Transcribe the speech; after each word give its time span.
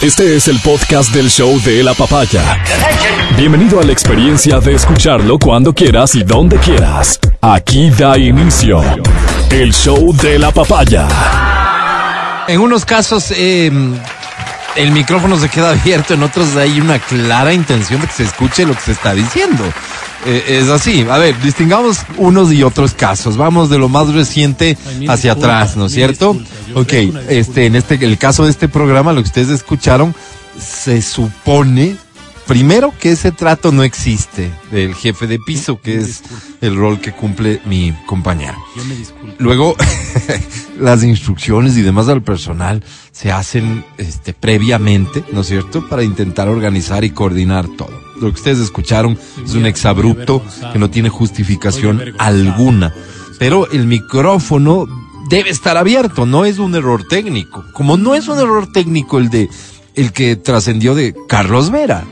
Este 0.00 0.36
es 0.36 0.46
el 0.46 0.60
podcast 0.60 1.12
del 1.12 1.28
show 1.28 1.60
de 1.62 1.82
la 1.82 1.92
papaya. 1.92 2.62
Bienvenido 3.36 3.80
a 3.80 3.82
la 3.82 3.90
experiencia 3.90 4.60
de 4.60 4.74
escucharlo 4.74 5.40
cuando 5.40 5.74
quieras 5.74 6.14
y 6.14 6.22
donde 6.22 6.56
quieras. 6.58 7.18
Aquí 7.40 7.90
da 7.90 8.16
inicio 8.16 8.80
el 9.50 9.74
show 9.74 10.14
de 10.14 10.38
la 10.38 10.52
papaya. 10.52 11.08
En 12.46 12.60
unos 12.60 12.84
casos 12.84 13.32
eh, 13.32 13.72
el 14.76 14.92
micrófono 14.92 15.36
se 15.36 15.48
queda 15.48 15.70
abierto, 15.70 16.14
en 16.14 16.22
otros 16.22 16.54
hay 16.54 16.80
una 16.80 17.00
clara 17.00 17.52
intención 17.52 18.00
de 18.00 18.06
que 18.06 18.12
se 18.12 18.22
escuche 18.22 18.64
lo 18.66 18.74
que 18.74 18.80
se 18.80 18.92
está 18.92 19.14
diciendo. 19.14 19.64
Eh, 20.26 20.58
es 20.60 20.68
así. 20.68 21.06
A 21.08 21.18
ver, 21.18 21.40
distingamos 21.42 21.98
unos 22.16 22.52
y 22.52 22.62
otros 22.62 22.94
casos. 22.94 23.36
Vamos 23.36 23.70
de 23.70 23.78
lo 23.78 23.88
más 23.88 24.12
reciente 24.12 24.76
hacia 25.08 25.32
atrás, 25.32 25.76
¿no 25.76 25.86
es 25.86 25.92
cierto? 25.92 26.36
Ok, 26.74 26.92
este, 27.28 27.66
en 27.66 27.76
este, 27.76 27.94
el 28.04 28.18
caso 28.18 28.44
de 28.44 28.50
este 28.50 28.68
programa, 28.68 29.12
lo 29.12 29.22
que 29.22 29.28
ustedes 29.28 29.50
escucharon, 29.50 30.14
se 30.58 31.02
supone 31.02 31.96
Primero 32.48 32.94
que 32.98 33.12
ese 33.12 33.30
trato 33.30 33.72
no 33.72 33.82
existe 33.82 34.50
del 34.70 34.94
jefe 34.94 35.26
de 35.26 35.38
piso, 35.38 35.82
que 35.82 35.98
es 35.98 36.22
el 36.62 36.76
rol 36.76 36.98
que 36.98 37.12
cumple 37.12 37.60
mi 37.66 37.92
compañero. 38.06 38.56
Yo 38.74 38.84
me 38.86 38.96
disculpo. 38.96 39.34
Luego, 39.38 39.76
las 40.80 41.04
instrucciones 41.04 41.76
y 41.76 41.82
demás 41.82 42.08
al 42.08 42.22
personal 42.22 42.82
se 43.12 43.30
hacen 43.30 43.84
este, 43.98 44.32
previamente, 44.32 45.22
¿no 45.30 45.42
es 45.42 45.48
cierto?, 45.48 45.86
para 45.90 46.02
intentar 46.02 46.48
organizar 46.48 47.04
y 47.04 47.10
coordinar 47.10 47.68
todo. 47.76 48.07
Lo 48.20 48.30
que 48.30 48.36
ustedes 48.36 48.58
escucharon 48.58 49.18
es 49.44 49.54
un 49.54 49.66
exabrupto 49.66 50.42
que 50.72 50.78
no 50.78 50.90
tiene 50.90 51.08
justificación 51.08 52.14
alguna. 52.18 52.94
Pero 53.38 53.70
el 53.70 53.86
micrófono 53.86 54.86
debe 55.28 55.50
estar 55.50 55.76
abierto, 55.76 56.26
no 56.26 56.44
es 56.44 56.58
un 56.58 56.74
error 56.74 57.06
técnico. 57.06 57.64
Como 57.72 57.96
no 57.96 58.14
es 58.14 58.28
un 58.28 58.38
error 58.38 58.70
técnico 58.72 59.18
el 59.18 59.30
de 59.30 59.48
el 59.94 60.12
que 60.12 60.36
trascendió 60.36 60.94
de 60.94 61.14
Carlos 61.28 61.70
Vera 61.70 62.04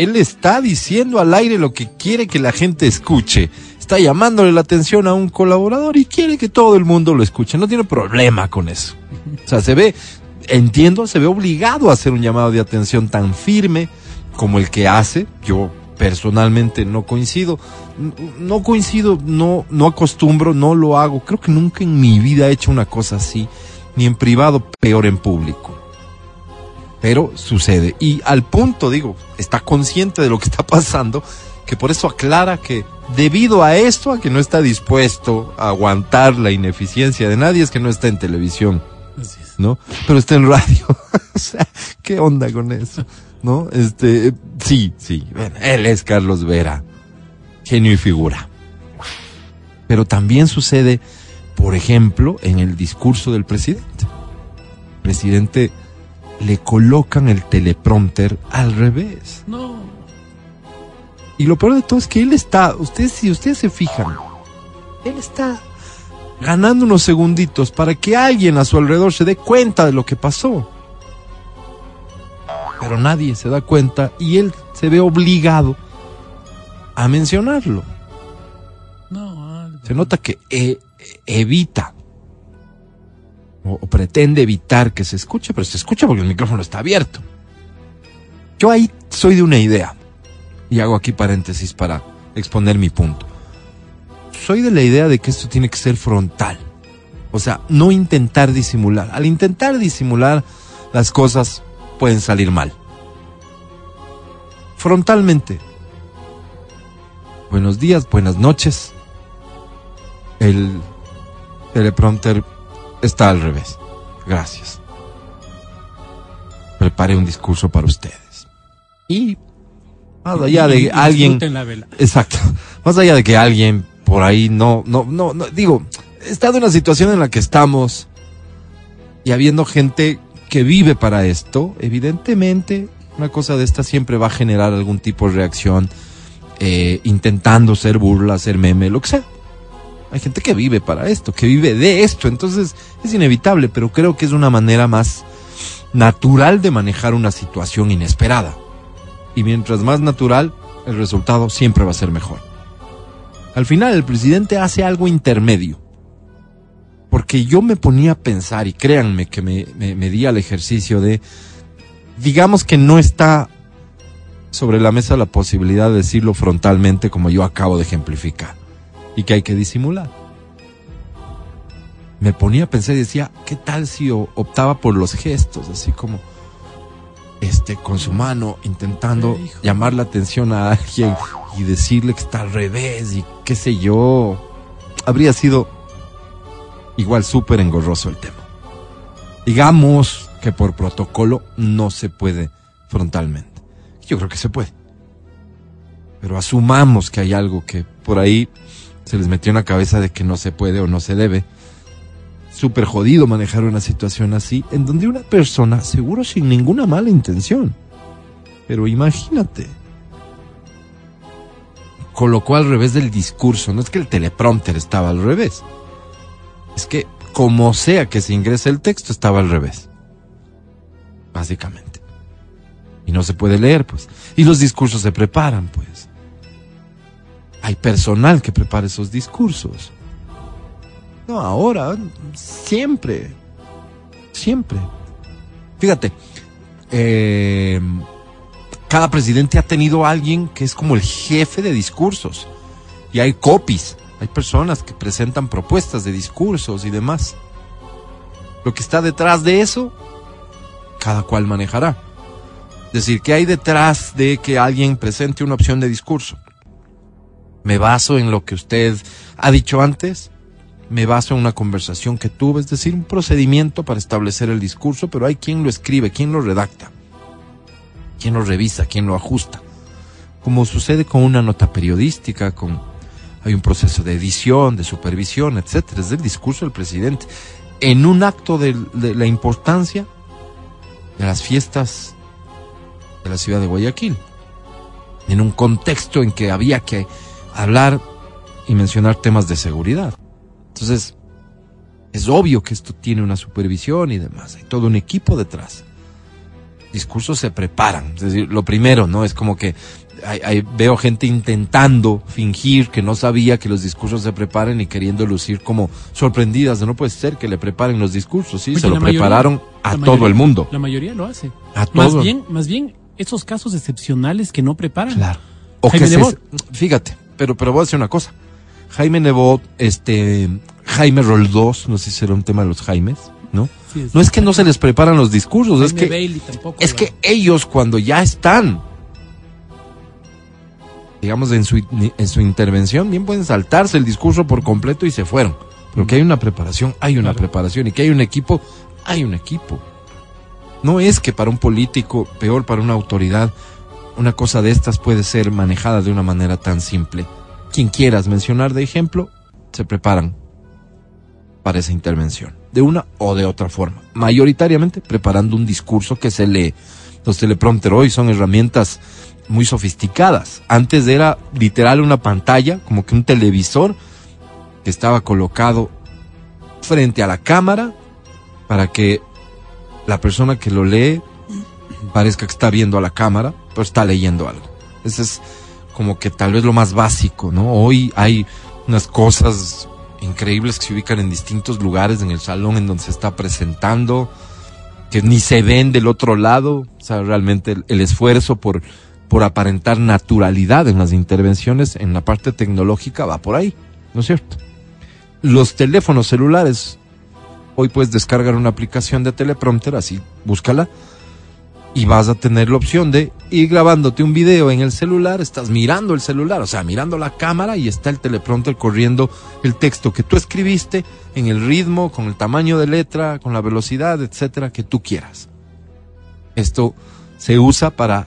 él 0.00 0.16
está 0.16 0.60
diciendo 0.60 1.18
al 1.18 1.34
aire 1.34 1.58
lo 1.58 1.72
que 1.72 1.88
quiere 1.96 2.26
que 2.26 2.38
la 2.38 2.52
gente 2.52 2.86
escuche. 2.86 3.50
Está 3.78 3.98
llamándole 3.98 4.52
la 4.52 4.60
atención 4.60 5.06
a 5.06 5.14
un 5.14 5.28
colaborador 5.28 5.96
y 5.96 6.04
quiere 6.04 6.38
que 6.38 6.48
todo 6.48 6.76
el 6.76 6.84
mundo 6.84 7.14
lo 7.14 7.22
escuche. 7.22 7.58
No 7.58 7.68
tiene 7.68 7.84
problema 7.84 8.48
con 8.48 8.68
eso. 8.68 8.94
O 9.44 9.48
sea, 9.48 9.60
se 9.60 9.74
ve, 9.74 9.94
entiendo, 10.48 11.06
se 11.06 11.18
ve 11.18 11.26
obligado 11.26 11.90
a 11.90 11.94
hacer 11.94 12.12
un 12.12 12.22
llamado 12.22 12.50
de 12.50 12.60
atención 12.60 13.08
tan 13.08 13.34
firme 13.34 13.88
como 14.36 14.58
el 14.58 14.70
que 14.70 14.88
hace. 14.88 15.26
Yo 15.44 15.70
personalmente 15.98 16.84
no 16.84 17.04
coincido. 17.04 17.58
No 18.38 18.62
coincido, 18.62 19.18
no, 19.24 19.66
no 19.70 19.86
acostumbro, 19.86 20.54
no 20.54 20.74
lo 20.74 20.98
hago. 20.98 21.20
Creo 21.20 21.40
que 21.40 21.52
nunca 21.52 21.84
en 21.84 22.00
mi 22.00 22.18
vida 22.18 22.48
he 22.48 22.52
hecho 22.52 22.70
una 22.70 22.86
cosa 22.86 23.16
así, 23.16 23.48
ni 23.96 24.06
en 24.06 24.14
privado, 24.14 24.62
peor 24.80 25.06
en 25.06 25.18
público 25.18 25.82
pero 27.02 27.32
sucede. 27.34 27.96
Y 27.98 28.22
al 28.24 28.44
punto, 28.44 28.88
digo, 28.88 29.16
está 29.36 29.58
consciente 29.58 30.22
de 30.22 30.30
lo 30.30 30.38
que 30.38 30.48
está 30.48 30.64
pasando, 30.64 31.22
que 31.66 31.76
por 31.76 31.90
eso 31.90 32.06
aclara 32.06 32.56
que 32.56 32.86
debido 33.16 33.64
a 33.64 33.76
esto, 33.76 34.12
a 34.12 34.20
que 34.20 34.30
no 34.30 34.38
está 34.38 34.62
dispuesto 34.62 35.52
a 35.58 35.68
aguantar 35.68 36.36
la 36.36 36.52
ineficiencia 36.52 37.28
de 37.28 37.36
nadie, 37.36 37.62
es 37.62 37.72
que 37.72 37.80
no 37.80 37.90
está 37.90 38.06
en 38.06 38.18
televisión. 38.18 38.82
¿No? 39.58 39.78
Pero 40.06 40.18
está 40.18 40.36
en 40.36 40.48
radio. 40.48 40.86
o 41.34 41.38
sea, 41.38 41.66
¿qué 42.02 42.18
onda 42.18 42.50
con 42.50 42.72
eso? 42.72 43.04
¿No? 43.42 43.68
Este, 43.72 44.32
sí, 44.58 44.92
sí. 44.96 45.26
él 45.60 45.86
es 45.86 46.04
Carlos 46.04 46.44
Vera. 46.44 46.84
Genio 47.64 47.92
y 47.92 47.96
figura. 47.96 48.48
Pero 49.86 50.04
también 50.04 50.48
sucede, 50.48 51.00
por 51.54 51.74
ejemplo, 51.74 52.36
en 52.42 52.58
el 52.58 52.76
discurso 52.76 53.32
del 53.32 53.44
presidente. 53.44 54.06
El 54.96 55.02
presidente 55.02 55.70
le 56.40 56.58
colocan 56.58 57.28
el 57.28 57.44
teleprompter 57.44 58.38
al 58.50 58.74
revés. 58.74 59.44
No. 59.46 59.82
Y 61.38 61.46
lo 61.46 61.56
peor 61.56 61.74
de 61.74 61.82
todo 61.82 61.98
es 61.98 62.06
que 62.06 62.22
él 62.22 62.32
está, 62.32 62.74
ustedes, 62.76 63.12
si 63.12 63.30
ustedes 63.30 63.58
se 63.58 63.70
fijan, 63.70 64.16
él 65.04 65.14
está 65.18 65.60
ganando 66.40 66.84
unos 66.84 67.02
segunditos 67.02 67.70
para 67.70 67.94
que 67.94 68.16
alguien 68.16 68.58
a 68.58 68.64
su 68.64 68.76
alrededor 68.78 69.12
se 69.12 69.24
dé 69.24 69.36
cuenta 69.36 69.86
de 69.86 69.92
lo 69.92 70.04
que 70.04 70.16
pasó. 70.16 70.70
Pero 72.80 72.98
nadie 72.98 73.34
se 73.34 73.48
da 73.48 73.60
cuenta 73.60 74.12
y 74.18 74.38
él 74.38 74.52
se 74.72 74.88
ve 74.88 75.00
obligado 75.00 75.76
a 76.94 77.08
mencionarlo. 77.08 77.82
No, 79.10 79.70
se 79.82 79.94
nota 79.94 80.16
que 80.16 80.38
e, 80.50 80.78
evita 81.26 81.94
o, 83.64 83.78
pretende 83.86 84.42
evitar 84.42 84.92
que 84.92 85.04
se 85.04 85.16
escuche, 85.16 85.54
pero 85.54 85.64
se 85.64 85.76
escucha 85.76 86.06
porque 86.06 86.22
el 86.22 86.28
micrófono 86.28 86.62
está 86.62 86.78
abierto. 86.78 87.20
Yo 88.58 88.70
ahí 88.70 88.90
soy 89.08 89.34
de 89.34 89.42
una 89.42 89.58
idea, 89.58 89.94
y 90.70 90.80
hago 90.80 90.94
aquí 90.94 91.12
paréntesis 91.12 91.74
para 91.74 92.02
exponer 92.34 92.78
mi 92.78 92.90
punto. 92.90 93.26
Soy 94.46 94.62
de 94.62 94.70
la 94.70 94.82
idea 94.82 95.06
de 95.08 95.18
que 95.18 95.30
esto 95.30 95.48
tiene 95.48 95.68
que 95.68 95.76
ser 95.76 95.96
frontal. 95.96 96.58
O 97.30 97.38
sea, 97.38 97.60
no 97.68 97.92
intentar 97.92 98.52
disimular. 98.52 99.10
Al 99.12 99.26
intentar 99.26 99.78
disimular, 99.78 100.44
las 100.92 101.12
cosas 101.12 101.62
pueden 102.02 102.20
salir 102.20 102.50
mal. 102.50 102.72
Frontalmente. 104.76 105.60
Buenos 107.48 107.78
días, 107.78 108.10
buenas 108.10 108.38
noches. 108.38 108.92
El 110.40 110.80
teleprompter 111.72 112.42
está 113.02 113.30
al 113.30 113.40
revés. 113.40 113.78
Gracias. 114.26 114.80
Preparé 116.80 117.16
un 117.16 117.24
discurso 117.24 117.68
para 117.68 117.86
ustedes. 117.86 118.48
Y 119.06 119.38
más 120.24 120.40
allá 120.40 120.66
de 120.66 120.90
alguien, 120.90 121.38
exacto, 122.00 122.36
más 122.84 122.98
allá 122.98 123.14
de 123.14 123.22
que 123.22 123.36
alguien 123.36 123.86
por 124.02 124.24
ahí 124.24 124.48
no, 124.48 124.82
no, 124.88 125.06
no, 125.08 125.34
no, 125.34 125.46
digo, 125.46 125.86
he 126.20 126.30
estado 126.30 126.56
en 126.56 126.64
una 126.64 126.72
situación 126.72 127.12
en 127.12 127.20
la 127.20 127.28
que 127.28 127.38
estamos 127.38 128.08
y 129.22 129.30
habiendo 129.30 129.64
gente 129.64 130.18
que 130.52 130.64
vive 130.64 130.94
para 130.94 131.24
esto, 131.24 131.74
evidentemente 131.80 132.90
una 133.16 133.30
cosa 133.30 133.56
de 133.56 133.64
esta 133.64 133.82
siempre 133.82 134.18
va 134.18 134.26
a 134.26 134.30
generar 134.30 134.74
algún 134.74 134.98
tipo 134.98 135.26
de 135.26 135.36
reacción, 135.36 135.88
eh, 136.60 137.00
intentando 137.04 137.74
ser 137.74 137.96
burla, 137.96 138.38
ser 138.38 138.58
meme, 138.58 138.90
lo 138.90 139.00
que 139.00 139.08
sea. 139.08 139.24
Hay 140.10 140.20
gente 140.20 140.42
que 140.42 140.52
vive 140.52 140.82
para 140.82 141.08
esto, 141.08 141.32
que 141.32 141.46
vive 141.46 141.72
de 141.72 142.02
esto, 142.02 142.28
entonces 142.28 142.76
es 143.02 143.14
inevitable, 143.14 143.70
pero 143.70 143.92
creo 143.92 144.14
que 144.14 144.26
es 144.26 144.32
una 144.32 144.50
manera 144.50 144.86
más 144.88 145.24
natural 145.94 146.60
de 146.60 146.70
manejar 146.70 147.14
una 147.14 147.30
situación 147.30 147.90
inesperada. 147.90 148.54
Y 149.34 149.44
mientras 149.44 149.80
más 149.80 150.00
natural, 150.00 150.52
el 150.86 150.98
resultado 150.98 151.48
siempre 151.48 151.84
va 151.84 151.92
a 151.92 151.94
ser 151.94 152.10
mejor. 152.10 152.40
Al 153.54 153.64
final, 153.64 153.94
el 153.94 154.04
presidente 154.04 154.58
hace 154.58 154.84
algo 154.84 155.08
intermedio. 155.08 155.81
Porque 157.12 157.44
yo 157.44 157.60
me 157.60 157.76
ponía 157.76 158.12
a 158.12 158.14
pensar, 158.14 158.66
y 158.66 158.72
créanme 158.72 159.26
que 159.26 159.42
me, 159.42 159.66
me, 159.76 160.08
di 160.08 160.24
al 160.24 160.38
ejercicio 160.38 160.98
de, 161.02 161.20
digamos 162.16 162.64
que 162.64 162.78
no 162.78 162.98
está 162.98 163.50
sobre 164.50 164.80
la 164.80 164.92
mesa 164.92 165.18
la 165.18 165.26
posibilidad 165.26 165.90
de 165.90 165.96
decirlo 165.96 166.32
frontalmente 166.32 167.10
como 167.10 167.28
yo 167.28 167.44
acabo 167.44 167.76
de 167.76 167.82
ejemplificar 167.82 168.54
y 169.14 169.24
que 169.24 169.34
hay 169.34 169.42
que 169.42 169.54
disimular. 169.54 170.10
Me 172.18 172.32
ponía 172.32 172.64
a 172.64 172.70
pensar 172.70 172.94
y 172.94 173.00
decía, 173.00 173.30
¿qué 173.44 173.56
tal 173.56 173.86
si 173.86 174.10
optaba 174.10 174.78
por 174.78 174.96
los 174.96 175.12
gestos, 175.12 175.68
así 175.68 175.92
como 175.92 176.18
este 177.42 177.76
con 177.76 177.98
su 177.98 178.14
mano 178.14 178.56
intentando 178.62 179.38
llamar 179.62 179.92
la 179.92 180.04
atención 180.04 180.54
a 180.54 180.70
alguien 180.70 181.14
y 181.58 181.64
decirle 181.64 182.14
que 182.14 182.20
está 182.20 182.40
al 182.40 182.54
revés 182.54 183.12
y 183.12 183.22
qué 183.44 183.54
sé 183.54 183.76
yo? 183.76 184.42
Habría 185.04 185.34
sido 185.34 185.81
igual 186.96 187.24
súper 187.24 187.60
engorroso 187.60 188.08
el 188.08 188.16
tema. 188.16 188.36
Digamos 189.46 190.30
que 190.40 190.52
por 190.52 190.74
protocolo 190.74 191.42
no 191.56 191.90
se 191.90 192.08
puede 192.08 192.50
frontalmente. 192.88 193.62
Yo 194.06 194.16
creo 194.16 194.28
que 194.28 194.36
se 194.36 194.48
puede. 194.48 194.72
Pero 196.20 196.36
asumamos 196.36 197.10
que 197.10 197.20
hay 197.20 197.32
algo 197.32 197.64
que 197.64 197.84
por 197.84 198.18
ahí 198.18 198.48
se 199.04 199.18
les 199.18 199.28
metió 199.28 199.50
en 199.50 199.56
la 199.56 199.64
cabeza 199.64 200.00
de 200.00 200.10
que 200.10 200.24
no 200.24 200.36
se 200.36 200.52
puede 200.52 200.80
o 200.80 200.86
no 200.86 201.00
se 201.00 201.14
debe. 201.14 201.44
Súper 202.52 202.84
jodido 202.84 203.26
manejar 203.26 203.64
una 203.64 203.80
situación 203.80 204.34
así, 204.34 204.64
en 204.70 204.84
donde 204.84 205.08
una 205.08 205.20
persona, 205.20 205.80
seguro 205.80 206.22
sin 206.22 206.48
ninguna 206.48 206.86
mala 206.86 207.08
intención, 207.08 207.74
pero 208.68 208.86
imagínate, 208.86 209.66
colocó 212.12 212.56
al 212.56 212.68
revés 212.68 212.92
del 212.92 213.10
discurso, 213.10 213.72
no 213.72 213.80
es 213.80 213.90
que 213.90 213.98
el 213.98 214.06
teleprompter 214.06 214.76
estaba 214.76 215.08
al 215.10 215.22
revés, 215.22 215.62
es 216.76 216.86
que 216.86 217.06
como 217.32 217.74
sea 217.74 218.08
que 218.08 218.20
se 218.20 218.34
ingrese 218.34 218.68
el 218.68 218.80
texto 218.80 219.12
estaba 219.12 219.40
al 219.40 219.50
revés, 219.50 219.88
básicamente. 221.32 222.00
Y 223.06 223.12
no 223.12 223.22
se 223.22 223.34
puede 223.34 223.58
leer, 223.58 223.86
pues. 223.86 224.08
Y 224.36 224.44
los 224.44 224.58
discursos 224.60 225.00
se 225.02 225.12
preparan, 225.12 225.68
pues 225.68 226.08
hay 227.62 227.76
personal 227.76 228.42
que 228.42 228.52
prepara 228.52 228.88
esos 228.88 229.10
discursos. 229.10 229.92
No, 231.28 231.40
ahora, 231.40 231.96
siempre, 232.34 233.32
siempre. 234.32 234.78
Fíjate, 235.78 236.12
eh, 236.90 237.80
cada 238.88 239.08
presidente 239.10 239.58
ha 239.58 239.62
tenido 239.62 240.04
alguien 240.04 240.48
que 240.48 240.64
es 240.64 240.74
como 240.74 240.96
el 240.96 241.00
jefe 241.00 241.62
de 241.62 241.72
discursos. 241.72 242.48
Y 243.12 243.20
hay 243.20 243.32
copies, 243.34 243.96
hay 244.22 244.28
personas 244.28 244.84
que 244.84 244.94
presentan 244.94 245.48
propuestas 245.48 246.04
de 246.04 246.12
discursos 246.12 246.84
y 246.84 246.90
demás. 246.90 247.34
Lo 248.64 248.72
que 248.72 248.80
está 248.80 249.02
detrás 249.02 249.42
de 249.42 249.62
eso, 249.62 249.92
cada 251.00 251.24
cual 251.24 251.44
manejará. 251.44 252.00
Es 252.86 252.92
decir, 252.92 253.20
¿qué 253.20 253.32
hay 253.34 253.46
detrás 253.46 254.14
de 254.14 254.38
que 254.38 254.60
alguien 254.60 254.96
presente 254.96 255.42
una 255.42 255.54
opción 255.54 255.80
de 255.80 255.88
discurso? 255.88 256.38
Me 257.64 257.78
baso 257.78 258.16
en 258.16 258.30
lo 258.30 258.44
que 258.44 258.54
usted 258.54 258.96
ha 259.38 259.50
dicho 259.50 259.82
antes, 259.82 260.30
me 260.88 261.04
baso 261.04 261.34
en 261.34 261.40
una 261.40 261.50
conversación 261.50 262.16
que 262.16 262.28
tuve, 262.28 262.60
es 262.60 262.70
decir, 262.70 262.94
un 262.94 263.02
procedimiento 263.02 263.82
para 263.82 263.98
establecer 263.98 264.50
el 264.50 264.60
discurso, 264.60 265.08
pero 265.08 265.26
hay 265.26 265.34
quien 265.34 265.64
lo 265.64 265.68
escribe, 265.68 266.12
quien 266.12 266.30
lo 266.30 266.40
redacta, 266.40 266.92
quien 268.20 268.34
lo 268.34 268.44
revisa, 268.44 268.86
quien 268.86 269.04
lo 269.08 269.16
ajusta. 269.16 269.60
Como 270.44 270.64
sucede 270.64 271.04
con 271.04 271.24
una 271.24 271.42
nota 271.42 271.72
periodística, 271.72 272.52
con 272.52 272.91
hay 273.44 273.54
un 273.54 273.60
proceso 273.60 274.02
de 274.02 274.14
edición, 274.14 274.76
de 274.76 274.84
supervisión, 274.84 275.58
etcétera. 275.58 276.00
Es 276.00 276.12
el 276.12 276.20
discurso 276.20 276.64
del 276.64 276.72
presidente. 276.72 277.26
En 277.80 278.06
un 278.06 278.22
acto 278.22 278.58
de, 278.58 278.76
de 278.92 279.14
la 279.14 279.26
importancia 279.26 280.06
de 281.18 281.26
las 281.26 281.42
fiestas 281.42 282.14
de 283.24 283.30
la 283.30 283.38
ciudad 283.38 283.60
de 283.60 283.66
Guayaquil. 283.66 284.16
En 285.28 285.40
un 285.40 285.50
contexto 285.50 286.22
en 286.22 286.32
que 286.32 286.50
había 286.50 286.80
que 286.80 287.06
hablar 287.54 288.00
y 288.66 288.74
mencionar 288.74 289.16
temas 289.16 289.48
de 289.48 289.56
seguridad. 289.56 290.14
Entonces, 290.68 291.16
es 292.12 292.28
obvio 292.28 292.62
que 292.62 292.74
esto 292.74 292.94
tiene 292.94 293.22
una 293.22 293.36
supervisión 293.36 294.12
y 294.12 294.18
demás. 294.18 294.56
Hay 294.56 294.64
todo 294.64 294.86
un 294.86 294.96
equipo 294.96 295.36
detrás. 295.36 295.84
Discursos 296.92 297.38
se 297.38 297.50
preparan. 297.50 298.12
Es 298.16 298.20
decir, 298.22 298.48
lo 298.52 298.62
primero, 298.64 299.06
¿no? 299.06 299.24
Es 299.24 299.34
como 299.34 299.56
que 299.56 299.74
hay, 300.26 300.40
hay- 300.44 300.64
veo 300.76 300.96
gente 300.96 301.26
intentando 301.26 302.22
fingir 302.26 302.88
que 302.90 303.02
no 303.02 303.14
sabía 303.14 303.58
que 303.58 303.68
los 303.68 303.82
discursos 303.82 304.22
se 304.22 304.32
preparen 304.32 304.80
y 304.80 304.86
queriendo 304.86 305.26
lucir 305.26 305.60
como 305.62 305.88
sorprendidas. 306.12 306.80
de 306.80 306.86
No 306.86 306.94
puede 306.94 307.10
ser 307.10 307.38
que 307.38 307.48
le 307.48 307.58
preparen 307.58 307.98
los 307.98 308.12
discursos, 308.12 308.62
¿sí? 308.62 308.72
Oye, 308.72 308.80
se 308.80 308.88
lo 308.88 308.96
mayoría- 308.96 309.20
prepararon 309.20 309.62
a 309.82 309.96
todo 309.96 310.26
el 310.26 310.34
mundo. 310.34 310.68
La 310.70 310.78
mayoría 310.78 311.14
lo 311.14 311.24
hace. 311.24 311.50
A 311.74 311.86
Más 311.94 312.10
todo. 312.10 312.20
bien, 312.22 312.44
más 312.48 312.66
bien, 312.68 312.94
esos 313.18 313.44
casos 313.44 313.74
excepcionales 313.74 314.52
que 314.52 314.62
no 314.62 314.76
preparan. 314.76 315.14
Claro. 315.14 315.40
O 315.80 315.90
Jaime 315.90 316.06
que 316.08 316.24
se- 316.24 316.38
fíjate, 316.72 317.16
pero, 317.36 317.56
pero 317.56 317.72
voy 317.72 317.80
a 317.80 317.82
decir 317.84 317.96
una 317.96 318.08
cosa. 318.08 318.32
Jaime 318.90 319.18
Nebot, 319.20 319.62
este, 319.78 320.48
Jaime 320.84 321.22
Roldós, 321.22 321.88
no 321.88 321.96
sé 321.98 322.10
si 322.10 322.18
será 322.18 322.34
un 322.34 322.42
tema 322.42 322.62
de 322.62 322.68
los 322.68 322.82
Jaimes, 322.82 323.18
¿no? 323.52 323.68
Sí, 323.92 324.08
No 324.12 324.20
es 324.20 324.30
que 324.30 324.40
no 324.40 324.52
se 324.52 324.64
les 324.64 324.78
preparan 324.78 325.16
los 325.16 325.30
discursos, 325.30 325.80
es 325.82 325.92
que, 325.92 326.06
Bailey 326.08 326.40
tampoco 326.40 326.76
es 326.80 326.94
que 326.94 327.12
ellos 327.22 327.66
cuando 327.66 327.98
ya 327.98 328.22
están, 328.22 328.80
digamos, 331.20 331.52
en 331.52 331.64
su, 331.64 331.76
en 332.18 332.28
su 332.28 332.40
intervención, 332.40 333.10
bien 333.10 333.24
pueden 333.24 333.44
saltarse 333.44 333.96
el 333.98 334.04
discurso 334.04 334.46
por 334.46 334.62
completo 334.62 335.06
y 335.06 335.10
se 335.10 335.24
fueron. 335.24 335.56
Pero 335.94 336.06
que 336.06 336.16
hay 336.16 336.22
una 336.22 336.38
preparación, 336.38 336.94
hay 337.00 337.14
una 337.18 337.30
Claro. 337.30 337.38
preparación. 337.38 337.86
Y 337.86 337.92
que 337.92 338.02
hay 338.02 338.10
un 338.10 338.20
equipo, 338.20 338.60
hay 339.04 339.24
un 339.24 339.34
equipo. 339.34 339.78
No 340.82 340.98
es 341.00 341.20
que 341.20 341.32
para 341.32 341.50
un 341.50 341.58
político, 341.58 342.26
peor 342.40 342.64
para 342.64 342.80
una 342.82 342.94
autoridad, 342.94 343.52
una 344.16 344.32
cosa 344.32 344.62
de 344.62 344.70
estas 344.70 344.98
puede 344.98 345.22
ser 345.22 345.50
manejada 345.52 346.00
de 346.02 346.10
una 346.10 346.22
manera 346.22 346.56
tan 346.56 346.80
simple. 346.80 347.26
Quien 347.72 347.88
quieras 347.88 348.26
mencionar 348.26 348.74
de 348.74 348.82
ejemplo, 348.82 349.28
se 349.72 349.84
preparan 349.84 350.34
para 351.62 351.78
esa 351.78 351.92
intervención, 351.92 352.54
de 352.72 352.82
una 352.82 353.06
o 353.18 353.34
de 353.34 353.44
otra 353.44 353.68
forma. 353.68 354.02
Mayoritariamente 354.14 355.00
preparando 355.00 355.56
un 355.56 355.66
discurso 355.66 356.16
que 356.16 356.30
se 356.30 356.46
lee. 356.46 356.74
Los 357.24 357.38
teleprompter 357.38 357.92
hoy 357.92 358.10
son 358.10 358.30
herramientas 358.30 359.00
muy 359.48 359.64
sofisticadas. 359.64 360.62
Antes 360.68 361.06
era 361.06 361.38
literal 361.58 362.00
una 362.00 362.16
pantalla, 362.16 362.78
como 362.80 363.04
que 363.04 363.14
un 363.14 363.24
televisor 363.24 363.94
que 364.82 364.90
estaba 364.90 365.20
colocado 365.20 365.90
frente 366.80 367.22
a 367.22 367.26
la 367.26 367.38
cámara 367.38 367.92
para 368.66 368.88
que 368.88 369.20
la 370.06 370.20
persona 370.20 370.58
que 370.58 370.70
lo 370.70 370.84
lee 370.84 371.20
parezca 372.12 372.46
que 372.46 372.52
está 372.52 372.70
viendo 372.70 372.98
a 372.98 373.00
la 373.00 373.10
cámara, 373.10 373.54
pero 373.70 373.82
está 373.82 374.04
leyendo 374.04 374.48
algo. 374.48 374.66
Ese 375.04 375.22
es 375.22 375.40
como 375.92 376.18
que 376.18 376.30
tal 376.30 376.52
vez 376.52 376.64
lo 376.64 376.72
más 376.72 376.94
básico, 376.94 377.52
¿no? 377.52 377.72
Hoy 377.72 378.12
hay 378.16 378.46
unas 378.88 379.06
cosas 379.06 379.88
increíbles 380.22 380.78
que 380.78 380.86
se 380.86 380.94
ubican 380.94 381.18
en 381.20 381.30
distintos 381.30 381.82
lugares 381.82 382.22
en 382.22 382.30
el 382.30 382.40
salón 382.40 382.76
en 382.76 382.86
donde 382.86 383.02
se 383.02 383.10
está 383.10 383.36
presentando, 383.36 384.30
que 385.10 385.22
ni 385.22 385.40
se 385.40 385.62
ven 385.62 385.92
del 385.92 386.06
otro 386.06 386.36
lado, 386.36 386.86
o 386.98 387.04
sea, 387.04 387.22
realmente 387.22 387.76
el, 387.86 388.00
esfuerzo 388.00 388.56
por, 388.56 388.82
por 389.28 389.42
aparentar 389.42 389.98
naturalidad 389.98 390.88
en 390.88 390.98
las 390.98 391.12
intervenciones 391.12 391.96
en 391.96 392.14
la 392.14 392.22
parte 392.22 392.52
tecnológica 392.52 393.26
va 393.26 393.38
por 393.38 393.56
ahí, 393.56 393.74
¿no 394.14 394.20
es 394.20 394.26
cierto? 394.26 394.56
Los 395.42 395.74
teléfonos 395.74 396.28
celulares, 396.28 396.98
hoy 397.74 397.88
puedes 397.88 398.12
descargar 398.12 398.54
una 398.54 398.70
aplicación 398.70 399.24
de 399.24 399.32
teleprompter, 399.32 399.96
así, 399.96 400.20
búscala, 400.44 400.88
y 401.94 402.06
vas 402.06 402.28
a 402.28 402.34
tener 402.34 402.70
la 402.70 402.76
opción 402.76 403.10
de 403.10 403.32
ir 403.52 403.68
grabándote 403.68 404.22
un 404.22 404.32
video 404.32 404.70
en 404.70 404.80
el 404.80 404.90
celular, 404.90 405.40
estás 405.40 405.68
mirando 405.68 406.14
el 406.14 406.20
celular, 406.20 406.62
o 406.62 406.66
sea, 406.66 406.82
mirando 406.82 407.18
la 407.18 407.36
cámara 407.36 407.76
y 407.76 407.86
está 407.86 408.10
el 408.10 408.18
teleprompter 408.18 408.76
corriendo 408.76 409.30
el 409.62 409.76
texto 409.76 410.12
que 410.12 410.22
tú 410.22 410.36
escribiste 410.36 411.04
en 411.34 411.46
el 411.46 411.64
ritmo, 411.66 412.10
con 412.10 412.24
el 412.26 412.34
tamaño 412.34 412.78
de 412.78 412.86
letra, 412.86 413.38
con 413.38 413.52
la 413.52 413.60
velocidad, 413.60 414.22
etcétera, 414.22 414.72
que 414.72 414.82
tú 414.82 415.02
quieras. 415.02 415.48
Esto 416.56 416.94
se 417.36 417.58
usa 417.58 417.90
para 417.90 418.26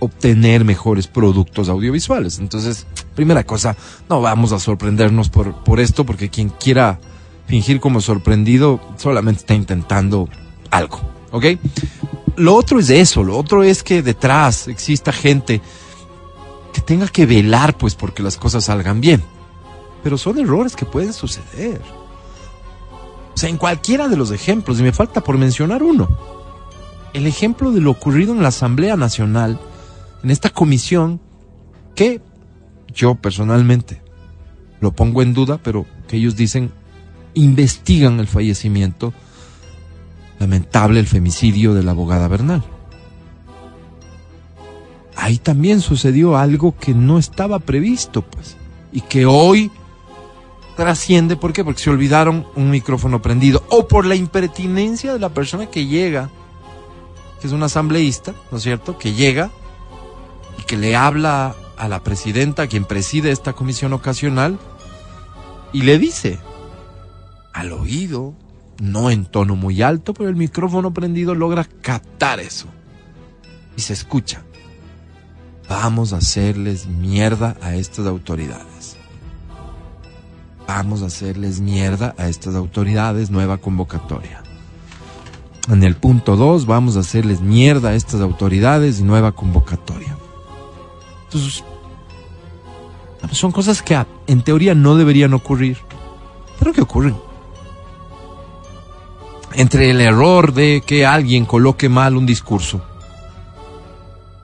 obtener 0.00 0.64
mejores 0.64 1.08
productos 1.08 1.68
audiovisuales. 1.68 2.38
Entonces, 2.38 2.86
primera 3.14 3.44
cosa, 3.44 3.76
no 4.08 4.20
vamos 4.20 4.52
a 4.52 4.58
sorprendernos 4.58 5.28
por, 5.28 5.62
por 5.64 5.78
esto, 5.78 6.06
porque 6.06 6.30
quien 6.30 6.48
quiera 6.48 6.98
fingir 7.46 7.80
como 7.80 8.00
sorprendido 8.00 8.80
solamente 8.96 9.40
está 9.40 9.54
intentando 9.54 10.28
algo, 10.70 11.00
¿ok? 11.32 11.44
Lo 12.38 12.54
otro 12.54 12.78
es 12.78 12.90
eso, 12.90 13.24
lo 13.24 13.36
otro 13.36 13.62
es 13.62 13.82
que 13.82 14.02
detrás 14.02 14.68
exista 14.68 15.12
gente 15.12 15.60
que 16.72 16.80
tenga 16.80 17.08
que 17.08 17.26
velar, 17.26 17.76
pues, 17.76 17.94
porque 17.94 18.22
las 18.22 18.36
cosas 18.36 18.64
salgan 18.64 19.00
bien. 19.00 19.22
Pero 20.02 20.16
son 20.16 20.38
errores 20.38 20.76
que 20.76 20.86
pueden 20.86 21.12
suceder. 21.12 21.80
O 23.34 23.36
sea, 23.36 23.48
en 23.48 23.56
cualquiera 23.56 24.08
de 24.08 24.16
los 24.16 24.30
ejemplos, 24.30 24.78
y 24.78 24.82
me 24.82 24.92
falta 24.92 25.22
por 25.22 25.38
mencionar 25.38 25.82
uno. 25.82 26.08
El 27.12 27.26
ejemplo 27.26 27.72
de 27.72 27.80
lo 27.80 27.90
ocurrido 27.90 28.32
en 28.32 28.42
la 28.42 28.48
Asamblea 28.48 28.96
Nacional, 28.96 29.60
en 30.22 30.30
esta 30.30 30.50
comisión, 30.50 31.20
que 31.94 32.20
yo 32.94 33.16
personalmente 33.16 34.00
lo 34.80 34.92
pongo 34.92 35.22
en 35.22 35.34
duda, 35.34 35.58
pero 35.62 35.86
que 36.06 36.16
ellos 36.16 36.36
dicen 36.36 36.72
investigan 37.34 38.20
el 38.20 38.26
fallecimiento 38.26 39.12
lamentable, 40.38 41.00
el 41.00 41.06
femicidio 41.06 41.74
de 41.74 41.82
la 41.82 41.92
abogada 41.92 42.28
Bernal. 42.28 42.64
Ahí 45.16 45.38
también 45.38 45.80
sucedió 45.80 46.36
algo 46.36 46.76
que 46.78 46.94
no 46.94 47.18
estaba 47.18 47.58
previsto, 47.58 48.22
pues, 48.22 48.56
y 48.92 49.00
que 49.00 49.26
hoy 49.26 49.70
trasciende, 50.76 51.34
¿por 51.34 51.52
qué? 51.52 51.64
Porque 51.64 51.82
se 51.82 51.90
olvidaron 51.90 52.46
un 52.54 52.70
micrófono 52.70 53.20
prendido, 53.20 53.64
o 53.68 53.88
por 53.88 54.06
la 54.06 54.14
impertinencia 54.14 55.12
de 55.12 55.18
la 55.18 55.30
persona 55.30 55.66
que 55.66 55.86
llega, 55.86 56.30
que 57.40 57.48
es 57.48 57.52
un 57.52 57.64
asambleísta, 57.64 58.32
¿no 58.52 58.58
es 58.58 58.62
cierto?, 58.62 58.96
que 58.96 59.14
llega 59.14 59.50
y 60.58 60.62
que 60.62 60.76
le 60.76 60.94
habla 60.94 61.56
a 61.76 61.88
la 61.88 62.02
presidenta, 62.04 62.68
quien 62.68 62.84
preside 62.84 63.32
esta 63.32 63.54
comisión 63.54 63.92
ocasional, 63.92 64.58
y 65.72 65.82
le 65.82 65.98
dice 65.98 66.38
al 67.52 67.72
oído, 67.72 68.34
no 68.80 69.10
en 69.10 69.26
tono 69.26 69.56
muy 69.56 69.82
alto, 69.82 70.14
pero 70.14 70.28
el 70.28 70.36
micrófono 70.36 70.92
prendido 70.92 71.34
logra 71.34 71.64
captar 71.64 72.40
eso. 72.40 72.66
Y 73.76 73.80
se 73.80 73.92
escucha. 73.92 74.42
Vamos 75.68 76.12
a 76.12 76.18
hacerles 76.18 76.86
mierda 76.86 77.56
a 77.60 77.74
estas 77.74 78.06
autoridades. 78.06 78.96
Vamos 80.66 81.02
a 81.02 81.06
hacerles 81.06 81.60
mierda 81.60 82.14
a 82.18 82.28
estas 82.28 82.54
autoridades, 82.54 83.30
nueva 83.30 83.58
convocatoria. 83.58 84.42
En 85.68 85.82
el 85.82 85.96
punto 85.96 86.36
2, 86.36 86.66
vamos 86.66 86.96
a 86.96 87.00
hacerles 87.00 87.40
mierda 87.40 87.90
a 87.90 87.94
estas 87.94 88.20
autoridades 88.20 89.00
y 89.00 89.02
nueva 89.02 89.32
convocatoria. 89.32 90.16
Entonces, 91.24 91.62
son 93.32 93.52
cosas 93.52 93.82
que 93.82 93.98
en 94.26 94.42
teoría 94.42 94.74
no 94.74 94.96
deberían 94.96 95.34
ocurrir, 95.34 95.76
pero 96.58 96.72
que 96.72 96.80
ocurren 96.80 97.27
entre 99.58 99.90
el 99.90 100.00
error 100.00 100.54
de 100.54 100.84
que 100.86 101.04
alguien 101.04 101.44
coloque 101.44 101.88
mal 101.88 102.16
un 102.16 102.26
discurso, 102.26 102.80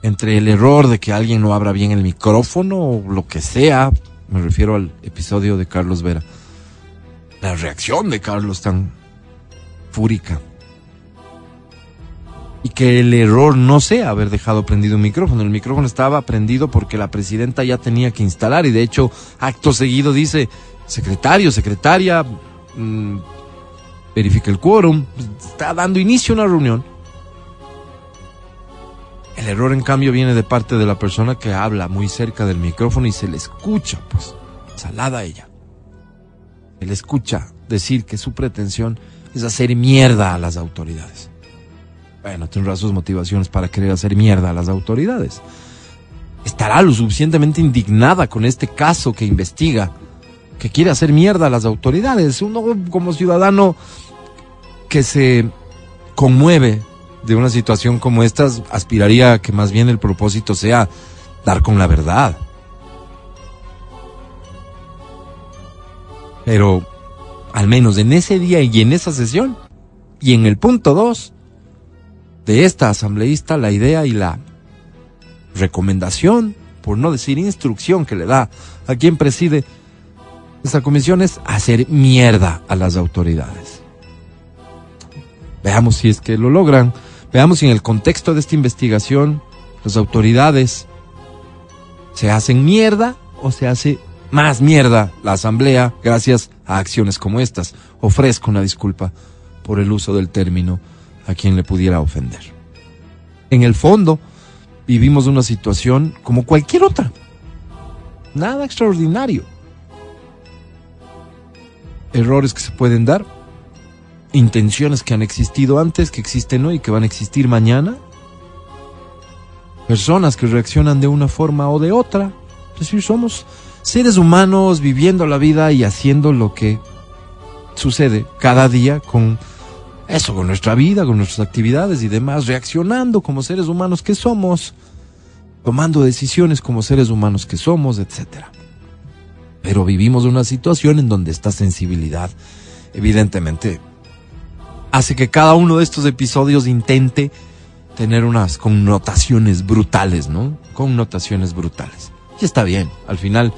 entre 0.03 0.37
el 0.37 0.49
error 0.49 0.87
de 0.87 0.99
que 0.99 1.13
alguien 1.13 1.41
no 1.41 1.53
abra 1.53 1.71
bien 1.71 1.91
el 1.91 2.03
micrófono 2.03 2.77
o 2.77 3.03
lo 3.09 3.25
que 3.25 3.39
sea, 3.39 3.91
me 4.27 4.41
refiero 4.41 4.75
al 4.75 4.91
episodio 5.03 5.55
de 5.55 5.67
Carlos 5.67 6.03
Vera, 6.03 6.21
la 7.39 7.55
reacción 7.55 8.09
de 8.09 8.19
Carlos 8.19 8.61
tan 8.61 8.91
fúrica. 9.91 10.41
y 12.61 12.69
que 12.69 12.99
el 12.99 13.13
error 13.13 13.55
no 13.55 13.79
sea 13.79 14.09
haber 14.09 14.31
dejado 14.31 14.65
prendido 14.65 14.95
un 14.95 15.03
micrófono. 15.03 15.43
El 15.43 15.51
micrófono 15.51 15.85
estaba 15.85 16.23
prendido 16.23 16.71
porque 16.71 16.97
la 16.97 17.11
presidenta 17.11 17.63
ya 17.63 17.77
tenía 17.77 18.09
que 18.09 18.23
instalar 18.23 18.65
y 18.65 18.71
de 18.71 18.81
hecho 18.81 19.11
acto 19.39 19.71
seguido 19.71 20.13
dice, 20.13 20.49
secretario, 20.87 21.51
secretaria, 21.51 22.25
mmm, 22.75 23.19
verifica 24.15 24.49
el 24.49 24.59
quórum, 24.59 25.05
está 25.37 25.73
dando 25.73 25.99
inicio 25.99 26.33
a 26.33 26.37
una 26.37 26.47
reunión. 26.47 26.83
El 29.35 29.47
error 29.47 29.73
en 29.73 29.81
cambio 29.81 30.13
viene 30.13 30.33
de 30.33 30.43
parte 30.43 30.75
de 30.75 30.85
la 30.85 30.97
persona 30.97 31.35
que 31.35 31.53
habla 31.53 31.89
muy 31.89 32.07
cerca 32.07 32.45
del 32.45 32.57
micrófono 32.57 33.05
y 33.05 33.11
se 33.11 33.27
le 33.27 33.35
escucha, 33.35 33.99
pues, 34.09 34.33
salada 34.75 35.23
ella. 35.23 35.49
Se 36.79 36.85
le 36.85 36.93
escucha 36.93 37.47
decir 37.67 38.05
que 38.05 38.17
su 38.17 38.33
pretensión 38.33 38.97
es 39.33 39.43
hacer 39.43 39.75
mierda 39.75 40.33
a 40.33 40.39
las 40.39 40.55
autoridades. 40.55 41.29
Bueno, 42.23 42.47
tendrá 42.49 42.75
sus 42.75 42.93
motivaciones 42.93 43.49
para 43.49 43.67
querer 43.67 43.91
hacer 43.91 44.15
mierda 44.15 44.49
a 44.49 44.53
las 44.53 44.69
autoridades. 44.69 45.41
Estará 46.45 46.81
lo 46.81 46.93
suficientemente 46.93 47.59
indignada 47.59 48.27
con 48.27 48.45
este 48.45 48.67
caso 48.67 49.13
que 49.13 49.25
investiga, 49.25 49.91
que 50.57 50.69
quiere 50.69 50.89
hacer 50.89 51.11
mierda 51.11 51.47
a 51.47 51.49
las 51.49 51.65
autoridades. 51.65 52.41
Uno 52.41 52.63
como 52.89 53.13
ciudadano 53.13 53.75
que 54.95 55.03
se 55.03 55.49
conmueve 56.15 56.81
de 57.23 57.35
una 57.35 57.49
situación 57.49 57.99
como 57.99 58.23
esta, 58.23 58.47
aspiraría 58.71 59.33
a 59.33 59.41
que 59.41 59.51
más 59.51 59.73
bien 59.73 59.89
el 59.89 59.99
propósito 59.99 60.55
sea 60.55 60.87
dar 61.43 61.61
con 61.61 61.77
la 61.77 61.85
verdad. 61.85 62.37
Pero, 66.45 66.87
al 67.51 67.67
menos 67.67 67.97
en 67.97 68.13
ese 68.13 68.39
día 68.39 68.61
y 68.61 68.79
en 68.79 68.93
esa 68.93 69.11
sesión, 69.11 69.57
y 70.21 70.33
en 70.33 70.45
el 70.45 70.57
punto 70.57 70.93
2 70.93 71.33
de 72.45 72.63
esta 72.63 72.89
asambleísta, 72.89 73.57
la 73.57 73.71
idea 73.71 74.05
y 74.05 74.11
la 74.11 74.39
recomendación, 75.55 76.55
por 76.81 76.97
no 76.97 77.11
decir 77.11 77.37
instrucción 77.37 78.05
que 78.05 78.15
le 78.15 78.25
da 78.25 78.49
a 78.87 78.95
quien 78.95 79.17
preside 79.17 79.65
esta 80.63 80.79
comisión 80.79 81.21
es 81.21 81.41
hacer 81.43 81.85
mierda 81.89 82.61
a 82.69 82.77
las 82.77 82.95
autoridades. 82.95 83.74
Veamos 85.65 85.95
si 85.95 86.09
es 86.09 86.21
que 86.21 86.37
lo 86.37 86.51
logran. 86.51 86.93
Veamos 87.33 87.59
si 87.59 87.65
en 87.65 87.71
el 87.71 87.81
contexto 87.81 88.35
de 88.35 88.39
esta 88.39 88.53
investigación 88.53 89.41
las 89.83 89.97
autoridades 89.97 90.85
se 92.13 92.29
hacen 92.29 92.63
mierda 92.63 93.15
o 93.41 93.51
se 93.51 93.67
hace 93.67 93.97
más 94.29 94.61
mierda 94.61 95.11
la 95.23 95.33
asamblea 95.33 95.91
gracias 96.03 96.51
a 96.67 96.77
acciones 96.77 97.17
como 97.17 97.39
estas. 97.39 97.73
Ofrezco 97.99 98.51
una 98.51 98.61
disculpa 98.61 99.11
por 99.63 99.79
el 99.79 99.91
uso 99.91 100.13
del 100.13 100.29
término 100.29 100.79
a 101.25 101.33
quien 101.33 101.55
le 101.55 101.63
pudiera 101.63 101.99
ofender. 101.99 102.41
En 103.49 103.63
el 103.63 103.73
fondo, 103.73 104.19
vivimos 104.85 105.25
una 105.25 105.41
situación 105.41 106.13
como 106.21 106.45
cualquier 106.45 106.83
otra. 106.83 107.11
Nada 108.35 108.65
extraordinario. 108.65 109.43
Errores 112.13 112.53
que 112.53 112.61
se 112.61 112.71
pueden 112.71 113.03
dar, 113.03 113.25
intenciones 114.35 115.01
que 115.03 115.13
han 115.13 115.21
existido 115.21 115.79
antes, 115.79 116.11
que 116.11 116.21
existen 116.21 116.65
hoy 116.65 116.75
y 116.75 116.79
que 116.79 116.91
van 116.91 117.03
a 117.03 117.05
existir 117.05 117.47
mañana. 117.47 117.97
Personas 119.87 120.35
que 120.35 120.47
reaccionan 120.47 120.99
de 120.99 121.07
una 121.07 121.27
forma 121.27 121.69
o 121.69 121.79
de 121.79 121.91
otra. 121.91 122.31
Es 122.73 122.81
decir, 122.81 123.01
somos 123.01 123.45
seres 123.81 124.17
humanos 124.17 124.81
viviendo 124.81 125.25
la 125.25 125.37
vida 125.37 125.71
y 125.71 125.83
haciendo 125.83 126.33
lo 126.33 126.53
que 126.53 126.79
sucede 127.75 128.25
cada 128.39 128.67
día 128.67 128.99
con 128.99 129.39
eso, 130.07 130.35
con 130.35 130.47
nuestra 130.47 130.75
vida, 130.75 131.05
con 131.05 131.17
nuestras 131.17 131.47
actividades 131.47 132.03
y 132.03 132.07
demás, 132.07 132.47
reaccionando 132.47 133.21
como 133.21 133.41
seres 133.41 133.67
humanos 133.67 134.01
que 134.01 134.15
somos, 134.15 134.73
tomando 135.63 136.01
decisiones 136.03 136.61
como 136.61 136.81
seres 136.81 137.09
humanos 137.09 137.45
que 137.45 137.57
somos, 137.57 137.99
etcétera. 137.99 138.51
Pero 139.61 139.85
vivimos 139.85 140.25
una 140.25 140.43
situación 140.43 140.99
en 140.99 141.09
donde 141.09 141.31
esta 141.31 141.51
sensibilidad, 141.51 142.29
evidentemente, 142.93 143.79
hace 144.95 145.13
que 145.13 145.29
cada 145.29 145.55
uno 145.55 145.77
de 145.77 145.83
estos 145.83 146.05
episodios 146.05 146.67
intente 146.67 147.29
tener 147.97 148.23
unas 148.23 148.57
connotaciones 148.57 149.65
brutales, 149.65 150.29
¿no? 150.29 150.57
Connotaciones 150.73 151.53
brutales. 151.53 152.13
Y 152.39 152.45
está 152.45 152.63
bien, 152.63 152.89
al 153.05 153.17
final, 153.17 153.53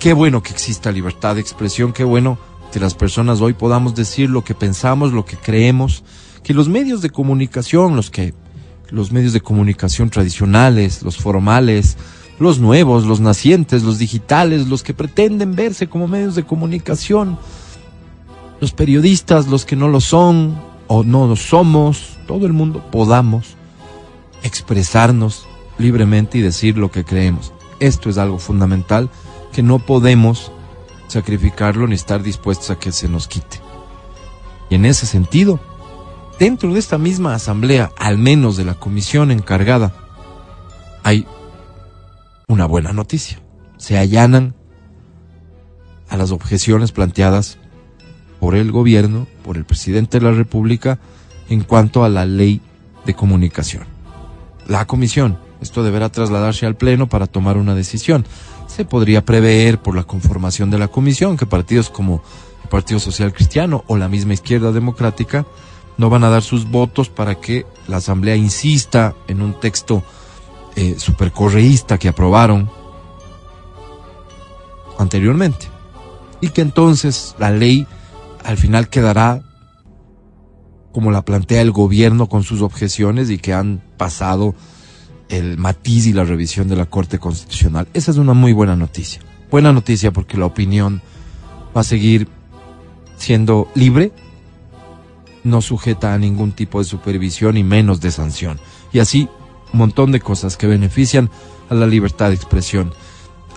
qué 0.00 0.14
bueno 0.14 0.42
que 0.42 0.50
exista 0.50 0.90
libertad 0.90 1.36
de 1.36 1.42
expresión, 1.42 1.92
qué 1.92 2.02
bueno 2.02 2.38
que 2.72 2.80
las 2.80 2.94
personas 2.94 3.40
hoy 3.40 3.52
podamos 3.52 3.94
decir 3.94 4.30
lo 4.30 4.42
que 4.42 4.56
pensamos, 4.56 5.12
lo 5.12 5.24
que 5.24 5.36
creemos, 5.36 6.02
que 6.42 6.54
los 6.54 6.68
medios 6.68 7.02
de 7.02 7.10
comunicación, 7.10 7.94
los 7.94 8.10
que 8.10 8.34
los 8.88 9.12
medios 9.12 9.32
de 9.32 9.40
comunicación 9.40 10.10
tradicionales, 10.10 11.04
los 11.04 11.18
formales, 11.18 11.98
los 12.40 12.58
nuevos, 12.58 13.06
los 13.06 13.20
nacientes, 13.20 13.84
los 13.84 14.00
digitales, 14.00 14.66
los 14.66 14.82
que 14.82 14.92
pretenden 14.92 15.54
verse 15.54 15.86
como 15.86 16.08
medios 16.08 16.34
de 16.34 16.42
comunicación, 16.42 17.38
los 18.60 18.72
periodistas, 18.72 19.46
los 19.46 19.64
que 19.64 19.76
no 19.76 19.86
lo 19.86 20.00
son, 20.00 20.69
o 20.92 21.04
no 21.04 21.36
somos, 21.36 22.18
todo 22.26 22.46
el 22.46 22.52
mundo 22.52 22.84
podamos 22.90 23.54
expresarnos 24.42 25.46
libremente 25.78 26.38
y 26.38 26.40
decir 26.40 26.76
lo 26.76 26.90
que 26.90 27.04
creemos. 27.04 27.52
Esto 27.78 28.10
es 28.10 28.18
algo 28.18 28.40
fundamental 28.40 29.08
que 29.52 29.62
no 29.62 29.78
podemos 29.78 30.50
sacrificarlo 31.06 31.86
ni 31.86 31.94
estar 31.94 32.24
dispuestos 32.24 32.70
a 32.70 32.78
que 32.80 32.90
se 32.90 33.08
nos 33.08 33.28
quite. 33.28 33.60
Y 34.68 34.74
en 34.74 34.84
ese 34.84 35.06
sentido, 35.06 35.60
dentro 36.40 36.72
de 36.72 36.80
esta 36.80 36.98
misma 36.98 37.36
asamblea, 37.36 37.92
al 37.96 38.18
menos 38.18 38.56
de 38.56 38.64
la 38.64 38.74
comisión 38.74 39.30
encargada, 39.30 39.94
hay 41.04 41.24
una 42.48 42.66
buena 42.66 42.92
noticia. 42.92 43.38
Se 43.76 43.96
allanan 43.96 44.56
a 46.08 46.16
las 46.16 46.32
objeciones 46.32 46.90
planteadas 46.90 47.59
por 48.40 48.56
el 48.56 48.72
gobierno, 48.72 49.28
por 49.44 49.56
el 49.56 49.64
presidente 49.64 50.18
de 50.18 50.24
la 50.24 50.32
República, 50.32 50.98
en 51.50 51.62
cuanto 51.62 52.02
a 52.02 52.08
la 52.08 52.24
ley 52.24 52.60
de 53.04 53.14
comunicación. 53.14 53.84
La 54.66 54.86
comisión, 54.86 55.38
esto 55.60 55.82
deberá 55.82 56.08
trasladarse 56.08 56.64
al 56.64 56.76
Pleno 56.76 57.08
para 57.08 57.26
tomar 57.26 57.58
una 57.58 57.74
decisión. 57.74 58.24
Se 58.66 58.84
podría 58.84 59.24
prever 59.24 59.78
por 59.78 59.94
la 59.94 60.04
conformación 60.04 60.70
de 60.70 60.78
la 60.78 60.88
comisión 60.88 61.36
que 61.36 61.46
partidos 61.46 61.90
como 61.90 62.22
el 62.62 62.68
Partido 62.68 62.98
Social 62.98 63.32
Cristiano 63.32 63.84
o 63.88 63.96
la 63.96 64.08
misma 64.08 64.32
izquierda 64.32 64.72
democrática 64.72 65.44
no 65.98 66.08
van 66.08 66.24
a 66.24 66.30
dar 66.30 66.42
sus 66.42 66.70
votos 66.70 67.10
para 67.10 67.34
que 67.34 67.66
la 67.88 67.98
Asamblea 67.98 68.36
insista 68.36 69.14
en 69.28 69.42
un 69.42 69.60
texto 69.60 70.02
eh, 70.76 70.94
supercorreísta 70.98 71.98
que 71.98 72.08
aprobaron 72.08 72.70
anteriormente. 74.98 75.68
Y 76.40 76.50
que 76.50 76.62
entonces 76.62 77.34
la 77.38 77.50
ley 77.50 77.86
al 78.44 78.56
final 78.56 78.88
quedará 78.88 79.42
como 80.92 81.10
la 81.10 81.24
plantea 81.24 81.62
el 81.62 81.70
gobierno 81.70 82.28
con 82.28 82.42
sus 82.42 82.62
objeciones 82.62 83.30
y 83.30 83.38
que 83.38 83.54
han 83.54 83.82
pasado 83.96 84.54
el 85.28 85.56
matiz 85.56 86.06
y 86.06 86.12
la 86.12 86.24
revisión 86.24 86.68
de 86.68 86.76
la 86.76 86.86
Corte 86.86 87.18
Constitucional. 87.18 87.86
Esa 87.94 88.10
es 88.10 88.16
una 88.16 88.34
muy 88.34 88.52
buena 88.52 88.74
noticia. 88.74 89.20
Buena 89.50 89.72
noticia 89.72 90.12
porque 90.12 90.36
la 90.36 90.46
opinión 90.46 91.00
va 91.76 91.82
a 91.82 91.84
seguir 91.84 92.28
siendo 93.16 93.68
libre, 93.74 94.12
no 95.44 95.62
sujeta 95.62 96.14
a 96.14 96.18
ningún 96.18 96.52
tipo 96.52 96.78
de 96.78 96.84
supervisión 96.84 97.56
y 97.56 97.62
menos 97.62 98.00
de 98.00 98.10
sanción. 98.10 98.58
Y 98.92 98.98
así 98.98 99.28
un 99.72 99.78
montón 99.78 100.10
de 100.10 100.20
cosas 100.20 100.56
que 100.56 100.66
benefician 100.66 101.30
a 101.68 101.74
la 101.74 101.86
libertad 101.86 102.28
de 102.28 102.34
expresión. 102.34 102.92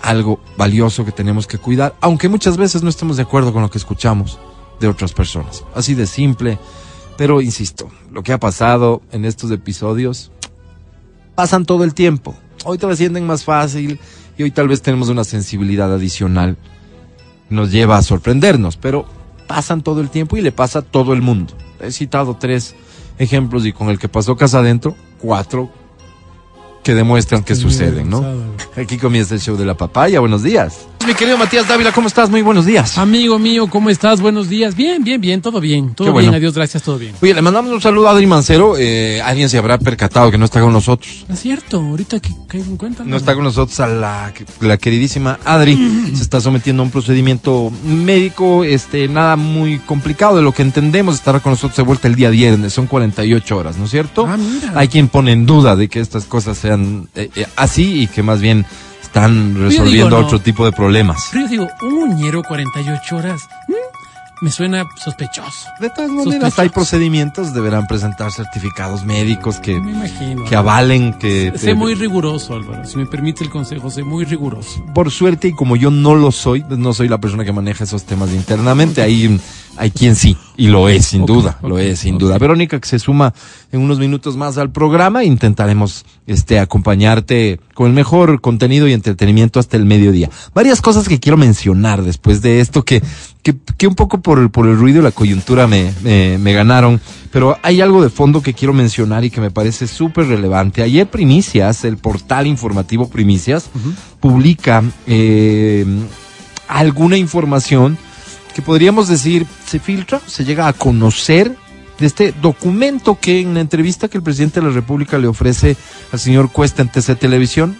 Algo 0.02 0.38
valioso 0.56 1.04
que 1.04 1.12
tenemos 1.12 1.46
que 1.46 1.58
cuidar, 1.58 1.96
aunque 2.00 2.28
muchas 2.28 2.56
veces 2.56 2.82
no 2.82 2.90
estemos 2.90 3.16
de 3.16 3.24
acuerdo 3.24 3.52
con 3.52 3.62
lo 3.62 3.70
que 3.70 3.78
escuchamos 3.78 4.38
de 4.80 4.88
otras 4.88 5.12
personas. 5.12 5.64
Así 5.74 5.94
de 5.94 6.06
simple. 6.06 6.58
Pero 7.16 7.40
insisto, 7.40 7.90
lo 8.10 8.22
que 8.22 8.32
ha 8.32 8.38
pasado 8.38 9.02
en 9.12 9.24
estos 9.24 9.50
episodios 9.50 10.32
pasan 11.34 11.64
todo 11.64 11.84
el 11.84 11.94
tiempo. 11.94 12.34
Hoy 12.64 12.78
sienten 12.96 13.26
más 13.26 13.44
fácil 13.44 14.00
y 14.36 14.42
hoy 14.42 14.50
tal 14.50 14.68
vez 14.68 14.82
tenemos 14.82 15.08
una 15.08 15.24
sensibilidad 15.24 15.92
adicional. 15.92 16.56
Nos 17.50 17.70
lleva 17.70 17.98
a 17.98 18.02
sorprendernos, 18.02 18.76
pero 18.76 19.06
pasan 19.46 19.82
todo 19.82 20.00
el 20.00 20.10
tiempo 20.10 20.36
y 20.36 20.40
le 20.40 20.50
pasa 20.50 20.80
a 20.80 20.82
todo 20.82 21.12
el 21.12 21.22
mundo. 21.22 21.54
He 21.80 21.92
citado 21.92 22.36
tres 22.36 22.74
ejemplos 23.18 23.66
y 23.66 23.72
con 23.72 23.90
el 23.90 23.98
que 23.98 24.08
pasó 24.08 24.36
casa 24.36 24.58
adentro, 24.58 24.96
cuatro 25.20 25.70
que 26.84 26.94
demuestran 26.94 27.42
que 27.42 27.56
suceden, 27.56 28.08
¿no? 28.10 28.24
Aquí 28.76 28.98
comienza 28.98 29.34
el 29.34 29.40
show 29.40 29.56
de 29.56 29.64
la 29.64 29.74
papaya. 29.74 30.20
Buenos 30.20 30.42
días. 30.44 30.86
Mi 31.06 31.12
querido 31.12 31.36
Matías 31.36 31.68
Dávila, 31.68 31.92
¿cómo 31.92 32.08
estás? 32.08 32.30
Muy 32.30 32.40
buenos 32.40 32.64
días. 32.64 32.96
Amigo 32.96 33.38
mío, 33.38 33.66
¿cómo 33.68 33.90
estás? 33.90 34.22
Buenos 34.22 34.48
días. 34.48 34.74
Bien, 34.74 35.04
bien, 35.04 35.20
bien, 35.20 35.42
todo 35.42 35.60
bien. 35.60 35.94
Todo 35.94 36.06
Qué 36.06 36.12
bueno. 36.12 36.30
bien, 36.30 36.40
adiós, 36.40 36.54
gracias, 36.54 36.82
todo 36.82 36.96
bien. 36.96 37.14
Oye, 37.20 37.34
le 37.34 37.42
mandamos 37.42 37.70
un 37.72 37.80
saludo 37.82 38.08
a 38.08 38.12
Adri 38.12 38.26
Mancero. 38.26 38.76
Eh, 38.78 39.20
alguien 39.22 39.50
se 39.50 39.58
habrá 39.58 39.76
percatado 39.76 40.30
que 40.30 40.38
no 40.38 40.46
está 40.46 40.62
con 40.62 40.72
nosotros. 40.72 41.26
Es 41.28 41.40
cierto, 41.40 41.78
ahorita 41.78 42.20
que 42.20 42.30
caigo 42.48 42.64
en 42.64 42.78
cuenta. 42.78 43.04
No 43.04 43.18
está 43.18 43.34
con 43.34 43.44
nosotros 43.44 43.78
a 43.80 43.86
la, 43.86 44.32
la 44.60 44.76
queridísima 44.78 45.38
Adri. 45.44 45.76
Se 46.14 46.22
está 46.22 46.40
sometiendo 46.40 46.82
a 46.82 46.86
un 46.86 46.90
procedimiento 46.90 47.70
médico, 47.84 48.64
este, 48.64 49.06
nada 49.06 49.36
muy 49.36 49.80
complicado 49.80 50.36
de 50.36 50.42
lo 50.42 50.52
que 50.52 50.62
entendemos. 50.62 51.16
Estará 51.16 51.40
con 51.40 51.52
nosotros 51.52 51.76
de 51.76 51.82
vuelta 51.82 52.08
el 52.08 52.14
día 52.14 52.30
viernes. 52.30 52.72
Son 52.72 52.86
48 52.86 53.54
horas, 53.58 53.76
¿no 53.76 53.84
es 53.84 53.90
cierto? 53.90 54.26
Ah, 54.26 54.38
mira. 54.38 54.72
Hay 54.74 54.88
quien 54.88 55.08
pone 55.08 55.32
en 55.32 55.44
duda 55.44 55.76
de 55.76 55.88
que 55.88 56.00
estas 56.00 56.24
cosas 56.24 56.56
sean 56.56 56.73
eh, 57.14 57.30
eh, 57.34 57.46
así 57.56 58.02
y 58.02 58.06
que 58.06 58.22
más 58.22 58.40
bien 58.40 58.64
están 59.02 59.54
digo, 59.54 59.66
resolviendo 59.68 60.20
no. 60.20 60.26
otro 60.26 60.40
tipo 60.40 60.64
de 60.64 60.72
problemas. 60.72 61.28
Pero 61.32 61.44
yo 61.44 61.50
digo, 61.50 61.68
un 61.82 62.12
uñero 62.12 62.42
48 62.42 63.16
horas. 63.16 63.40
¿Mm? 63.68 63.72
Me 64.42 64.50
suena 64.50 64.84
sospechoso. 65.02 65.68
De 65.80 65.88
todas 65.90 66.10
maneras, 66.10 66.34
Sospechoso. 66.34 66.60
hay 66.62 66.68
procedimientos, 66.68 67.54
deberán 67.54 67.86
presentar 67.86 68.30
certificados 68.32 69.04
médicos 69.04 69.58
que, 69.60 69.80
Me 69.80 69.92
imagino. 69.92 70.44
que 70.44 70.56
avalen 70.56 71.14
que... 71.14 71.52
Sé 71.56 71.74
muy 71.74 71.94
riguroso, 71.94 72.54
Álvaro. 72.54 72.84
Si 72.84 72.98
me 72.98 73.06
permite 73.06 73.44
el 73.44 73.48
consejo, 73.48 73.90
sé 73.90 74.02
muy 74.02 74.24
riguroso. 74.24 74.84
por 74.92 75.10
suerte, 75.12 75.48
y 75.48 75.52
como 75.54 75.76
yo 75.76 75.90
no 75.90 76.14
lo 76.16 76.30
soy, 76.32 76.62
pues 76.62 76.78
no 76.78 76.92
soy 76.92 77.08
la 77.08 77.18
persona 77.18 77.44
que 77.44 77.52
maneja 77.52 77.84
esos 77.84 78.02
temas 78.04 78.32
internamente, 78.32 79.00
ahí 79.00 79.38
hay 79.76 79.90
quien 79.90 80.14
sí, 80.14 80.36
y 80.56 80.68
lo 80.68 80.88
es, 80.88 81.06
sin 81.06 81.26
duda, 81.26 81.58
lo 81.62 81.78
es, 81.78 82.00
sin 82.00 82.18
duda. 82.18 82.38
Verónica, 82.38 82.78
que 82.80 82.88
se 82.88 82.98
suma 82.98 83.34
en 83.72 83.80
unos 83.80 83.98
minutos 83.98 84.36
más 84.36 84.56
al 84.56 84.70
programa, 84.70 85.24
intentaremos 85.24 86.04
este, 86.26 86.58
acompañarte 86.60 87.60
con 87.74 87.88
el 87.88 87.92
mejor 87.92 88.40
contenido 88.40 88.86
y 88.86 88.92
entretenimiento 88.92 89.58
hasta 89.58 89.76
el 89.76 89.84
mediodía. 89.84 90.30
Varias 90.54 90.80
cosas 90.80 91.08
que 91.08 91.18
quiero 91.18 91.36
mencionar 91.36 92.02
después 92.02 92.40
de 92.40 92.60
esto, 92.60 92.84
que, 92.84 93.02
que, 93.42 93.56
que 93.76 93.86
un 93.86 93.94
poco 93.94 94.20
por 94.20 94.38
el, 94.38 94.50
por 94.50 94.66
el 94.68 94.76
ruido 94.76 95.00
y 95.00 95.02
la 95.02 95.10
coyuntura 95.10 95.66
me, 95.66 95.92
me, 96.02 96.38
me 96.38 96.52
ganaron, 96.52 97.00
pero 97.32 97.58
hay 97.62 97.80
algo 97.80 98.02
de 98.02 98.10
fondo 98.10 98.42
que 98.42 98.54
quiero 98.54 98.72
mencionar 98.72 99.24
y 99.24 99.30
que 99.30 99.40
me 99.40 99.50
parece 99.50 99.88
súper 99.88 100.28
relevante. 100.28 100.82
Ayer 100.82 101.08
Primicias, 101.08 101.84
el 101.84 101.96
portal 101.96 102.46
informativo 102.46 103.08
Primicias, 103.08 103.70
publica 104.20 104.82
eh, 105.06 105.84
alguna 106.68 107.16
información 107.16 107.98
que 108.54 108.62
podríamos 108.62 109.08
decir 109.08 109.46
se 109.66 109.78
filtra, 109.78 110.20
se 110.26 110.44
llega 110.44 110.68
a 110.68 110.72
conocer 110.72 111.56
de 111.98 112.06
este 112.06 112.32
documento 112.32 113.18
que 113.20 113.40
en 113.40 113.54
la 113.54 113.60
entrevista 113.60 114.08
que 114.08 114.18
el 114.18 114.22
presidente 114.22 114.60
de 114.60 114.66
la 114.66 114.72
República 114.72 115.18
le 115.18 115.26
ofrece 115.26 115.76
al 116.12 116.18
señor 116.18 116.50
Cuesta 116.50 116.82
en 116.82 116.88
TC 116.88 117.16
Televisión, 117.18 117.76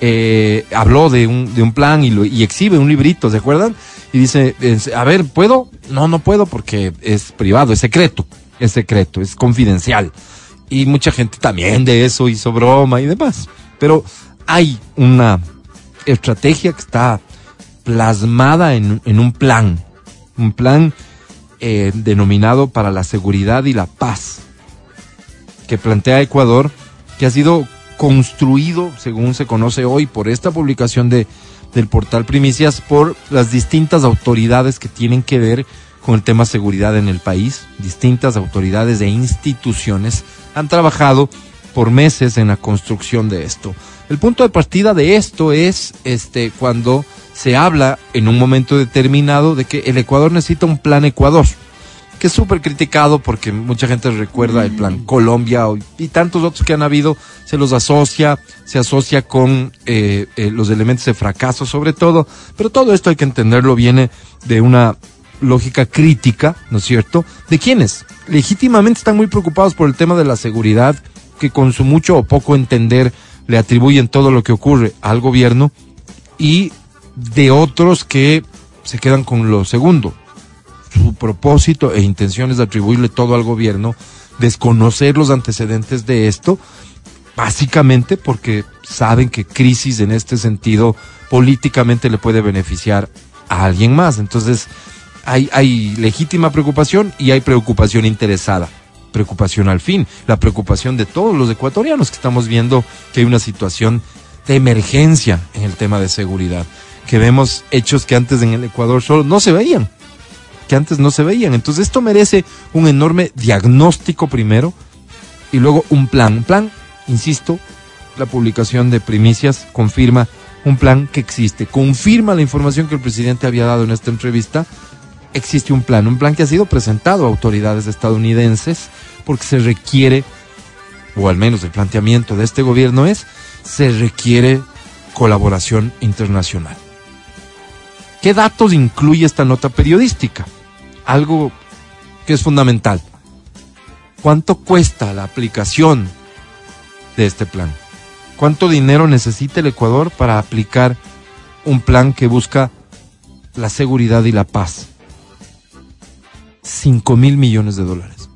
eh, 0.00 0.66
habló 0.74 1.08
de 1.08 1.26
un, 1.26 1.54
de 1.54 1.62
un 1.62 1.72
plan 1.72 2.04
y, 2.04 2.42
exhibe 2.42 2.78
un 2.78 2.88
librito, 2.88 3.30
¿se 3.30 3.38
acuerdan? 3.38 3.74
Y 4.12 4.18
dice, 4.18 4.54
a 4.94 5.04
ver, 5.04 5.24
¿puedo? 5.24 5.70
No, 5.90 6.08
no 6.08 6.18
puedo 6.18 6.46
porque 6.46 6.92
es 7.00 7.32
privado, 7.32 7.72
es 7.72 7.80
secreto, 7.80 8.26
es 8.60 8.72
secreto, 8.72 9.20
es 9.20 9.34
confidencial. 9.34 10.12
Y 10.68 10.86
mucha 10.86 11.10
gente 11.12 11.38
también 11.38 11.84
de 11.84 12.04
eso 12.04 12.28
hizo 12.28 12.52
broma 12.52 13.00
y 13.00 13.06
demás. 13.06 13.48
Pero 13.78 14.04
hay 14.46 14.78
una 14.96 15.40
estrategia 16.06 16.72
que 16.72 16.80
está 16.80 17.20
plasmada 17.84 18.74
en, 18.74 19.00
en 19.04 19.20
un 19.20 19.32
plan, 19.32 19.78
un 20.36 20.52
plan 20.52 20.92
eh, 21.60 21.92
denominado 21.94 22.68
para 22.68 22.90
la 22.90 23.04
seguridad 23.04 23.64
y 23.64 23.72
la 23.72 23.86
paz, 23.86 24.40
que 25.68 25.78
plantea 25.78 26.20
Ecuador, 26.20 26.70
que 27.18 27.26
ha 27.26 27.30
sido 27.30 27.66
construido, 27.96 28.90
según 28.98 29.34
se 29.34 29.46
conoce 29.46 29.84
hoy, 29.84 30.06
por 30.06 30.28
esta 30.28 30.50
publicación 30.50 31.08
de, 31.08 31.26
del 31.72 31.86
portal 31.86 32.24
Primicias, 32.24 32.80
por 32.80 33.16
las 33.30 33.50
distintas 33.50 34.04
autoridades 34.04 34.78
que 34.78 34.88
tienen 34.88 35.22
que 35.22 35.38
ver 35.38 35.64
con 36.04 36.16
el 36.16 36.22
tema 36.22 36.44
seguridad 36.44 36.96
en 36.98 37.08
el 37.08 37.18
país. 37.18 37.62
Distintas 37.78 38.36
autoridades 38.36 39.00
e 39.00 39.08
instituciones 39.08 40.24
han 40.54 40.68
trabajado 40.68 41.30
por 41.72 41.90
meses 41.90 42.36
en 42.36 42.48
la 42.48 42.56
construcción 42.56 43.28
de 43.28 43.44
esto. 43.44 43.74
El 44.08 44.18
punto 44.18 44.42
de 44.42 44.50
partida 44.50 44.92
de 44.92 45.16
esto 45.16 45.52
es 45.52 45.94
este 46.04 46.52
cuando 46.58 47.04
se 47.34 47.56
habla 47.56 47.98
en 48.14 48.28
un 48.28 48.38
momento 48.38 48.78
determinado 48.78 49.54
de 49.54 49.64
que 49.64 49.80
el 49.86 49.98
Ecuador 49.98 50.32
necesita 50.32 50.66
un 50.66 50.78
plan 50.78 51.04
Ecuador, 51.04 51.44
que 52.18 52.28
es 52.28 52.32
súper 52.32 52.60
criticado 52.62 53.18
porque 53.18 53.52
mucha 53.52 53.86
gente 53.88 54.10
recuerda 54.10 54.64
el 54.64 54.70
plan 54.72 55.04
Colombia 55.04 55.68
o- 55.68 55.76
y 55.98 56.08
tantos 56.08 56.42
otros 56.44 56.64
que 56.64 56.72
han 56.72 56.82
habido, 56.82 57.16
se 57.44 57.58
los 57.58 57.72
asocia, 57.72 58.38
se 58.64 58.78
asocia 58.78 59.22
con 59.22 59.72
eh, 59.84 60.26
eh, 60.36 60.50
los 60.50 60.70
elementos 60.70 61.04
de 61.04 61.14
fracaso 61.14 61.66
sobre 61.66 61.92
todo, 61.92 62.26
pero 62.56 62.70
todo 62.70 62.94
esto 62.94 63.10
hay 63.10 63.16
que 63.16 63.24
entenderlo, 63.24 63.74
viene 63.74 64.10
de 64.46 64.60
una 64.60 64.96
lógica 65.40 65.84
crítica, 65.86 66.56
¿no 66.70 66.78
es 66.78 66.84
cierto? 66.84 67.24
¿De 67.50 67.58
quiénes? 67.58 68.06
Legítimamente 68.28 68.98
están 68.98 69.16
muy 69.16 69.26
preocupados 69.26 69.74
por 69.74 69.88
el 69.88 69.96
tema 69.96 70.14
de 70.14 70.24
la 70.24 70.36
seguridad, 70.36 70.96
que 71.40 71.50
con 71.50 71.72
su 71.72 71.84
mucho 71.84 72.16
o 72.16 72.22
poco 72.22 72.54
entender 72.54 73.12
le 73.48 73.58
atribuyen 73.58 74.08
todo 74.08 74.30
lo 74.30 74.42
que 74.44 74.52
ocurre 74.52 74.92
al 75.02 75.20
gobierno, 75.20 75.72
y 76.38 76.72
de 77.16 77.50
otros 77.50 78.04
que 78.04 78.42
se 78.82 78.98
quedan 78.98 79.24
con 79.24 79.50
lo 79.50 79.64
segundo. 79.64 80.14
Su 80.92 81.14
propósito 81.14 81.92
e 81.92 82.00
intención 82.00 82.50
es 82.50 82.60
atribuirle 82.60 83.08
todo 83.08 83.34
al 83.34 83.42
gobierno, 83.42 83.94
desconocer 84.38 85.16
los 85.16 85.30
antecedentes 85.30 86.06
de 86.06 86.28
esto, 86.28 86.58
básicamente 87.36 88.16
porque 88.16 88.64
saben 88.82 89.28
que 89.28 89.44
crisis 89.44 90.00
en 90.00 90.12
este 90.12 90.36
sentido 90.36 90.94
políticamente 91.30 92.10
le 92.10 92.18
puede 92.18 92.40
beneficiar 92.40 93.08
a 93.48 93.64
alguien 93.64 93.94
más. 93.94 94.18
Entonces, 94.18 94.68
hay, 95.24 95.48
hay 95.52 95.96
legítima 95.96 96.50
preocupación 96.50 97.12
y 97.18 97.30
hay 97.30 97.40
preocupación 97.40 98.04
interesada. 98.04 98.68
Preocupación 99.12 99.68
al 99.68 99.80
fin, 99.80 100.06
la 100.26 100.38
preocupación 100.38 100.96
de 100.96 101.06
todos 101.06 101.36
los 101.36 101.50
ecuatorianos 101.50 102.10
que 102.10 102.16
estamos 102.16 102.48
viendo 102.48 102.84
que 103.12 103.20
hay 103.20 103.26
una 103.26 103.38
situación 103.38 104.02
de 104.46 104.56
emergencia 104.56 105.40
en 105.54 105.62
el 105.62 105.74
tema 105.74 106.00
de 106.00 106.08
seguridad, 106.08 106.66
que 107.06 107.18
vemos 107.18 107.64
hechos 107.70 108.06
que 108.06 108.16
antes 108.16 108.42
en 108.42 108.54
el 108.54 108.64
Ecuador 108.64 109.02
solo 109.02 109.24
no 109.24 109.40
se 109.40 109.52
veían, 109.52 109.88
que 110.68 110.76
antes 110.76 110.98
no 110.98 111.10
se 111.10 111.22
veían. 111.22 111.54
Entonces 111.54 111.86
esto 111.86 112.00
merece 112.00 112.44
un 112.72 112.88
enorme 112.88 113.32
diagnóstico 113.34 114.28
primero 114.28 114.72
y 115.52 115.58
luego 115.58 115.84
un 115.90 116.08
plan. 116.08 116.38
Un 116.38 116.44
plan, 116.44 116.70
insisto, 117.06 117.58
la 118.18 118.26
publicación 118.26 118.90
de 118.90 119.00
primicias 119.00 119.66
confirma 119.72 120.28
un 120.64 120.76
plan 120.76 121.08
que 121.10 121.20
existe, 121.20 121.66
confirma 121.66 122.34
la 122.34 122.42
información 122.42 122.88
que 122.88 122.94
el 122.94 123.00
presidente 123.00 123.46
había 123.46 123.66
dado 123.66 123.84
en 123.84 123.90
esta 123.90 124.10
entrevista. 124.10 124.66
Existe 125.34 125.72
un 125.72 125.82
plan, 125.82 126.06
un 126.06 126.18
plan 126.18 126.34
que 126.34 126.44
ha 126.44 126.46
sido 126.46 126.64
presentado 126.64 127.24
a 127.24 127.28
autoridades 127.28 127.86
estadounidenses 127.86 128.88
porque 129.24 129.44
se 129.44 129.58
requiere, 129.58 130.24
o 131.16 131.28
al 131.28 131.36
menos 131.36 131.62
el 131.64 131.70
planteamiento 131.70 132.36
de 132.36 132.44
este 132.44 132.62
gobierno 132.62 133.06
es, 133.06 133.26
se 133.62 133.90
requiere 133.90 134.60
colaboración 135.12 135.92
internacional. 136.00 136.76
¿Qué 138.24 138.32
datos 138.32 138.72
incluye 138.72 139.26
esta 139.26 139.44
nota 139.44 139.68
periodística? 139.68 140.46
Algo 141.04 141.52
que 142.26 142.32
es 142.32 142.42
fundamental. 142.42 143.02
¿Cuánto 144.22 144.54
cuesta 144.54 145.12
la 145.12 145.24
aplicación 145.24 146.08
de 147.18 147.26
este 147.26 147.44
plan? 147.44 147.70
¿Cuánto 148.38 148.70
dinero 148.70 149.06
necesita 149.08 149.60
el 149.60 149.66
Ecuador 149.66 150.10
para 150.10 150.38
aplicar 150.38 150.96
un 151.66 151.82
plan 151.82 152.14
que 152.14 152.26
busca 152.26 152.70
la 153.56 153.68
seguridad 153.68 154.24
y 154.24 154.32
la 154.32 154.44
paz? 154.44 154.86
5 156.62 157.18
mil 157.18 157.36
millones 157.36 157.76
de 157.76 157.84
dólares. 157.84 158.30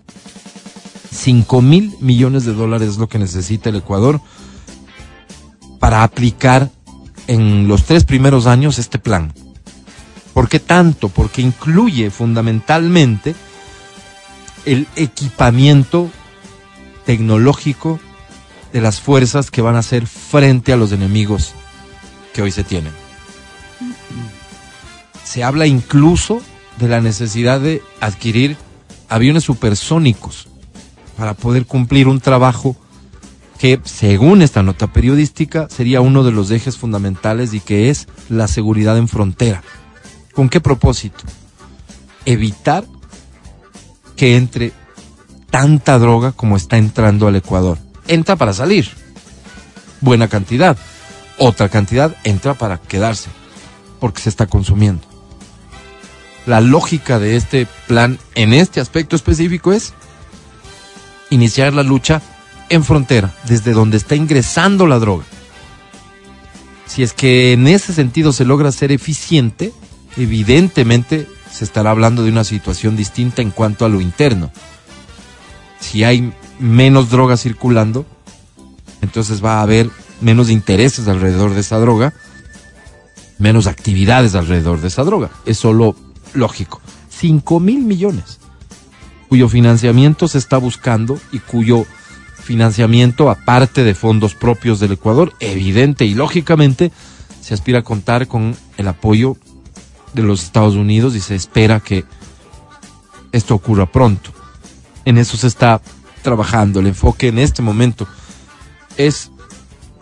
5 1.12 1.62
mil 1.62 1.96
millones 2.00 2.44
de 2.44 2.52
dólares 2.52 2.90
es 2.90 2.98
lo 2.98 3.08
que 3.08 3.18
necesita 3.18 3.70
el 3.70 3.76
Ecuador 3.76 4.20
para 5.80 6.02
aplicar 6.02 6.68
en 7.26 7.68
los 7.68 7.84
tres 7.84 8.04
primeros 8.04 8.46
años 8.46 8.78
este 8.78 8.98
plan. 8.98 9.32
¿Por 10.38 10.48
qué 10.48 10.60
tanto? 10.60 11.08
Porque 11.08 11.42
incluye 11.42 12.12
fundamentalmente 12.12 13.34
el 14.66 14.86
equipamiento 14.94 16.08
tecnológico 17.04 17.98
de 18.72 18.80
las 18.80 19.00
fuerzas 19.00 19.50
que 19.50 19.62
van 19.62 19.74
a 19.74 19.80
hacer 19.80 20.06
frente 20.06 20.72
a 20.72 20.76
los 20.76 20.92
enemigos 20.92 21.54
que 22.32 22.42
hoy 22.42 22.52
se 22.52 22.62
tienen. 22.62 22.92
Se 25.24 25.42
habla 25.42 25.66
incluso 25.66 26.40
de 26.78 26.86
la 26.86 27.00
necesidad 27.00 27.58
de 27.58 27.82
adquirir 27.98 28.56
aviones 29.08 29.42
supersónicos 29.42 30.46
para 31.16 31.34
poder 31.34 31.66
cumplir 31.66 32.06
un 32.06 32.20
trabajo 32.20 32.76
que, 33.58 33.80
según 33.82 34.42
esta 34.42 34.62
nota 34.62 34.92
periodística, 34.92 35.68
sería 35.68 36.00
uno 36.00 36.22
de 36.22 36.30
los 36.30 36.52
ejes 36.52 36.76
fundamentales 36.76 37.54
y 37.54 37.58
que 37.58 37.90
es 37.90 38.06
la 38.28 38.46
seguridad 38.46 38.96
en 38.98 39.08
frontera. 39.08 39.64
¿Con 40.38 40.48
qué 40.48 40.60
propósito? 40.60 41.24
Evitar 42.24 42.84
que 44.14 44.36
entre 44.36 44.72
tanta 45.50 45.98
droga 45.98 46.30
como 46.30 46.56
está 46.56 46.76
entrando 46.76 47.26
al 47.26 47.34
Ecuador. 47.34 47.76
Entra 48.06 48.36
para 48.36 48.52
salir. 48.52 48.88
Buena 50.00 50.28
cantidad. 50.28 50.78
Otra 51.38 51.68
cantidad 51.68 52.14
entra 52.22 52.54
para 52.54 52.78
quedarse. 52.78 53.30
porque 53.98 54.22
se 54.22 54.28
está 54.28 54.46
consumiendo. 54.46 55.02
La 56.46 56.60
lógica 56.60 57.18
de 57.18 57.34
este 57.34 57.66
plan 57.88 58.20
en 58.36 58.52
este 58.52 58.80
aspecto 58.80 59.16
específico 59.16 59.72
es 59.72 59.92
iniciar 61.30 61.74
la 61.74 61.82
lucha 61.82 62.22
en 62.68 62.84
frontera, 62.84 63.34
desde 63.48 63.72
donde 63.72 63.96
está 63.96 64.14
ingresando 64.14 64.86
la 64.86 65.00
droga. 65.00 65.24
Si 66.86 67.02
es 67.02 67.12
que 67.12 67.54
en 67.54 67.66
ese 67.66 67.92
sentido 67.92 68.32
se 68.32 68.44
logra 68.44 68.70
ser 68.70 68.92
eficiente, 68.92 69.72
evidentemente 70.18 71.26
se 71.50 71.64
estará 71.64 71.90
hablando 71.90 72.22
de 72.24 72.30
una 72.30 72.44
situación 72.44 72.96
distinta 72.96 73.40
en 73.40 73.50
cuanto 73.50 73.84
a 73.84 73.88
lo 73.88 74.00
interno. 74.00 74.50
Si 75.80 76.04
hay 76.04 76.32
menos 76.58 77.08
droga 77.08 77.36
circulando, 77.36 78.04
entonces 79.00 79.42
va 79.42 79.58
a 79.58 79.62
haber 79.62 79.88
menos 80.20 80.50
intereses 80.50 81.08
alrededor 81.08 81.54
de 81.54 81.60
esa 81.60 81.78
droga, 81.78 82.12
menos 83.38 83.66
actividades 83.66 84.34
alrededor 84.34 84.80
de 84.80 84.88
esa 84.88 85.04
droga. 85.04 85.30
Es 85.46 85.58
solo 85.58 85.94
lógico. 86.34 86.80
5 87.10 87.60
mil 87.60 87.80
millones, 87.80 88.38
cuyo 89.28 89.48
financiamiento 89.48 90.28
se 90.28 90.38
está 90.38 90.58
buscando 90.58 91.18
y 91.32 91.38
cuyo 91.38 91.86
financiamiento, 92.42 93.30
aparte 93.30 93.84
de 93.84 93.94
fondos 93.94 94.34
propios 94.34 94.80
del 94.80 94.92
Ecuador, 94.92 95.32
evidente 95.40 96.04
y 96.04 96.14
lógicamente, 96.14 96.92
se 97.40 97.54
aspira 97.54 97.80
a 97.80 97.82
contar 97.82 98.26
con 98.26 98.56
el 98.76 98.88
apoyo 98.88 99.36
de 100.12 100.22
los 100.22 100.42
Estados 100.42 100.74
Unidos 100.74 101.14
y 101.14 101.20
se 101.20 101.34
espera 101.34 101.80
que 101.80 102.04
esto 103.32 103.54
ocurra 103.54 103.86
pronto. 103.86 104.32
En 105.04 105.18
eso 105.18 105.36
se 105.36 105.46
está 105.46 105.80
trabajando. 106.22 106.80
El 106.80 106.88
enfoque 106.88 107.28
en 107.28 107.38
este 107.38 107.62
momento 107.62 108.06
es 108.96 109.30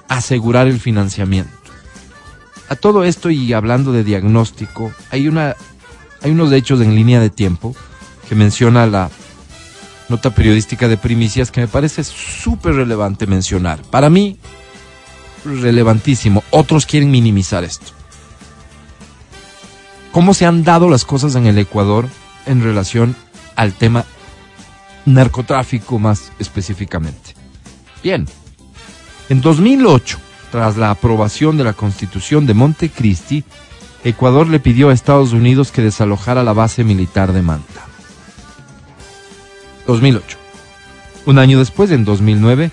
asegurar 0.08 0.66
el 0.66 0.80
financiamiento. 0.80 1.52
A 2.68 2.74
todo 2.74 3.04
esto 3.04 3.30
y 3.30 3.52
hablando 3.52 3.92
de 3.92 4.04
diagnóstico, 4.04 4.92
hay 5.10 5.28
una 5.28 5.54
hay 6.22 6.30
unos 6.32 6.50
hechos 6.52 6.80
en 6.80 6.94
línea 6.94 7.20
de 7.20 7.30
tiempo 7.30 7.76
que 8.28 8.34
menciona 8.34 8.86
la 8.86 9.10
nota 10.08 10.30
periodística 10.30 10.88
de 10.88 10.96
primicias 10.96 11.50
que 11.50 11.60
me 11.60 11.68
parece 11.68 12.02
súper 12.04 12.74
relevante 12.74 13.26
mencionar. 13.26 13.82
Para 13.82 14.10
mí, 14.10 14.38
relevantísimo. 15.44 16.42
Otros 16.50 16.86
quieren 16.86 17.10
minimizar 17.10 17.64
esto. 17.64 17.95
¿Cómo 20.16 20.32
se 20.32 20.46
han 20.46 20.64
dado 20.64 20.88
las 20.88 21.04
cosas 21.04 21.34
en 21.34 21.46
el 21.46 21.58
Ecuador 21.58 22.08
en 22.46 22.64
relación 22.64 23.14
al 23.54 23.74
tema 23.74 24.06
narcotráfico 25.04 25.98
más 25.98 26.32
específicamente? 26.38 27.34
Bien, 28.02 28.24
en 29.28 29.42
2008, 29.42 30.16
tras 30.50 30.78
la 30.78 30.90
aprobación 30.90 31.58
de 31.58 31.64
la 31.64 31.74
Constitución 31.74 32.46
de 32.46 32.54
Montecristi, 32.54 33.44
Ecuador 34.04 34.48
le 34.48 34.58
pidió 34.58 34.88
a 34.88 34.94
Estados 34.94 35.34
Unidos 35.34 35.70
que 35.70 35.82
desalojara 35.82 36.42
la 36.42 36.54
base 36.54 36.82
militar 36.82 37.34
de 37.34 37.42
Manta. 37.42 37.84
2008. 39.86 40.38
Un 41.26 41.38
año 41.38 41.58
después, 41.58 41.90
en 41.90 42.06
2009, 42.06 42.70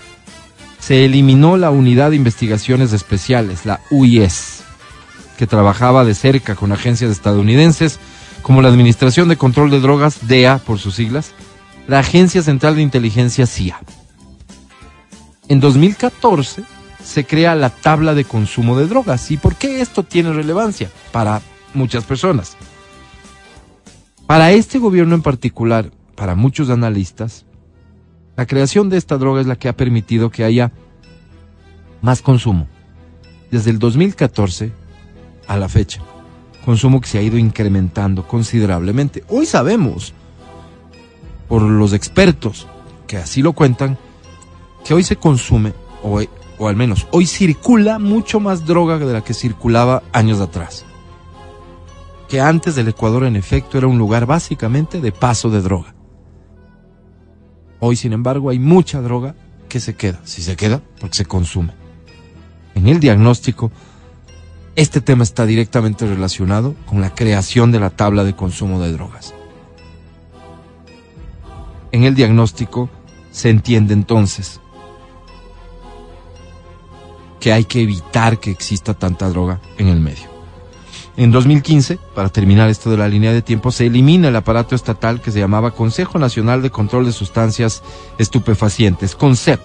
se 0.78 1.04
eliminó 1.04 1.58
la 1.58 1.70
Unidad 1.70 2.08
de 2.08 2.16
Investigaciones 2.16 2.94
Especiales, 2.94 3.66
la 3.66 3.80
UIS, 3.90 4.63
que 5.36 5.46
trabajaba 5.46 6.04
de 6.04 6.14
cerca 6.14 6.54
con 6.54 6.72
agencias 6.72 7.10
estadounidenses 7.10 7.98
como 8.42 8.62
la 8.62 8.68
Administración 8.68 9.28
de 9.28 9.36
Control 9.36 9.70
de 9.70 9.80
Drogas, 9.80 10.28
DEA 10.28 10.58
por 10.58 10.78
sus 10.78 10.94
siglas, 10.94 11.32
la 11.88 12.00
Agencia 12.00 12.42
Central 12.42 12.76
de 12.76 12.82
Inteligencia 12.82 13.46
CIA. 13.46 13.80
En 15.48 15.60
2014 15.60 16.62
se 17.02 17.24
crea 17.26 17.54
la 17.54 17.70
tabla 17.70 18.14
de 18.14 18.24
consumo 18.24 18.78
de 18.78 18.86
drogas. 18.86 19.30
¿Y 19.30 19.36
por 19.36 19.56
qué 19.56 19.80
esto 19.80 20.02
tiene 20.02 20.32
relevancia 20.32 20.90
para 21.12 21.42
muchas 21.74 22.04
personas? 22.04 22.56
Para 24.26 24.52
este 24.52 24.78
gobierno 24.78 25.14
en 25.14 25.22
particular, 25.22 25.90
para 26.14 26.34
muchos 26.34 26.70
analistas, 26.70 27.44
la 28.36 28.46
creación 28.46 28.88
de 28.88 28.96
esta 28.96 29.18
droga 29.18 29.42
es 29.42 29.46
la 29.46 29.56
que 29.56 29.68
ha 29.68 29.76
permitido 29.76 30.30
que 30.30 30.44
haya 30.44 30.72
más 32.00 32.22
consumo. 32.22 32.66
Desde 33.50 33.70
el 33.70 33.78
2014 33.78 34.72
a 35.46 35.56
la 35.56 35.68
fecha, 35.68 36.00
consumo 36.64 37.00
que 37.00 37.08
se 37.08 37.18
ha 37.18 37.22
ido 37.22 37.38
incrementando 37.38 38.26
considerablemente. 38.26 39.24
Hoy 39.28 39.46
sabemos, 39.46 40.12
por 41.48 41.62
los 41.62 41.92
expertos 41.92 42.66
que 43.06 43.16
así 43.18 43.42
lo 43.42 43.52
cuentan, 43.52 43.98
que 44.84 44.94
hoy 44.94 45.02
se 45.02 45.16
consume, 45.16 45.72
o, 46.02 46.20
al 46.66 46.76
menos 46.76 47.06
hoy 47.10 47.26
circula 47.26 47.98
mucho 47.98 48.40
más 48.40 48.66
droga 48.66 48.98
de 48.98 49.12
la 49.12 49.22
que 49.22 49.34
circulaba 49.34 50.02
años 50.12 50.40
atrás. 50.40 50.84
Que 52.28 52.40
antes 52.40 52.74
del 52.74 52.88
Ecuador 52.88 53.24
en 53.24 53.36
efecto 53.36 53.78
era 53.78 53.86
un 53.86 53.98
lugar 53.98 54.26
básicamente 54.26 55.00
de 55.00 55.12
paso 55.12 55.50
de 55.50 55.60
droga. 55.60 55.94
Hoy, 57.80 57.96
sin 57.96 58.12
embargo, 58.12 58.50
hay 58.50 58.58
mucha 58.58 59.02
droga 59.02 59.34
que 59.68 59.78
se 59.78 59.94
queda. 59.94 60.20
Si 60.24 60.42
se 60.42 60.56
queda, 60.56 60.80
porque 61.00 61.16
se 61.16 61.26
consume. 61.26 61.72
En 62.74 62.88
el 62.88 62.98
diagnóstico, 62.98 63.70
este 64.76 65.00
tema 65.00 65.22
está 65.22 65.46
directamente 65.46 66.06
relacionado 66.06 66.74
con 66.86 67.00
la 67.00 67.14
creación 67.14 67.70
de 67.70 67.80
la 67.80 67.90
tabla 67.90 68.24
de 68.24 68.34
consumo 68.34 68.80
de 68.80 68.92
drogas. 68.92 69.34
En 71.92 72.04
el 72.04 72.14
diagnóstico 72.14 72.90
se 73.30 73.50
entiende 73.50 73.94
entonces 73.94 74.60
que 77.38 77.52
hay 77.52 77.64
que 77.64 77.82
evitar 77.82 78.40
que 78.40 78.50
exista 78.50 78.94
tanta 78.94 79.28
droga 79.28 79.60
en 79.78 79.88
el 79.88 80.00
medio. 80.00 80.34
En 81.16 81.30
2015, 81.30 82.00
para 82.14 82.28
terminar 82.28 82.68
esto 82.68 82.90
de 82.90 82.96
la 82.96 83.06
línea 83.06 83.32
de 83.32 83.42
tiempo, 83.42 83.70
se 83.70 83.86
elimina 83.86 84.28
el 84.28 84.36
aparato 84.36 84.74
estatal 84.74 85.20
que 85.20 85.30
se 85.30 85.38
llamaba 85.38 85.70
Consejo 85.70 86.18
Nacional 86.18 86.62
de 86.62 86.70
Control 86.70 87.06
de 87.06 87.12
Sustancias 87.12 87.84
Estupefacientes, 88.18 89.14
CONCEP. 89.14 89.60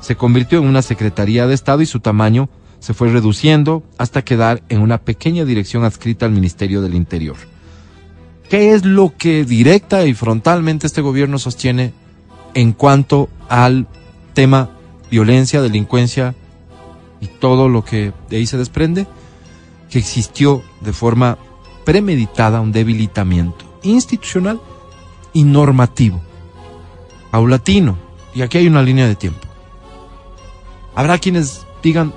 Se 0.00 0.16
convirtió 0.16 0.60
en 0.60 0.66
una 0.66 0.80
Secretaría 0.80 1.46
de 1.46 1.54
Estado 1.54 1.82
y 1.82 1.86
su 1.86 2.00
tamaño 2.00 2.48
se 2.80 2.94
fue 2.94 3.10
reduciendo 3.10 3.82
hasta 3.98 4.22
quedar 4.22 4.62
en 4.68 4.80
una 4.80 4.98
pequeña 4.98 5.44
dirección 5.44 5.84
adscrita 5.84 6.26
al 6.26 6.32
Ministerio 6.32 6.80
del 6.80 6.94
Interior. 6.94 7.36
¿Qué 8.48 8.72
es 8.72 8.84
lo 8.84 9.14
que 9.16 9.44
directa 9.44 10.06
y 10.06 10.14
frontalmente 10.14 10.86
este 10.86 11.02
gobierno 11.02 11.38
sostiene 11.38 11.92
en 12.54 12.72
cuanto 12.72 13.28
al 13.48 13.86
tema 14.32 14.70
violencia, 15.10 15.60
delincuencia 15.60 16.34
y 17.20 17.26
todo 17.26 17.68
lo 17.68 17.84
que 17.84 18.12
de 18.30 18.36
ahí 18.36 18.46
se 18.46 18.56
desprende? 18.56 19.06
que 19.90 19.98
existió 19.98 20.62
de 20.80 20.92
forma 20.92 21.38
premeditada 21.84 22.60
un 22.60 22.72
debilitamiento 22.72 23.64
institucional 23.82 24.60
y 25.32 25.44
normativo, 25.44 26.20
paulatino, 27.30 27.96
y 28.34 28.42
aquí 28.42 28.58
hay 28.58 28.66
una 28.66 28.82
línea 28.82 29.06
de 29.06 29.14
tiempo. 29.14 29.46
Habrá 30.94 31.18
quienes 31.18 31.66
digan, 31.82 32.12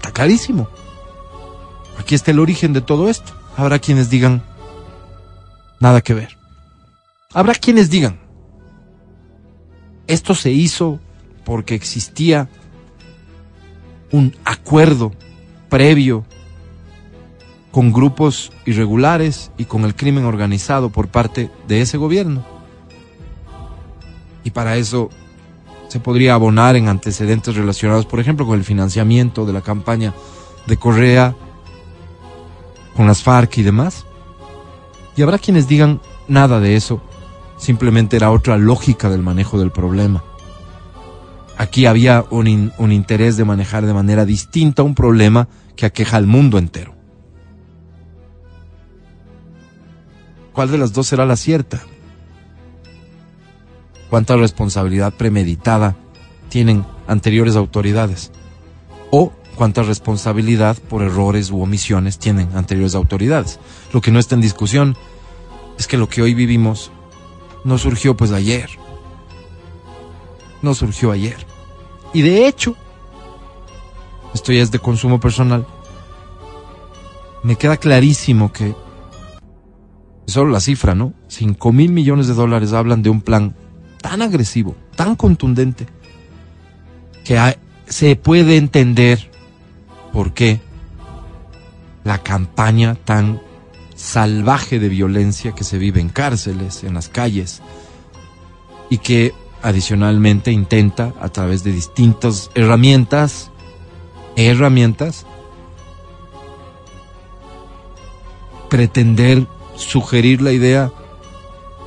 está 0.00 0.12
clarísimo, 0.12 0.66
aquí 1.98 2.14
está 2.14 2.30
el 2.30 2.38
origen 2.38 2.72
de 2.72 2.80
todo 2.80 3.10
esto. 3.10 3.34
Habrá 3.54 3.78
quienes 3.78 4.08
digan, 4.08 4.42
nada 5.78 6.00
que 6.00 6.14
ver. 6.14 6.38
Habrá 7.34 7.54
quienes 7.54 7.90
digan, 7.90 8.18
esto 10.06 10.34
se 10.34 10.50
hizo 10.50 11.00
porque 11.44 11.74
existía 11.74 12.48
un 14.10 14.34
acuerdo 14.44 15.12
previo 15.68 16.24
con 17.70 17.92
grupos 17.92 18.50
irregulares 18.64 19.52
y 19.58 19.66
con 19.66 19.84
el 19.84 19.94
crimen 19.94 20.24
organizado 20.24 20.88
por 20.90 21.08
parte 21.08 21.50
de 21.68 21.82
ese 21.82 21.98
gobierno. 21.98 22.44
Y 24.44 24.50
para 24.50 24.78
eso 24.78 25.10
se 25.90 25.98
podría 25.98 26.34
abonar 26.34 26.76
en 26.76 26.86
antecedentes 26.86 27.56
relacionados, 27.56 28.06
por 28.06 28.20
ejemplo, 28.20 28.46
con 28.46 28.56
el 28.56 28.64
financiamiento 28.64 29.44
de 29.44 29.52
la 29.52 29.60
campaña 29.60 30.14
de 30.68 30.76
Correa, 30.76 31.34
con 32.94 33.08
las 33.08 33.24
FARC 33.24 33.58
y 33.58 33.62
demás. 33.64 34.06
Y 35.16 35.22
habrá 35.22 35.38
quienes 35.38 35.66
digan 35.66 36.00
nada 36.28 36.60
de 36.60 36.76
eso, 36.76 37.02
simplemente 37.58 38.14
era 38.14 38.30
otra 38.30 38.56
lógica 38.56 39.10
del 39.10 39.22
manejo 39.22 39.58
del 39.58 39.72
problema. 39.72 40.22
Aquí 41.58 41.86
había 41.86 42.24
un, 42.30 42.72
un 42.78 42.92
interés 42.92 43.36
de 43.36 43.44
manejar 43.44 43.84
de 43.84 43.92
manera 43.92 44.24
distinta 44.24 44.84
un 44.84 44.94
problema 44.94 45.48
que 45.74 45.86
aqueja 45.86 46.18
al 46.18 46.28
mundo 46.28 46.56
entero. 46.56 46.94
¿Cuál 50.52 50.70
de 50.70 50.78
las 50.78 50.92
dos 50.92 51.08
será 51.08 51.26
la 51.26 51.36
cierta? 51.36 51.82
¿Cuánta 54.10 54.36
responsabilidad 54.36 55.14
premeditada 55.14 55.96
tienen 56.48 56.84
anteriores 57.06 57.54
autoridades? 57.54 58.32
¿O 59.12 59.32
cuánta 59.54 59.84
responsabilidad 59.84 60.76
por 60.76 61.02
errores 61.02 61.50
u 61.52 61.62
omisiones 61.62 62.18
tienen 62.18 62.48
anteriores 62.56 62.96
autoridades? 62.96 63.60
Lo 63.92 64.00
que 64.00 64.10
no 64.10 64.18
está 64.18 64.34
en 64.34 64.40
discusión 64.40 64.96
es 65.78 65.86
que 65.86 65.96
lo 65.96 66.08
que 66.08 66.22
hoy 66.22 66.34
vivimos 66.34 66.90
no 67.64 67.78
surgió 67.78 68.16
pues 68.16 68.32
ayer. 68.32 68.68
No 70.60 70.74
surgió 70.74 71.12
ayer. 71.12 71.46
Y 72.12 72.22
de 72.22 72.48
hecho, 72.48 72.74
esto 74.34 74.52
ya 74.52 74.60
es 74.60 74.72
de 74.72 74.80
consumo 74.80 75.20
personal, 75.20 75.66
me 77.44 77.54
queda 77.54 77.76
clarísimo 77.76 78.52
que 78.52 78.74
solo 80.26 80.50
la 80.50 80.60
cifra, 80.60 80.96
¿no? 80.96 81.14
5 81.28 81.72
mil 81.72 81.92
millones 81.92 82.26
de 82.26 82.34
dólares 82.34 82.72
hablan 82.72 83.02
de 83.02 83.10
un 83.10 83.20
plan 83.20 83.54
tan 84.00 84.22
agresivo, 84.22 84.76
tan 84.96 85.16
contundente, 85.16 85.86
que 87.24 87.38
se 87.86 88.16
puede 88.16 88.56
entender 88.56 89.30
por 90.12 90.32
qué 90.32 90.60
la 92.04 92.18
campaña 92.18 92.94
tan 92.94 93.40
salvaje 93.94 94.78
de 94.78 94.88
violencia 94.88 95.52
que 95.52 95.64
se 95.64 95.78
vive 95.78 96.00
en 96.00 96.08
cárceles, 96.08 96.84
en 96.84 96.94
las 96.94 97.08
calles, 97.08 97.60
y 98.88 98.98
que 98.98 99.34
adicionalmente 99.62 100.50
intenta 100.50 101.12
a 101.20 101.28
través 101.28 101.62
de 101.62 101.72
distintas 101.72 102.50
herramientas, 102.54 103.50
herramientas, 104.36 105.26
pretender 108.70 109.46
sugerir 109.76 110.40
la 110.40 110.52
idea 110.52 110.90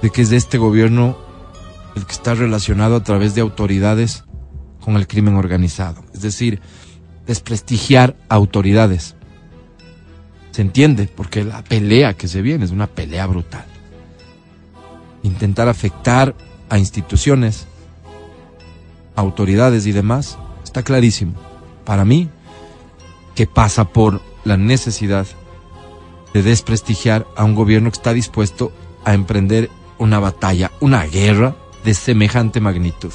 de 0.01 0.09
que 0.11 0.21
es 0.21 0.29
de 0.29 0.37
este 0.37 0.57
gobierno 0.57 1.17
el 1.95 2.05
que 2.05 2.11
está 2.11 2.35
relacionado 2.35 2.95
a 2.95 3.03
través 3.03 3.35
de 3.35 3.41
autoridades 3.41 4.23
con 4.83 4.95
el 4.95 5.07
crimen 5.07 5.35
organizado. 5.35 6.03
Es 6.13 6.21
decir, 6.21 6.59
desprestigiar 7.25 8.15
autoridades. 8.29 9.15
Se 10.51 10.61
entiende, 10.61 11.07
porque 11.07 11.43
la 11.43 11.63
pelea 11.63 12.13
que 12.13 12.27
se 12.27 12.41
viene 12.41 12.65
es 12.65 12.71
una 12.71 12.87
pelea 12.87 13.25
brutal. 13.25 13.65
Intentar 15.23 15.69
afectar 15.69 16.35
a 16.69 16.77
instituciones, 16.77 17.65
autoridades 19.15 19.85
y 19.85 19.91
demás, 19.91 20.37
está 20.63 20.83
clarísimo. 20.83 21.33
Para 21.85 22.05
mí, 22.05 22.29
que 23.35 23.47
pasa 23.47 23.85
por 23.85 24.21
la 24.43 24.57
necesidad 24.57 25.25
de 26.33 26.43
desprestigiar 26.43 27.25
a 27.35 27.43
un 27.43 27.55
gobierno 27.55 27.89
que 27.89 27.97
está 27.97 28.13
dispuesto 28.13 28.71
a 29.05 29.13
emprender 29.13 29.69
una 29.97 30.19
batalla, 30.19 30.71
una 30.81 31.05
guerra 31.05 31.55
de 31.83 31.93
semejante 31.93 32.59
magnitud. 32.59 33.11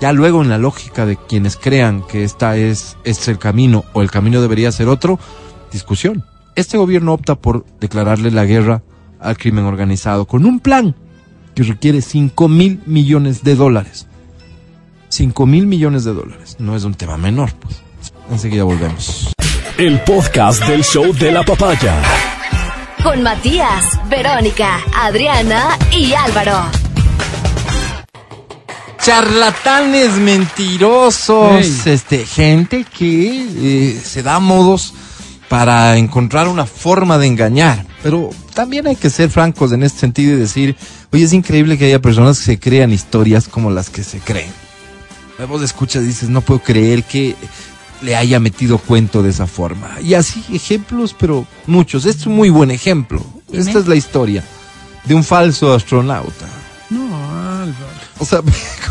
Ya 0.00 0.12
luego 0.12 0.42
en 0.42 0.48
la 0.48 0.58
lógica 0.58 1.06
de 1.06 1.16
quienes 1.16 1.56
crean 1.56 2.02
que 2.02 2.22
esta 2.22 2.56
es, 2.56 2.96
este 3.04 3.22
es 3.22 3.28
el 3.28 3.38
camino 3.38 3.84
o 3.92 4.02
el 4.02 4.10
camino 4.10 4.40
debería 4.40 4.70
ser 4.70 4.88
otro, 4.88 5.18
discusión. 5.72 6.24
Este 6.54 6.78
gobierno 6.78 7.12
opta 7.12 7.34
por 7.34 7.64
declararle 7.80 8.30
la 8.30 8.44
guerra 8.44 8.82
al 9.20 9.36
crimen 9.36 9.64
organizado 9.64 10.26
con 10.26 10.44
un 10.44 10.60
plan 10.60 10.94
que 11.54 11.64
requiere 11.64 12.00
5 12.00 12.48
mil 12.48 12.80
millones 12.86 13.42
de 13.42 13.56
dólares. 13.56 14.06
5 15.08 15.46
mil 15.46 15.66
millones 15.66 16.04
de 16.04 16.14
dólares. 16.14 16.56
No 16.58 16.76
es 16.76 16.84
un 16.84 16.94
tema 16.94 17.16
menor, 17.16 17.52
pues. 17.54 17.82
Enseguida 18.30 18.64
volvemos. 18.64 19.32
El 19.78 20.00
podcast 20.02 20.64
del 20.66 20.84
show 20.84 21.12
de 21.14 21.32
la 21.32 21.42
papaya. 21.42 22.00
Con 23.02 23.22
Matías, 23.22 23.98
Verónica, 24.08 24.80
Adriana 24.94 25.78
y 25.96 26.12
Álvaro. 26.12 26.87
Charlatanes 29.08 30.18
mentirosos, 30.18 31.86
este, 31.86 32.26
gente 32.26 32.84
que 32.84 33.46
eh, 33.56 34.00
se 34.04 34.22
da 34.22 34.38
modos 34.38 34.92
para 35.48 35.96
encontrar 35.96 36.46
una 36.46 36.66
forma 36.66 37.16
de 37.16 37.26
engañar. 37.26 37.86
Pero 38.02 38.28
también 38.52 38.86
hay 38.86 38.96
que 38.96 39.08
ser 39.08 39.30
francos 39.30 39.72
en 39.72 39.82
este 39.82 40.00
sentido 40.00 40.34
y 40.34 40.36
decir, 40.36 40.76
oye, 41.10 41.24
es 41.24 41.32
increíble 41.32 41.78
que 41.78 41.86
haya 41.86 42.02
personas 42.02 42.38
que 42.38 42.44
se 42.44 42.60
crean 42.60 42.92
historias 42.92 43.48
como 43.48 43.70
las 43.70 43.88
que 43.88 44.04
se 44.04 44.18
creen. 44.18 44.52
Vos 45.48 45.62
escuchas 45.62 46.02
y 46.02 46.08
dices, 46.08 46.28
no 46.28 46.42
puedo 46.42 46.60
creer 46.60 47.02
que 47.02 47.34
le 48.02 48.14
haya 48.14 48.38
metido 48.40 48.76
cuento 48.76 49.22
de 49.22 49.30
esa 49.30 49.46
forma. 49.46 49.88
Y 50.02 50.12
así 50.12 50.44
ejemplos, 50.52 51.16
pero 51.18 51.46
muchos. 51.66 52.04
Este 52.04 52.20
es 52.20 52.26
un 52.26 52.36
muy 52.36 52.50
buen 52.50 52.70
ejemplo. 52.70 53.24
Esta 53.50 53.78
es 53.78 53.88
la 53.88 53.96
historia 53.96 54.44
de 55.06 55.14
un 55.14 55.24
falso 55.24 55.72
astronauta. 55.72 56.46
No, 56.90 57.06
Álvaro. 57.62 57.97
O 58.18 58.24
sea, 58.24 58.40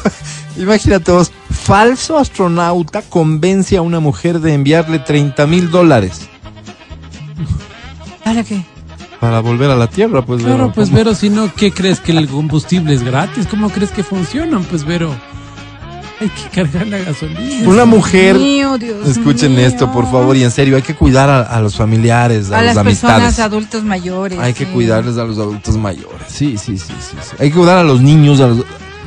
imagínate 0.57 1.11
vos, 1.11 1.31
falso 1.49 2.17
astronauta 2.17 3.01
convence 3.01 3.77
a 3.77 3.81
una 3.81 3.99
mujer 3.99 4.39
de 4.39 4.53
enviarle 4.53 4.99
30 4.99 5.45
mil 5.47 5.69
dólares 5.71 6.27
¿Para 8.23 8.43
qué? 8.43 8.61
para 9.19 9.39
volver 9.39 9.71
a 9.71 9.75
la 9.75 9.87
Tierra, 9.87 10.23
pues. 10.23 10.41
Claro, 10.43 10.57
Vero, 10.57 10.71
pues. 10.75 10.91
Vero, 10.91 11.15
si 11.15 11.29
no, 11.31 11.51
¿qué 11.55 11.71
crees 11.71 11.99
que 11.99 12.11
el 12.11 12.27
combustible 12.27 12.93
es 12.93 13.01
gratis? 13.03 13.47
¿Cómo 13.47 13.69
crees 13.71 13.89
que 13.89 14.03
funcionan? 14.03 14.63
Pues 14.65 14.83
Vero, 14.83 15.09
hay 16.21 16.29
que 16.29 16.49
cargar 16.53 16.85
la 16.85 16.99
gasolina. 16.99 17.67
Una 17.67 17.85
mujer, 17.85 18.35
mío, 18.35 18.77
Dios 18.77 19.07
escuchen 19.07 19.55
mío. 19.55 19.65
esto, 19.65 19.91
por 19.91 20.05
favor, 20.11 20.37
y 20.37 20.43
en 20.43 20.51
serio, 20.51 20.75
hay 20.75 20.83
que 20.83 20.93
cuidar 20.93 21.31
a, 21.31 21.41
a 21.41 21.59
los 21.61 21.75
familiares, 21.75 22.51
a, 22.51 22.59
A 22.59 22.61
las 22.61 22.75
las 22.75 22.83
personas 22.85 23.15
amistades. 23.23 23.39
adultos 23.39 23.83
mayores. 23.83 24.37
Hay 24.37 24.53
que 24.53 24.67
cuidarles 24.67 25.17
a 25.17 25.23
los 25.23 25.39
adultos 25.39 25.75
mayores. 25.77 26.27
Sí, 26.27 26.55
sí, 26.59 26.77
sí, 26.77 26.93
sí, 26.99 27.17
sí. 27.19 27.35
Hay 27.39 27.49
que 27.49 27.55
cuidar 27.57 27.77
a 27.79 27.83
los 27.83 28.01
niños, 28.01 28.39
a 28.39 28.47
los... 28.49 28.59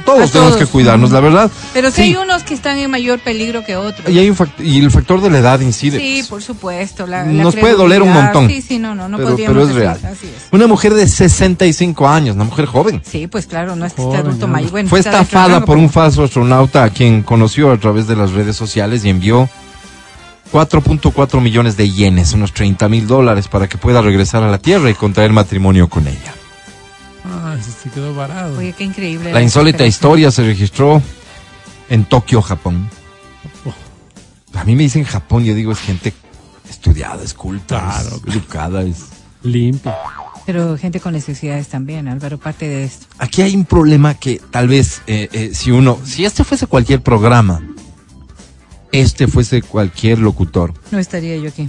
Todos 0.04 0.30
tenemos 0.32 0.56
que 0.56 0.66
cuidarnos, 0.66 1.10
la 1.10 1.20
verdad. 1.20 1.50
Pero 1.72 1.90
sí, 1.90 1.96
Sí. 1.96 2.02
hay 2.02 2.16
unos 2.16 2.42
que 2.42 2.54
están 2.54 2.78
en 2.78 2.90
mayor 2.90 3.20
peligro 3.20 3.64
que 3.64 3.76
otros. 3.76 4.08
Y, 4.08 4.18
hay 4.18 4.30
un 4.30 4.36
y 4.58 4.78
el 4.80 4.90
factor 4.90 5.20
de 5.20 5.30
la 5.30 5.38
edad 5.38 5.60
incide. 5.60 5.98
Sí, 5.98 6.16
pues. 6.18 6.28
por 6.28 6.42
supuesto. 6.42 7.06
la- 7.06 7.24
la 7.24 7.42
Nos 7.42 7.56
puede 7.56 7.74
doler 7.74 8.02
un 8.02 8.12
montón. 8.12 8.48
Sí, 8.48 8.62
sí, 8.62 8.78
no, 8.78 8.94
no, 8.94 9.08
no 9.08 9.16
pero, 9.16 9.30
podríamos 9.30 9.56
pero 9.56 9.68
es 9.68 9.74
real. 9.74 9.96
Así 10.04 10.26
es. 10.26 10.48
Una 10.52 10.66
mujer 10.66 10.94
de 10.94 11.06
65 11.06 12.08
años, 12.08 12.34
una 12.36 12.44
mujer 12.44 12.66
joven. 12.66 13.02
Sí, 13.04 13.26
pues 13.26 13.46
claro, 13.46 13.76
no 13.76 13.86
es 13.86 13.92
que 13.94 14.02
esté 14.02 14.16
adulto 14.16 14.46
mayor. 14.48 14.70
Bueno, 14.70 14.88
Fue 14.88 14.98
estafada 15.00 15.46
rango, 15.54 15.66
por 15.66 15.74
pero- 15.76 15.80
un 15.86 15.90
falso 15.90 16.24
astronauta 16.24 16.84
a 16.84 16.90
quien 16.90 17.22
conoció 17.22 17.70
a 17.72 17.78
través 17.78 18.06
de 18.06 18.16
las 18.16 18.32
redes 18.32 18.56
sociales 18.56 19.04
y 19.04 19.10
envió 19.10 19.48
4.4 20.52 21.40
millones 21.40 21.76
de 21.76 21.90
yenes, 21.90 22.32
unos 22.32 22.52
30 22.52 22.88
mil 22.88 23.06
dólares, 23.06 23.46
para 23.48 23.68
que 23.68 23.78
pueda 23.78 24.02
regresar 24.02 24.42
a 24.42 24.50
la 24.50 24.58
Tierra 24.58 24.90
y 24.90 24.94
contraer 24.94 25.32
matrimonio 25.32 25.88
con 25.88 26.06
ella. 26.08 26.34
Ah, 27.30 27.56
se 27.62 27.90
quedó 27.90 28.14
varado. 28.14 28.58
Oye, 28.58 28.72
qué 28.76 28.84
increíble. 28.84 29.32
La 29.32 29.40
insólita 29.42 29.86
historia 29.86 30.30
se 30.30 30.42
registró 30.44 31.02
en 31.88 32.04
Tokio, 32.04 32.42
Japón. 32.42 32.88
A 34.54 34.64
mí 34.64 34.74
me 34.76 34.82
dicen 34.82 35.04
Japón, 35.04 35.44
yo 35.44 35.54
digo 35.54 35.72
es 35.72 35.78
gente 35.78 36.12
estudiada, 36.68 37.22
es 37.22 37.34
culta, 37.34 37.78
Claro, 37.80 38.20
es 38.26 38.34
educada. 38.34 38.82
es- 38.82 39.06
Limpio. 39.42 39.92
Pero 40.44 40.76
gente 40.76 40.98
con 41.00 41.12
necesidades 41.12 41.68
también, 41.68 42.08
Álvaro, 42.08 42.36
parte 42.38 42.66
de 42.68 42.84
esto. 42.84 43.06
Aquí 43.18 43.42
hay 43.42 43.54
un 43.54 43.64
problema 43.64 44.14
que 44.14 44.40
tal 44.50 44.68
vez 44.68 45.02
eh, 45.06 45.28
eh, 45.32 45.50
si 45.54 45.70
uno, 45.70 45.98
si 46.04 46.24
este 46.24 46.42
fuese 46.44 46.66
cualquier 46.66 47.00
programa, 47.02 47.62
este 48.92 49.28
fuese 49.28 49.62
cualquier 49.62 50.18
locutor, 50.18 50.74
No 50.90 50.98
estaría 50.98 51.36
yo 51.36 51.48
aquí. 51.48 51.68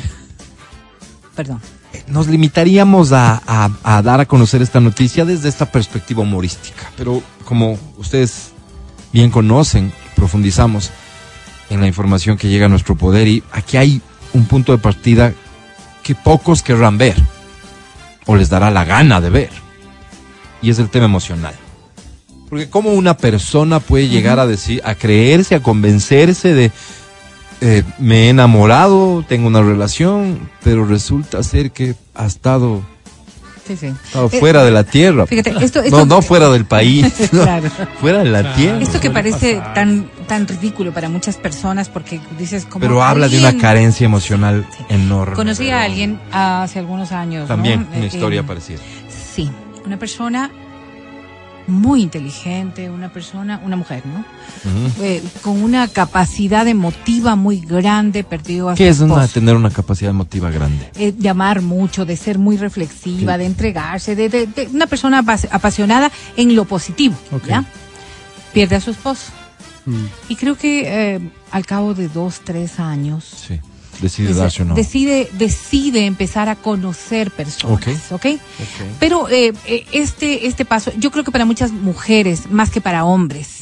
Perdón. 1.36 1.62
Nos 2.08 2.28
limitaríamos 2.28 3.12
a, 3.12 3.42
a- 3.46 3.70
a 3.84 4.02
dar 4.02 4.20
a 4.22 4.26
conocer 4.26 4.62
esta 4.62 4.80
noticia 4.80 5.26
desde 5.26 5.50
esta 5.50 5.66
perspectiva 5.72 6.22
humorística. 6.24 6.92
Pero 6.98 7.22
como 7.46 7.78
ustedes 7.98 8.52
bien 9.14 9.30
conocen, 9.32 9.92
profundizamos 10.16 10.92
en 11.70 11.82
la 11.82 11.88
información 11.88 12.38
que 12.38 12.50
llega 12.50 12.66
a 12.66 12.70
nuestro 12.70 12.96
poder 12.96 13.28
y 13.28 13.44
aquí 13.52 13.78
hay 13.78 14.02
un 14.34 14.46
punto 14.46 14.72
de 14.72 14.78
partida 14.78 15.34
que 16.04 16.16
pocos 16.16 16.64
querrán 16.64 16.98
ver 16.98 17.16
o 18.26 18.36
les 18.36 18.50
dará 18.50 18.72
la 18.72 18.86
gana 18.86 19.20
de 19.22 19.30
ver. 19.30 19.50
Y 20.62 20.70
es 20.70 20.80
el 20.80 20.90
tema 20.90 21.06
emocional. 21.06 21.56
Porque 22.50 22.70
cómo 22.70 22.92
una 22.94 23.16
persona 23.18 23.80
puede 23.80 24.10
llegar 24.10 24.38
a 24.40 24.46
decir, 24.46 24.82
a 24.84 24.96
creerse, 24.96 25.56
a 25.56 25.62
convencerse 25.64 26.54
de 26.54 26.72
eh, 27.62 27.84
me 28.00 28.26
he 28.26 28.30
enamorado, 28.30 29.24
tengo 29.28 29.48
una 29.48 29.62
relación, 29.62 30.50
pero 30.64 30.86
resulta 30.86 31.42
ser 31.44 31.72
que 31.72 31.96
ha 32.16 32.26
estado, 32.26 32.82
Sí, 33.68 33.78
sí. 33.78 33.86
Eh, 33.88 34.40
fuera 34.40 34.64
de 34.66 34.72
la 34.72 34.84
tierra. 34.84 35.26
Fíjate, 35.28 35.52
esto, 35.64 35.80
no, 35.80 35.86
esto, 35.86 36.06
no 36.08 36.22
fuera 36.24 36.50
del 36.50 36.66
país, 36.66 37.06
no, 37.32 37.44
Claro. 37.44 37.70
fuera 38.02 38.20
de 38.24 38.30
la 38.30 38.42
Claro. 38.42 38.56
tierra. 38.58 38.80
esto 38.82 39.00
que 39.00 39.12
parece 39.12 39.56
pasar. 39.58 39.74
tan 39.76 40.10
tan 40.28 40.48
ridículo 40.48 40.92
para 40.94 41.08
muchas 41.10 41.38
personas 41.38 41.88
porque 41.88 42.20
dices 42.40 42.66
como 42.66 42.82
Pero 42.82 43.04
habla 43.04 43.30
de 43.30 43.38
una 43.38 43.56
carencia 43.58 44.06
emocional 44.06 44.66
Sí. 44.76 44.84
enorme. 44.90 45.36
Conocí 45.36 45.70
a 45.70 45.84
alguien 45.84 46.20
hace 46.32 46.80
algunos 46.80 47.12
años. 47.12 47.44
¿no? 47.44 47.48
También, 47.48 47.88
una 47.96 48.04
Eh, 48.06 48.08
historia 48.08 48.40
eh, 48.42 48.44
parecida. 48.44 48.80
Sí, 49.36 49.50
una 49.86 49.98
persona 49.98 50.50
muy 51.68 52.02
inteligente, 52.02 52.90
una 52.90 53.12
persona, 53.14 53.62
una 53.64 53.76
mujer, 53.76 54.04
¿no? 54.06 54.24
Eh, 55.02 55.24
con 55.42 55.62
una 55.62 55.88
capacidad 55.88 56.68
emotiva 56.68 57.36
muy 57.36 57.60
grande, 57.60 58.24
perdió 58.24 58.70
a 58.70 58.76
¿Qué 58.76 58.88
es 58.90 59.00
una, 59.00 59.28
tener 59.28 59.56
una 59.56 59.70
capacidad 59.70 60.12
emotiva 60.12 60.50
grande? 60.52 60.90
Eh, 60.96 61.12
de 61.12 61.30
amar 61.30 61.62
mucho, 61.62 62.06
de 62.06 62.18
ser 62.18 62.38
muy 62.40 62.58
reflexiva, 62.58 63.38
de 63.38 63.46
entregarse, 63.46 64.16
de, 64.16 64.30
de- 64.30 64.48
de 64.48 64.68
una 64.74 64.88
persona 64.88 65.24
apas- 65.24 65.48
apasionada 65.52 66.12
en 66.38 66.56
lo 66.56 66.66
positivo. 66.66 67.16
¿ya? 67.48 67.64
Pierde 68.54 68.76
a 68.76 68.82
su 68.82 68.92
esposo. 68.92 69.32
Mm. 69.86 70.06
Y 70.30 70.36
creo 70.36 70.56
que 70.58 71.16
eh, 71.16 71.20
al 71.52 71.66
cabo 71.66 71.94
de 71.94 72.08
dos, 72.08 72.42
tres 72.44 72.80
años, 72.80 73.24
Sí. 73.48 73.60
Decide 74.00 74.34
darse 74.34 74.62
o 74.62 74.66
no. 74.66 74.76
decide, 74.76 75.30
decide 75.34 76.06
empezar 76.06 76.50
a 76.50 76.56
conocer 76.56 77.32
personas, 77.32 78.12
Ok. 78.12 78.12
¿ok? 78.12 78.40
Pero 79.00 79.30
eh, 79.30 79.54
eh, 79.66 79.86
este, 79.92 80.48
este 80.48 80.66
paso, 80.66 80.92
yo 80.98 81.12
creo 81.12 81.24
que 81.24 81.32
para 81.32 81.46
muchas 81.46 81.72
mujeres, 81.72 82.50
más 82.52 82.70
que 82.70 82.82
para 82.82 83.06
hombres, 83.06 83.60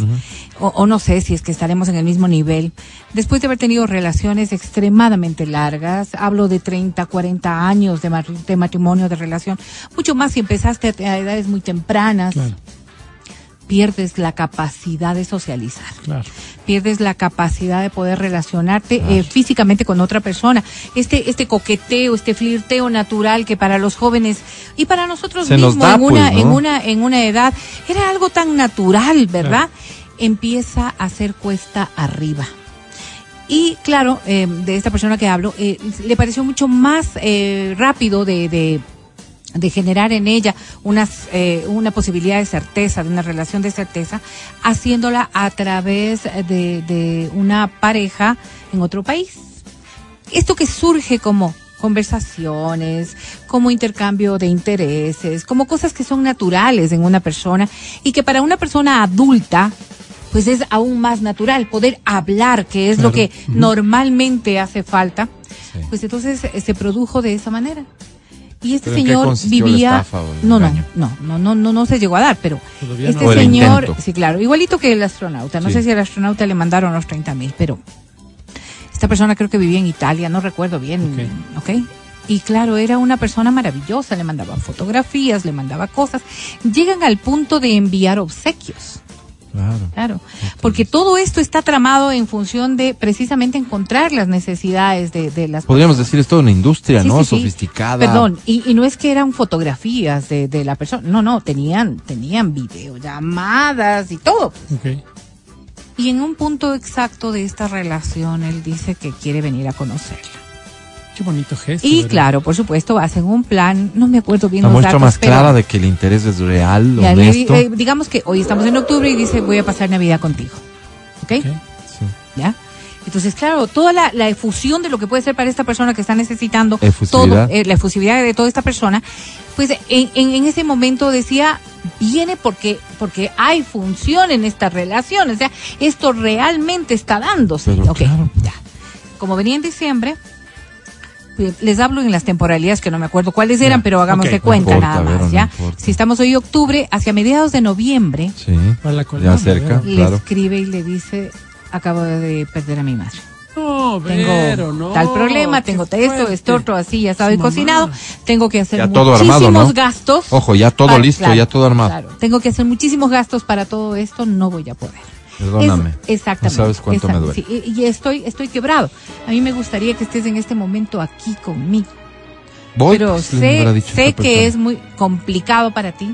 o, 0.59 0.67
o 0.67 0.85
no 0.87 0.99
sé 0.99 1.21
si 1.21 1.33
es 1.33 1.41
que 1.41 1.51
estaremos 1.51 1.87
en 1.87 1.95
el 1.95 2.05
mismo 2.05 2.27
nivel, 2.27 2.71
después 3.13 3.41
de 3.41 3.47
haber 3.47 3.57
tenido 3.57 3.87
relaciones 3.87 4.51
extremadamente 4.53 5.45
largas, 5.45 6.09
hablo 6.15 6.47
de 6.47 6.59
30, 6.59 7.05
40 7.05 7.67
años 7.67 8.01
de, 8.01 8.09
de 8.47 8.55
matrimonio, 8.55 9.09
de 9.09 9.15
relación, 9.15 9.57
mucho 9.95 10.15
más 10.15 10.33
si 10.33 10.39
empezaste 10.41 10.89
a, 11.05 11.11
a 11.11 11.17
edades 11.17 11.47
muy 11.47 11.61
tempranas, 11.61 12.33
Claro, 12.33 12.55
pierdes 13.69 14.17
la 14.17 14.31
capacidad 14.31 15.13
de 15.13 15.23
socializar 15.23 15.93
claro. 16.03 16.27
pierdes 16.65 16.99
la 16.99 17.13
capacidad 17.13 17.83
de 17.83 17.91
poder 17.91 18.17
relacionarte 18.17 18.95
eh, 19.07 19.21
físicamente 19.21 19.85
con 19.85 20.01
otra 20.01 20.21
persona. 20.21 20.63
Este, 20.95 21.29
este 21.29 21.47
coqueteo, 21.47 22.15
este 22.15 22.33
flirteo 22.33 22.89
natural 22.89 23.45
que 23.45 23.57
para 23.57 23.77
los 23.77 23.95
jóvenes 23.95 24.39
y 24.75 24.85
para 24.85 25.05
nosotros 25.05 25.47
Se 25.47 25.55
mismos 25.55 25.77
da, 25.77 25.93
en, 25.93 26.01
una, 26.01 26.31
pues, 26.31 26.33
¿no? 26.33 26.41
en, 26.41 26.47
una, 26.47 26.83
en 26.83 27.03
una 27.03 27.23
edad 27.25 27.53
era 27.87 28.09
algo 28.09 28.29
tan 28.29 28.57
natural, 28.57 29.27
¿verdad? 29.27 29.69
Empieza 30.17 30.95
a 30.97 31.07
ser 31.09 31.35
cuesta 31.35 31.89
arriba. 31.95 32.47
Y 33.47 33.77
claro, 33.83 34.19
eh, 34.25 34.47
de 34.47 34.75
esta 34.77 34.89
persona 34.89 35.17
que 35.17 35.27
hablo, 35.27 35.53
eh, 35.59 35.77
le 36.05 36.15
pareció 36.15 36.43
mucho 36.43 36.67
más 36.67 37.11
eh, 37.21 37.75
rápido 37.77 38.25
de, 38.25 38.49
de, 38.49 38.79
de 39.53 39.69
generar 39.69 40.11
en 40.11 40.27
ella 40.27 40.55
unas, 40.83 41.27
eh, 41.31 41.65
una 41.67 41.91
posibilidad 41.91 42.37
de 42.37 42.45
certeza, 42.45 43.03
de 43.03 43.09
una 43.09 43.21
relación 43.21 43.61
de 43.61 43.71
certeza, 43.71 44.21
haciéndola 44.63 45.29
a 45.33 45.49
través 45.51 46.23
de, 46.23 46.81
de 46.81 47.29
una 47.33 47.67
pareja 47.79 48.37
en 48.73 48.81
otro 48.81 49.03
país. 49.03 49.37
Esto 50.31 50.55
que 50.55 50.67
surge 50.67 51.19
como 51.19 51.53
conversaciones, 51.79 53.15
como 53.47 53.71
intercambio 53.71 54.37
de 54.37 54.47
intereses, 54.47 55.45
como 55.45 55.65
cosas 55.65 55.93
que 55.93 56.03
son 56.03 56.23
naturales 56.23 56.91
en 56.91 57.03
una 57.03 57.19
persona 57.19 57.67
y 58.03 58.11
que 58.11 58.21
para 58.21 58.41
una 58.41 58.57
persona 58.57 59.01
adulta 59.01 59.71
pues 60.31 60.47
es 60.47 60.63
aún 60.69 60.99
más 60.99 61.21
natural 61.21 61.67
poder 61.67 61.99
hablar, 62.05 62.67
que 62.67 62.91
es 62.91 62.99
lo 62.99 63.11
que 63.11 63.31
normalmente 63.47 64.59
hace 64.59 64.83
falta. 64.83 65.27
Sí. 65.73 65.79
Pues 65.89 66.03
entonces 66.03 66.43
eh, 66.43 66.61
se 66.61 66.75
produjo 66.75 67.23
de 67.23 67.33
esa 67.33 67.49
manera. 67.49 67.83
Y 68.61 68.75
este 68.75 68.91
¿Pero 68.91 69.23
en 69.23 69.29
qué 69.29 69.35
señor 69.37 69.49
vivía 69.49 69.89
estafa 70.01 70.21
o 70.21 70.33
el 70.33 70.47
no, 70.47 70.59
no, 70.59 70.69
no, 70.95 71.11
no, 71.21 71.39
no, 71.39 71.55
no, 71.55 71.73
no 71.73 71.85
se 71.85 71.97
llegó 71.99 72.17
a 72.17 72.19
dar, 72.21 72.37
pero 72.41 72.59
Todavía 72.81 73.09
este 73.09 73.23
no. 73.23 73.33
Señor, 73.33 73.95
sí, 73.99 74.11
claro, 74.11 74.41
igualito 74.41 74.77
que 74.77 74.91
el 74.91 75.01
astronauta. 75.01 75.61
No 75.61 75.67
Sí. 75.69 75.75
sé 75.75 75.83
si 75.83 75.91
al 75.91 75.99
astronauta 75.99 76.45
le 76.45 76.55
mandaron 76.55 76.93
los 76.93 77.07
30 77.07 77.35
mil, 77.35 77.53
pero 77.57 77.79
esta 78.91 79.07
persona 79.07 79.35
creo 79.35 79.49
que 79.49 79.57
vivía 79.57 79.79
en 79.79 79.87
Italia, 79.87 80.27
no 80.27 80.41
recuerdo 80.41 80.77
bien, 80.79 81.29
¿ok? 81.57 81.69
Y 82.27 82.41
claro, 82.41 82.75
era 82.77 82.97
una 82.97 83.15
persona 83.17 83.49
maravillosa, 83.49 84.15
le 84.15 84.23
mandaba 84.25 84.55
fotografías, 84.57 85.45
le 85.45 85.51
mandaba 85.53 85.87
cosas. 85.87 86.21
Llegan 86.63 87.01
al 87.01 87.17
punto 87.17 87.59
de 87.61 87.75
enviar 87.75 88.19
obsequios. 88.19 88.99
Claro. 89.51 89.79
Claro, 89.93 90.21
porque 90.61 90.85
todo 90.85 91.17
esto 91.17 91.39
está 91.41 91.61
tramado 91.61 92.11
en 92.11 92.27
función 92.27 92.77
de 92.77 92.93
precisamente 92.93 93.57
encontrar 93.57 94.11
las 94.11 94.27
necesidades 94.27 95.11
de, 95.11 95.31
de 95.31 95.47
las 95.47 95.65
Podríamos 95.65 95.97
decir, 95.97 96.19
es 96.19 96.27
toda 96.27 96.41
una 96.41 96.51
industria, 96.51 97.01
Sí, 97.01 97.07
¿no? 97.07 97.19
sí, 97.19 97.25
sí. 97.25 97.35
Sofisticada. 97.37 98.05
Perdón, 98.05 98.39
y, 98.45 98.63
y 98.65 98.73
no 98.73 98.83
es 98.83 98.97
que 98.97 99.11
eran 99.11 99.33
fotografías 99.33 100.29
de, 100.29 100.47
de 100.47 100.63
la 100.63 100.75
persona, 100.75 101.07
no, 101.07 101.21
no, 101.21 101.41
tenían, 101.41 101.97
tenían 101.97 102.53
videollamadas 102.53 104.11
y 104.11 104.17
todo. 104.17 104.47
Ok. 104.75 105.03
Y 105.97 106.09
en 106.09 106.21
un 106.21 106.35
punto 106.35 106.73
exacto 106.75 107.31
de 107.31 107.43
esta 107.43 107.67
relación, 107.67 108.43
él 108.43 108.63
dice 108.63 108.95
que 108.95 109.11
quiere 109.11 109.41
venir 109.41 109.67
a 109.67 109.73
conocerla. 109.73 110.29
Qué 111.19 111.23
bonito 111.25 111.57
gesto. 111.57 111.85
Y 111.85 111.97
¿verdad? 111.97 112.09
claro, 112.09 112.41
por 112.41 112.55
supuesto, 112.55 112.97
hacen 112.97 113.25
un 113.25 113.43
plan, 113.43 113.91
no 113.93 114.07
me 114.07 114.19
acuerdo 114.19 114.47
bien 114.47 114.63
La 114.63 114.69
los 114.69 114.73
muestra 114.73 114.91
datos, 114.93 115.01
más 115.01 115.17
pero- 115.17 115.33
clara 115.33 115.51
de 115.51 115.63
que 115.63 115.75
el 115.75 115.83
interés 115.83 116.23
es 116.23 116.39
real, 116.39 116.95
Ya, 116.95 117.11
honesto. 117.11 117.55
eh, 117.55 117.69
digamos 117.73 118.07
que 118.07 118.21
hoy 118.25 118.39
estamos 118.39 118.65
en 118.65 118.77
octubre 118.77 119.09
y 119.09 119.15
dice 119.17 119.41
voy 119.41 119.57
a 119.57 119.65
pasar 119.65 119.89
Navidad 119.89 120.21
contigo. 120.21 120.55
¿Ok? 121.23 121.31
Ok. 121.39 121.43
Sí. 121.43 122.05
¿Ya? 122.37 122.55
Entonces, 123.05 123.35
claro, 123.35 123.67
toda 123.67 123.91
la, 123.91 124.11
la 124.13 124.29
efusión 124.29 124.81
de 124.81 124.87
lo 124.87 124.97
que 124.97 125.07
puede 125.07 125.21
ser 125.21 125.35
para 125.35 125.49
esta 125.49 125.65
persona 125.65 125.93
que 125.93 125.99
está 125.99 126.15
necesitando 126.15 126.77
Efusividad. 126.81 127.47
todo, 127.47 127.53
eh, 127.53 127.65
la 127.65 127.73
efusividad 127.73 128.23
de 128.23 128.33
toda 128.33 128.47
esta 128.47 128.61
persona, 128.61 129.03
pues 129.57 129.71
en, 129.89 130.09
en, 130.15 130.29
en 130.33 130.45
ese 130.45 130.63
momento 130.63 131.11
decía, 131.11 131.59
viene 131.99 132.37
porque, 132.37 132.79
porque 132.97 133.29
hay 133.35 133.63
función 133.63 134.31
en 134.31 134.45
esta 134.45 134.69
relación, 134.69 135.29
o 135.31 135.35
sea, 135.35 135.51
esto 135.81 136.13
realmente 136.13 136.93
está 136.93 137.19
dándose. 137.19 137.71
Pero 137.71 137.91
Ok, 137.91 137.97
claro. 137.97 138.29
ya. 138.41 138.53
Como 139.17 139.35
venía 139.35 139.55
en 139.55 139.63
diciembre, 139.63 140.15
les 141.61 141.79
hablo 141.79 142.01
en 142.01 142.11
las 142.11 142.23
temporalidades 142.23 142.81
que 142.81 142.91
no 142.91 142.99
me 142.99 143.05
acuerdo 143.05 143.31
cuáles 143.31 143.61
eran, 143.61 143.79
Ya, 143.79 143.83
pero 143.83 144.01
hagamos 144.01 144.25
de 144.25 144.33
no 144.37 144.41
cuenta 144.41 144.75
importa, 144.75 145.01
nada 145.03 145.19
más, 145.19 145.31
¿ya? 145.31 145.49
Si 145.77 145.91
estamos 145.91 146.19
hoy 146.19 146.35
octubre, 146.35 146.87
hacia 146.91 147.13
mediados 147.13 147.51
de 147.51 147.61
noviembre, 147.61 148.31
Sí. 148.35 148.55
Ya 149.23 149.37
cerca, 149.37 149.81
le 149.83 149.95
claro. 149.95 150.15
escribe 150.17 150.57
y 150.59 150.65
le 150.65 150.83
dice, 150.83 151.31
acabo 151.71 152.01
de 152.01 152.45
perder 152.53 152.79
a 152.79 152.83
mi 152.83 152.95
madre 152.95 153.19
No, 153.55 154.01
tengo 154.05 154.73
no, 154.73 154.89
tal 154.89 155.11
problema, 155.13 155.61
tengo 155.61 155.83
esto, 155.83 156.27
esto, 156.29 156.55
otro, 156.55 156.75
así, 156.75 157.01
ya 157.01 157.15
mamá. 157.37 157.49
cocinado, 157.49 157.89
tengo 158.25 158.47
que 158.49 158.61
hacer 158.61 158.79
Ya 158.79 158.87
muchísimos 158.87 159.19
armado, 159.21 159.51
¿no? 159.51 159.73
gastos. 159.73 160.25
Ojo, 160.29 160.55
ya 160.55 160.71
todo 160.71 160.87
para- 160.87 160.99
listo, 160.99 161.33
ya 161.33 161.45
todo 161.45 161.65
armado. 161.65 161.89
Claro, 161.89 162.09
tengo 162.19 162.39
que 162.39 162.49
hacer 162.49 162.65
muchísimos 162.65 163.09
gastos 163.09 163.43
para 163.43 163.65
todo 163.65 163.95
esto, 163.95 164.25
no 164.25 164.49
voy 164.49 164.69
a 164.69 164.75
poder. 164.75 164.95
Perdóname. 165.39 165.89
Es- 166.03 166.09
exactamente. 166.09 166.57
No 166.57 166.63
sabes 166.63 166.81
cuánto 166.81 167.07
me 167.07 167.13
duele. 167.15 167.33
sí, 167.33 167.63
y, 167.75 167.85
estoy, 167.85 168.23
estoy 168.25 168.47
quebrado. 168.49 168.89
A 169.27 169.31
mí 169.31 169.41
me 169.41 169.51
gustaría 169.51 169.95
que 169.95 170.03
estés 170.03 170.25
en 170.25 170.37
este 170.37 170.53
momento 170.55 171.01
aquí 171.01 171.33
conmigo. 171.43 171.87
Voy, 172.75 172.97
pero 172.97 173.13
pues, 173.13 173.25
sé, 173.25 173.81
sé 173.81 174.13
que 174.13 174.45
es 174.45 174.55
muy 174.55 174.75
complicado 174.97 175.71
para 175.73 175.91
ti. 175.93 176.13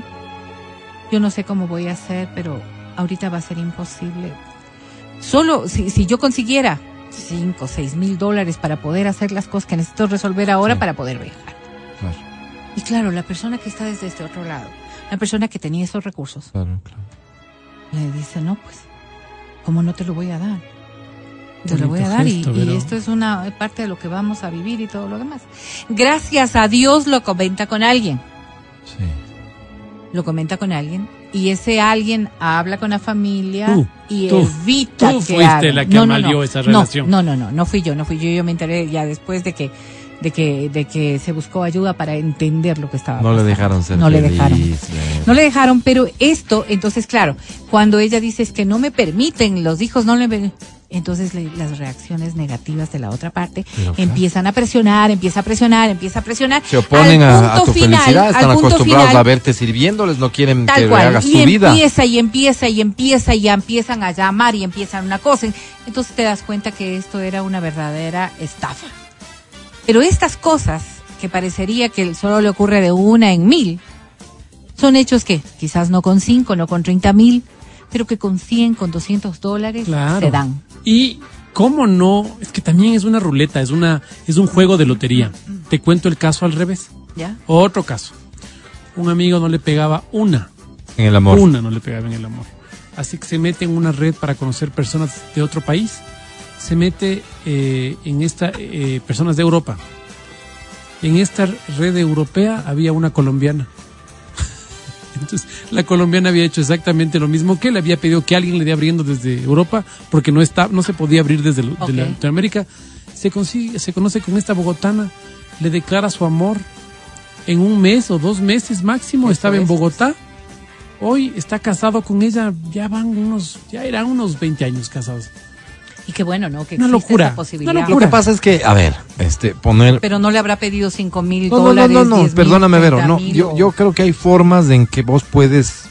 Yo 1.12 1.20
no 1.20 1.30
sé 1.30 1.44
cómo 1.44 1.66
voy 1.68 1.86
a 1.88 1.92
hacer, 1.92 2.28
pero 2.34 2.60
ahorita 2.96 3.28
va 3.28 3.38
a 3.38 3.42
ser 3.42 3.58
imposible. 3.58 4.32
Solo 5.20 5.68
si, 5.68 5.90
si 5.90 6.06
yo 6.06 6.18
consiguiera 6.18 6.78
cinco, 7.10 7.66
seis 7.68 7.94
mil 7.94 8.18
dólares 8.18 8.56
para 8.56 8.80
poder 8.80 9.06
hacer 9.06 9.32
las 9.32 9.46
cosas 9.48 9.66
que 9.68 9.76
necesito 9.76 10.06
resolver 10.06 10.50
ahora 10.50 10.74
Sí. 10.74 10.80
para 10.80 10.94
poder 10.94 11.18
viajar. 11.18 11.56
Claro, 12.00 12.16
Y 12.76 12.80
claro, 12.82 13.10
la 13.10 13.22
persona 13.22 13.58
que 13.58 13.68
está 13.68 13.84
desde 13.84 14.06
este 14.08 14.24
otro 14.24 14.44
lado, 14.44 14.68
la 15.10 15.16
persona 15.16 15.48
que 15.48 15.58
tenía 15.58 15.84
esos 15.84 16.04
recursos, 16.04 16.48
claro, 16.52 16.80
claro. 16.82 17.00
le 17.92 18.10
dice, 18.12 18.40
no, 18.40 18.56
pues, 18.56 18.76
¿cómo 19.66 19.82
no 19.82 19.92
te 19.92 20.04
lo 20.06 20.14
voy 20.14 20.30
a 20.30 20.38
dar? 20.38 20.58
Te 21.66 21.76
lo 21.76 21.88
voy 21.88 22.00
a 22.00 22.08
dar 22.08 22.26
y- 22.28 22.36
gesto, 22.36 22.52
y, 22.52 22.60
pero- 22.60 22.72
esto 22.72 22.96
es 22.96 23.08
una 23.08 23.52
parte 23.58 23.82
de 23.82 23.88
lo 23.88 23.98
que 23.98 24.06
vamos 24.08 24.44
a 24.44 24.50
vivir 24.50 24.80
y 24.80 24.86
todo 24.86 25.08
lo 25.08 25.18
demás. 25.18 25.42
Gracias 25.88 26.54
a 26.56 26.68
Dios 26.68 27.06
lo 27.08 27.22
comenta 27.24 27.66
con 27.66 27.82
alguien, 27.82 28.20
Sí. 28.84 29.04
lo 30.12 30.24
comenta 30.24 30.56
con 30.58 30.70
alguien 30.72 31.08
y 31.32 31.50
ese 31.50 31.80
alguien 31.80 32.28
habla 32.38 32.78
con 32.78 32.90
la 32.90 33.00
familia 33.00 33.66
Tú, 33.74 33.86
y 34.08 34.28
tú, 34.28 34.48
evita 34.62 35.10
tú 35.10 35.18
que 35.18 35.24
fuiste 35.24 35.44
hagan. 35.44 35.74
la 35.74 35.84
que 35.84 35.94
No, 35.94 36.06
no, 36.06 36.18
no. 36.20 36.42
esa 36.44 36.60
No, 36.60 36.66
relación. 36.66 37.10
No, 37.10 37.22
no, 37.22 37.36
no, 37.36 37.50
no 37.50 37.66
fui 37.66 37.82
yo, 37.82 37.96
no 37.96 38.04
fui 38.04 38.16
yo, 38.18 38.28
yo 38.30 38.44
me 38.44 38.52
enteré 38.52 38.88
ya 38.88 39.04
después 39.04 39.42
de 39.42 39.52
que 39.52 39.70
de 40.20 40.30
que 40.30 40.68
de 40.70 40.84
que 40.86 41.18
se 41.18 41.32
buscó 41.32 41.62
ayuda 41.62 41.92
para 41.92 42.14
entender 42.14 42.78
lo 42.78 42.90
que 42.90 42.96
estaba 42.96 43.20
No 43.20 43.30
le 43.30 43.36
pasando. 43.36 43.48
dejaron 43.48 43.82
ser 43.82 43.98
No 43.98 44.10
le 44.10 44.20
feliz, 44.20 44.32
dejaron. 44.32 44.60
Vero. 44.60 45.22
No 45.26 45.34
le 45.34 45.42
dejaron, 45.42 45.80
pero 45.82 46.06
esto, 46.18 46.64
entonces, 46.68 47.06
claro, 47.06 47.36
cuando 47.70 47.98
ella 47.98 48.20
dice 48.20 48.42
es 48.42 48.52
que 48.52 48.64
no 48.64 48.78
me 48.78 48.90
permiten, 48.90 49.62
los 49.64 49.80
hijos 49.82 50.04
no 50.06 50.16
le 50.16 50.52
entonces 50.88 51.34
le- 51.34 51.50
las 51.56 51.78
reacciones 51.78 52.36
negativas 52.36 52.92
de 52.92 53.00
la 53.00 53.10
otra 53.10 53.30
parte 53.30 53.64
Pero, 53.74 53.92
claro. 53.92 54.10
empiezan 54.10 54.46
a 54.46 54.52
presionar, 54.52 55.10
empieza 55.10 55.40
a 55.40 55.42
presionar, 55.42 55.90
empieza 55.90 56.20
a 56.20 56.22
presionar. 56.22 56.62
Se 56.64 56.76
oponen 56.76 57.22
Al 57.22 57.44
a, 57.44 57.54
a 57.54 57.56
punto 57.58 57.72
tu 57.72 57.78
final, 57.80 58.00
felicidad, 58.00 58.26
están 58.30 58.52
punto 58.52 58.66
acostumbrados 58.68 59.08
final, 59.08 59.16
a 59.20 59.22
verte 59.24 59.52
sirviéndoles, 59.52 60.18
no 60.18 60.30
quieren 60.30 60.64
Tal 60.64 60.82
que 60.82 60.88
cual. 60.88 61.08
hagas 61.08 61.24
y 61.26 61.32
tu 61.32 61.44
vida. 61.44 61.70
empieza 61.70 62.04
y 62.04 62.18
empieza 62.20 62.68
y 62.68 62.80
empieza 62.80 63.34
y 63.34 63.48
empiezan 63.48 64.02
a 64.04 64.12
llamar 64.12 64.54
y 64.54 64.62
empiezan 64.62 65.04
una 65.04 65.18
cosa. 65.18 65.48
Entonces 65.88 66.14
te 66.14 66.22
das 66.22 66.42
cuenta 66.42 66.70
que 66.70 66.96
esto 66.96 67.18
era 67.20 67.42
una 67.42 67.58
verdadera 67.58 68.30
estafa. 68.40 68.86
Pero 69.86 70.02
estas 70.02 70.36
cosas 70.36 70.82
que 71.20 71.28
parecería 71.28 71.88
que 71.88 72.14
solo 72.14 72.40
le 72.40 72.48
ocurre 72.48 72.80
de 72.80 72.92
una 72.92 73.32
en 73.32 73.46
mil, 73.46 73.80
son 74.76 74.96
hechos 74.96 75.24
que 75.24 75.40
quizás 75.58 75.88
no 75.90 76.02
con 76.02 76.20
cinco, 76.20 76.56
no 76.56 76.66
con 76.66 76.82
treinta 76.82 77.12
mil, 77.12 77.42
pero 77.90 78.04
que 78.06 78.18
con 78.18 78.38
100, 78.38 78.74
con 78.74 78.90
200 78.90 79.40
dólares 79.40 79.84
Claro. 79.86 80.20
se 80.26 80.30
dan. 80.30 80.60
Y 80.84 81.20
cómo 81.52 81.86
no, 81.86 82.26
es 82.40 82.50
que 82.52 82.60
también 82.60 82.94
es 82.94 83.04
una 83.04 83.20
ruleta, 83.20 83.62
es 83.62 83.70
una, 83.70 84.02
es 84.26 84.36
un 84.36 84.46
juego 84.48 84.76
de 84.76 84.84
lotería. 84.86 85.30
Te 85.70 85.80
cuento 85.80 86.08
el 86.08 86.18
caso 86.18 86.44
al 86.44 86.52
revés. 86.52 86.88
¿Ya? 87.14 87.36
Otro 87.46 87.84
caso. 87.84 88.12
Un 88.96 89.08
amigo 89.08 89.38
no 89.38 89.48
le 89.48 89.58
pegaba 89.58 90.02
una, 90.12 90.50
En 90.98 91.06
el 91.06 91.16
amor. 91.16 91.38
una 91.38 91.62
no 91.62 91.70
le 91.70 91.80
pegaba 91.80 92.06
en 92.08 92.12
el 92.14 92.24
amor. 92.24 92.44
Así 92.96 93.18
que 93.18 93.26
se 93.26 93.38
mete 93.38 93.64
en 93.66 93.76
una 93.76 93.92
red 93.92 94.14
para 94.14 94.34
conocer 94.34 94.70
personas 94.70 95.22
de 95.34 95.42
otro 95.42 95.60
país. 95.60 95.98
Se 96.58 96.74
mete 96.76 97.22
eh, 97.44 97.96
en 98.04 98.22
esta 98.22 98.50
eh, 98.58 99.00
personas 99.06 99.36
de 99.36 99.42
Europa. 99.42 99.76
En 101.02 101.16
esta 101.16 101.46
red 101.78 101.96
europea 101.96 102.64
había 102.66 102.92
una 102.92 103.10
colombiana. 103.10 103.68
Entonces, 105.20 105.46
la 105.70 105.82
colombiana 105.84 106.28
había 106.30 106.44
hecho 106.44 106.60
exactamente 106.60 107.18
lo 107.18 107.28
mismo 107.28 107.58
que 107.60 107.68
él 107.68 107.76
había 107.76 107.96
pedido 107.98 108.24
que 108.24 108.36
alguien 108.36 108.58
le 108.58 108.64
dé 108.64 108.72
abriendo 108.72 109.04
desde 109.04 109.42
Europa, 109.42 109.84
porque 110.10 110.32
no 110.32 110.42
está, 110.42 110.68
no 110.68 110.82
se 110.82 110.92
podía 110.92 111.20
abrir 111.20 111.42
desde 111.42 111.62
lo- 111.62 111.74
de 111.86 111.92
la- 111.92 112.02
Ok. 112.04 112.08
Latinoamérica. 112.10 112.66
Se 113.14 113.30
consigue, 113.30 113.78
se 113.78 113.92
conoce 113.92 114.20
con 114.20 114.36
esta 114.36 114.52
bogotana, 114.52 115.10
le 115.60 115.70
declara 115.70 116.10
su 116.10 116.24
amor 116.24 116.58
en 117.46 117.60
un 117.60 117.80
mes 117.80 118.10
o 118.10 118.18
dos 118.18 118.40
meses 118.40 118.82
máximo, 118.82 119.30
estaba 119.30 119.56
en. 119.56 119.66
Bogotá. 119.66 120.14
Hoy 121.00 121.32
está 121.36 121.58
casado 121.58 122.02
con 122.02 122.22
ella, 122.22 122.52
ya 122.72 122.88
van 122.88 123.06
unos, 123.06 123.58
ya 123.70 123.84
eran 123.84 124.06
unos 124.06 124.38
20 124.40 124.64
años 124.64 124.88
casados. 124.88 125.28
Y 126.08 126.12
qué 126.12 126.22
bueno, 126.22 126.48
¿no? 126.48 126.64
Que 126.66 126.76
Una 126.76 126.86
existe 126.86 126.92
locura, 127.08 127.26
esa 127.26 127.34
posibilidad. 127.36 127.72
una 127.74 127.88
Lo 127.88 127.98
que 127.98 128.06
pasa 128.06 128.30
es 128.30 128.40
que, 128.40 128.62
a 128.64 128.72
ver, 128.74 128.94
este, 129.18 129.54
poner... 129.54 129.98
Pero 130.00 130.18
no 130.20 130.30
le 130.30 130.38
habrá 130.38 130.56
pedido 130.56 130.90
cinco 130.90 131.20
mil 131.22 131.48
No, 131.48 131.56
no, 131.56 131.62
no, 131.62 131.68
dólares. 131.68 131.90
no, 131.94 132.04
no, 132.04 132.16
10,000, 132.18 132.34
perdóname, 132.36 132.78
Vero. 132.78 132.96
No, 132.98 133.16
30,000 133.16 133.34
yo, 133.34 133.56
yo 133.56 133.72
creo 133.72 133.92
que 133.92 134.02
hay 134.02 134.12
formas 134.12 134.70
en 134.70 134.86
que 134.86 135.02
vos 135.02 135.24
puedes 135.24 135.84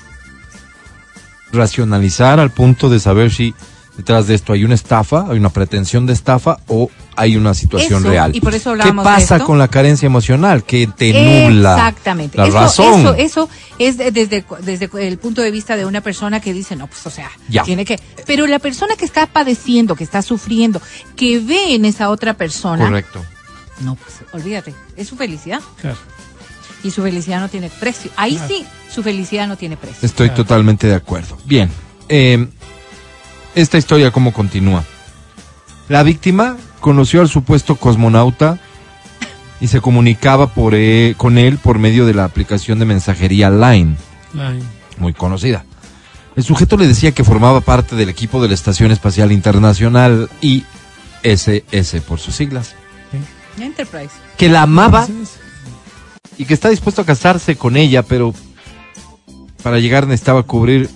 racionalizar 1.52 2.40
al 2.40 2.52
punto 2.52 2.90
de 2.90 3.00
saber 3.00 3.32
si 3.32 3.54
detrás 3.98 4.28
de 4.28 4.36
esto 4.36 4.54
hay 4.54 4.64
una 4.64 4.76
estafa, 4.76 5.26
hay 5.30 5.38
una 5.38 5.50
pretensión 5.50 6.06
de 6.06 6.14
estafa 6.14 6.58
o 6.68 6.90
hay 7.16 7.38
una 7.38 7.54
situación 7.54 8.02
Eso, 8.02 8.10
real. 8.10 8.36
y 8.36 8.42
por 8.42 8.54
eso 8.54 8.66
¿Qué 8.66 8.82
hablábamos 8.82 9.06
de 9.06 9.10
pasa 9.12 9.36
esto? 9.38 9.46
con 9.48 9.58
la 9.58 9.68
carencia 9.70 10.06
emocional? 10.06 10.64
Que 10.64 10.88
te 10.88 11.14
nubla 11.14 11.76
Exactamente. 11.76 12.38
la 12.38 12.48
eso, 12.48 12.60
razón. 12.60 13.00
Eso, 13.02 13.14
eso 13.16 13.50
es 13.80 13.98
de- 13.98 14.12
desde, 14.12 14.44
desde 14.64 14.90
el 15.08 15.18
punto 15.18 15.42
de 15.42 15.52
vista 15.52 15.76
de 15.78 15.86
una 15.86 16.02
persona 16.02 16.40
que 16.42 16.52
dice, 16.54 16.76
no, 16.76 16.88
pues 16.88 17.06
o 17.08 17.10
sea, 17.10 17.32
Ya. 17.48 17.64
tiene 17.64 17.86
que... 17.86 17.98
Pero 18.26 18.48
la 18.48 18.60
persona 18.60 18.96
que 18.98 19.06
está 19.06 19.28
padeciendo, 19.28 19.96
que 19.96 20.04
está 20.04 20.22
sufriendo, 20.22 20.82
que 21.16 21.40
ve 21.40 21.74
en 21.76 21.86
esa 21.86 22.10
otra 22.10 22.34
persona, 22.34 22.86
Correcto. 22.86 23.24
no, 23.82 23.96
pues 23.96 24.16
olvídate, 24.34 24.74
es 24.98 25.08
su 25.08 25.16
felicidad. 25.16 25.62
Claro. 25.80 25.98
Y 26.84 26.92
su 26.92 27.02
felicidad 27.02 27.40
no 27.40 27.48
tiene 27.50 27.70
precio. 27.80 28.12
Ahí 28.16 28.40
sí, 28.48 28.64
su 28.94 29.02
felicidad 29.02 29.48
no 29.48 29.56
tiene 29.58 29.76
precio. 29.78 29.98
Estoy 30.02 30.28
Claro. 30.28 30.44
totalmente 30.44 30.86
de 30.88 30.94
acuerdo. 30.96 31.38
Bien, 31.46 31.70
eh, 32.10 32.48
esta 33.56 33.78
historia 33.78 34.12
cómo 34.12 34.34
continúa. 34.34 34.84
La 35.90 36.04
víctima 36.04 36.58
conoció 36.80 37.22
al 37.22 37.30
supuesto 37.30 37.76
cosmonauta 37.76 38.60
y 39.60 39.68
se 39.68 39.82
comunicaba 39.82 40.48
por, 40.48 40.74
eh, 40.76 41.16
con 41.18 41.38
él 41.38 41.58
por 41.58 41.80
medio 41.80 42.06
de 42.06 42.14
la 42.14 42.26
aplicación 42.26 42.80
de 42.80 42.86
mensajería 42.86 43.50
Line, 43.50 43.96
Ay, 44.38 44.62
muy 44.98 45.14
conocida. 45.14 45.66
El 46.36 46.44
sujeto 46.44 46.76
le 46.76 46.88
decía 46.88 47.14
que 47.14 47.24
formaba 47.24 47.62
parte 47.62 47.96
del 47.96 48.10
equipo 48.10 48.42
de 48.42 48.50
la 48.50 48.54
Estación 48.54 48.92
Espacial 48.92 49.32
Internacional 49.32 50.30
ISS 50.42 52.02
por 52.06 52.20
sus 52.20 52.36
siglas, 52.36 52.76
Enterprise. 53.58 54.12
que 54.38 54.50
la 54.50 54.64
amaba 54.64 55.08
y 56.38 56.44
que 56.44 56.54
está 56.54 56.70
dispuesto 56.70 57.02
a 57.02 57.06
casarse 57.06 57.56
con 57.56 57.78
ella, 57.78 58.04
pero 58.04 58.34
para 59.64 59.80
llegar 59.80 60.08
necesitaba 60.08 60.44
cubrir 60.44 60.90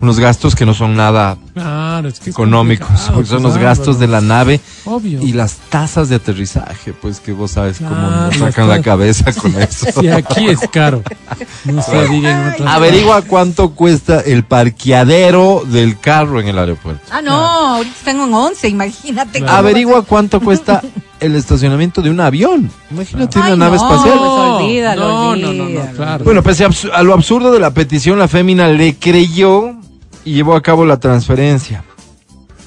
unos 0.00 0.18
gastos 0.18 0.54
que 0.54 0.64
no 0.64 0.72
son 0.74 0.96
nada 0.96 1.36
Claro, 1.52 2.08
es 2.08 2.20
que 2.20 2.30
es 2.30 2.34
económicos, 2.36 3.10
porque 3.12 3.28
son 3.28 3.42
los 3.42 3.58
gastos 3.58 3.98
de 3.98 4.06
la 4.08 4.20
nave 4.22 4.60
Obvio. 4.86 5.20
y 5.22 5.32
las 5.32 5.56
tasas 5.68 6.08
de 6.08 6.16
aterrizaje, 6.16 6.92
pues 6.94 7.20
que 7.20 7.32
vos 7.32 7.50
sabes 7.50 7.78
cómo 7.78 7.90
Claro, 7.90 8.26
nos 8.26 8.36
sacan 8.36 8.68
la 8.68 8.80
cabeza 8.80 9.32
con 9.34 9.54
eso. 9.60 9.86
Si 10.00 10.08
aquí 10.08 10.46
es 10.48 10.60
caro. 10.72 11.02
No 11.64 11.82
se 11.82 12.08
diga 12.08 12.30
en 12.30 12.52
otras 12.54 12.74
Averigua 12.76 13.22
cuánto 13.22 13.70
cuesta 13.74 14.20
el 14.20 14.44
parqueadero 14.44 15.62
del 15.66 15.98
carro 16.00 16.40
en 16.40 16.48
el 16.48 16.58
aeropuerto. 16.58 17.02
Ah, 17.10 17.20
no, 17.20 17.34
ahorita 17.34 17.94
están 17.96 18.20
en 18.20 18.32
11, 18.32 18.68
imagínate. 18.68 19.40
Claro. 19.40 19.56
Averigua 19.58 20.02
cuánto 20.02 20.40
cuesta 20.40 20.82
el 21.20 21.36
estacionamiento 21.36 22.00
de 22.00 22.08
un 22.10 22.20
avión. 22.20 22.70
Imagínate 22.90 23.38
Ay, 23.38 23.52
una 23.52 23.66
nave 23.66 23.76
no. 23.76 23.82
espacial. 23.84 24.18
Pues 24.18 24.30
olvídalo, 24.30 25.02
no, 25.08 25.36
no, 25.36 25.46
no, 25.48 25.52
no, 25.52 25.64
olvídalo. 25.64 25.96
claro. 25.96 26.24
Bueno, 26.24 26.42
pese 26.42 26.66
a 26.92 27.02
lo 27.02 27.12
absurdo 27.12 27.52
de 27.52 27.60
la 27.60 27.72
petición, 27.74 28.18
la 28.18 28.28
fémina 28.28 28.68
le 28.68 28.96
creyó 28.96 29.74
y 30.24 30.34
llevó 30.34 30.54
a 30.54 30.62
cabo 30.62 30.84
la 30.84 31.00
transferencia. 31.00 31.84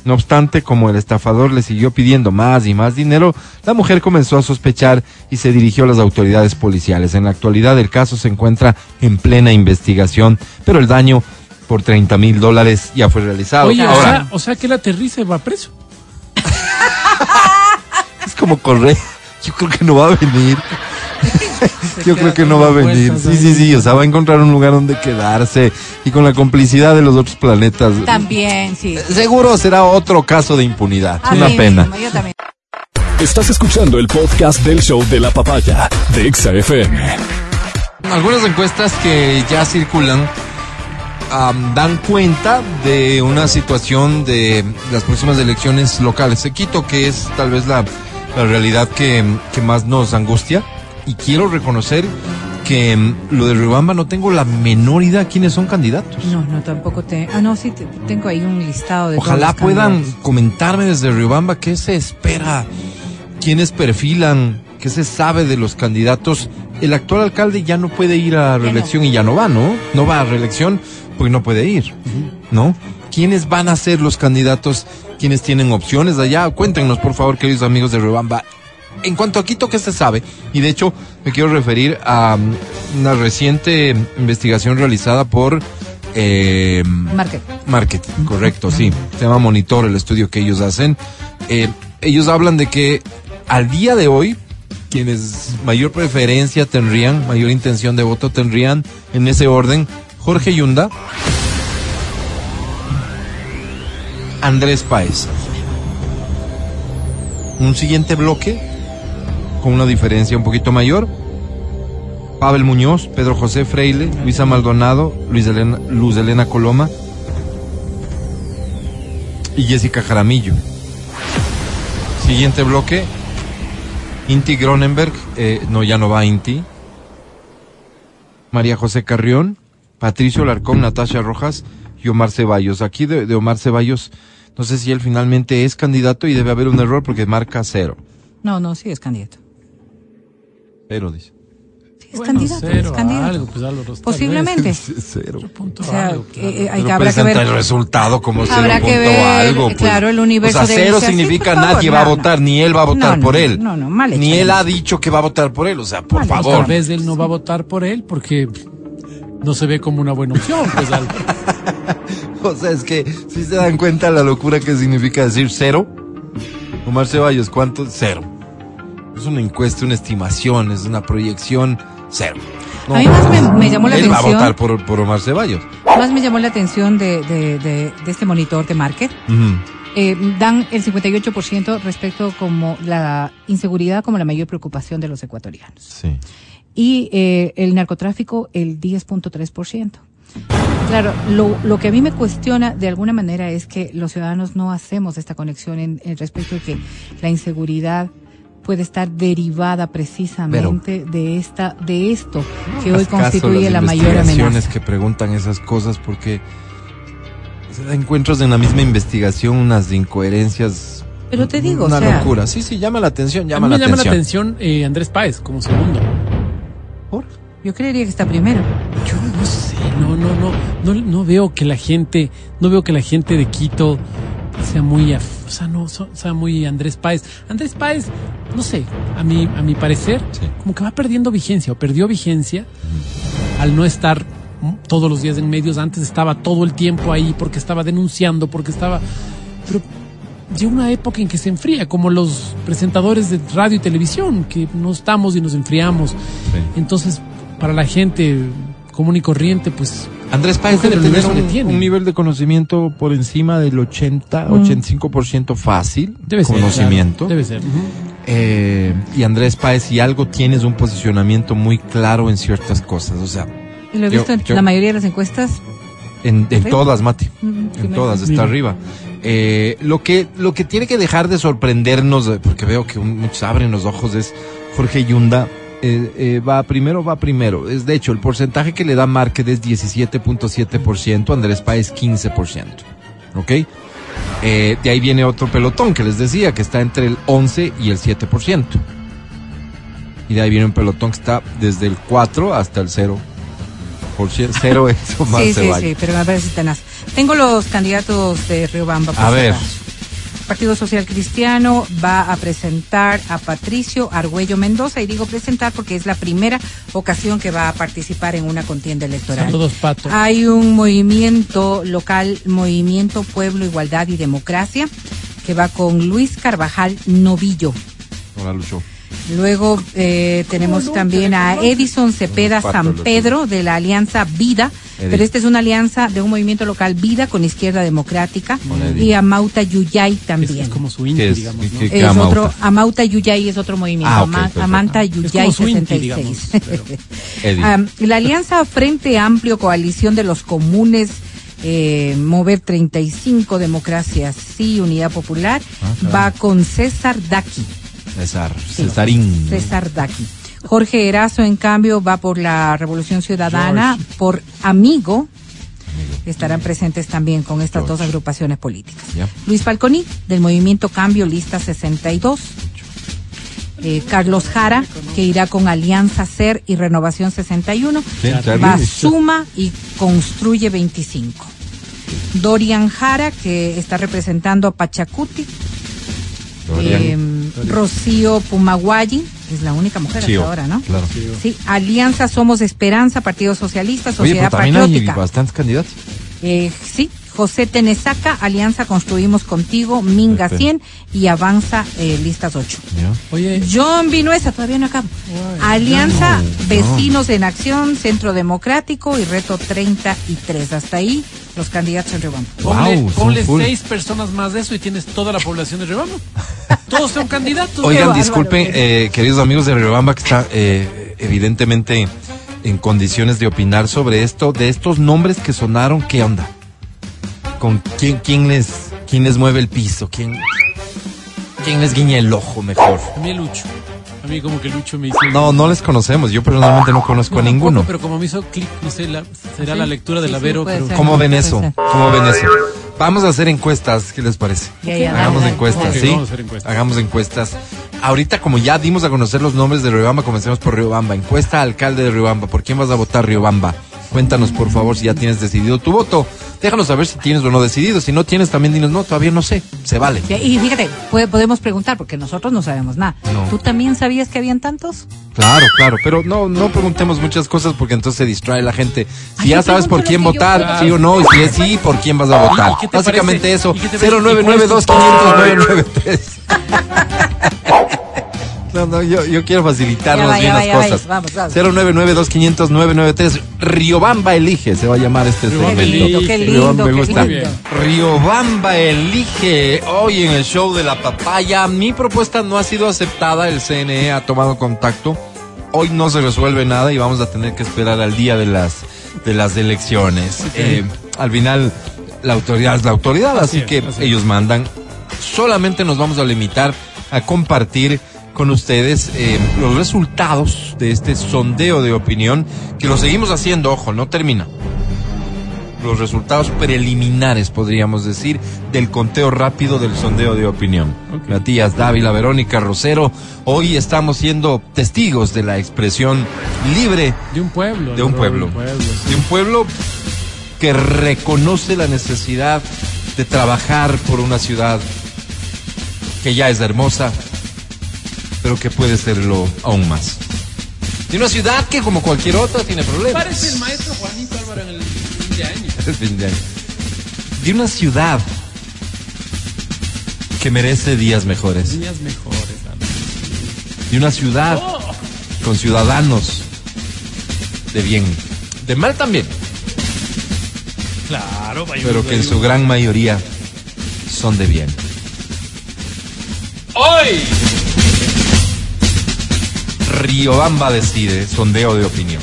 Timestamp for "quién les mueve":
419.10-419.62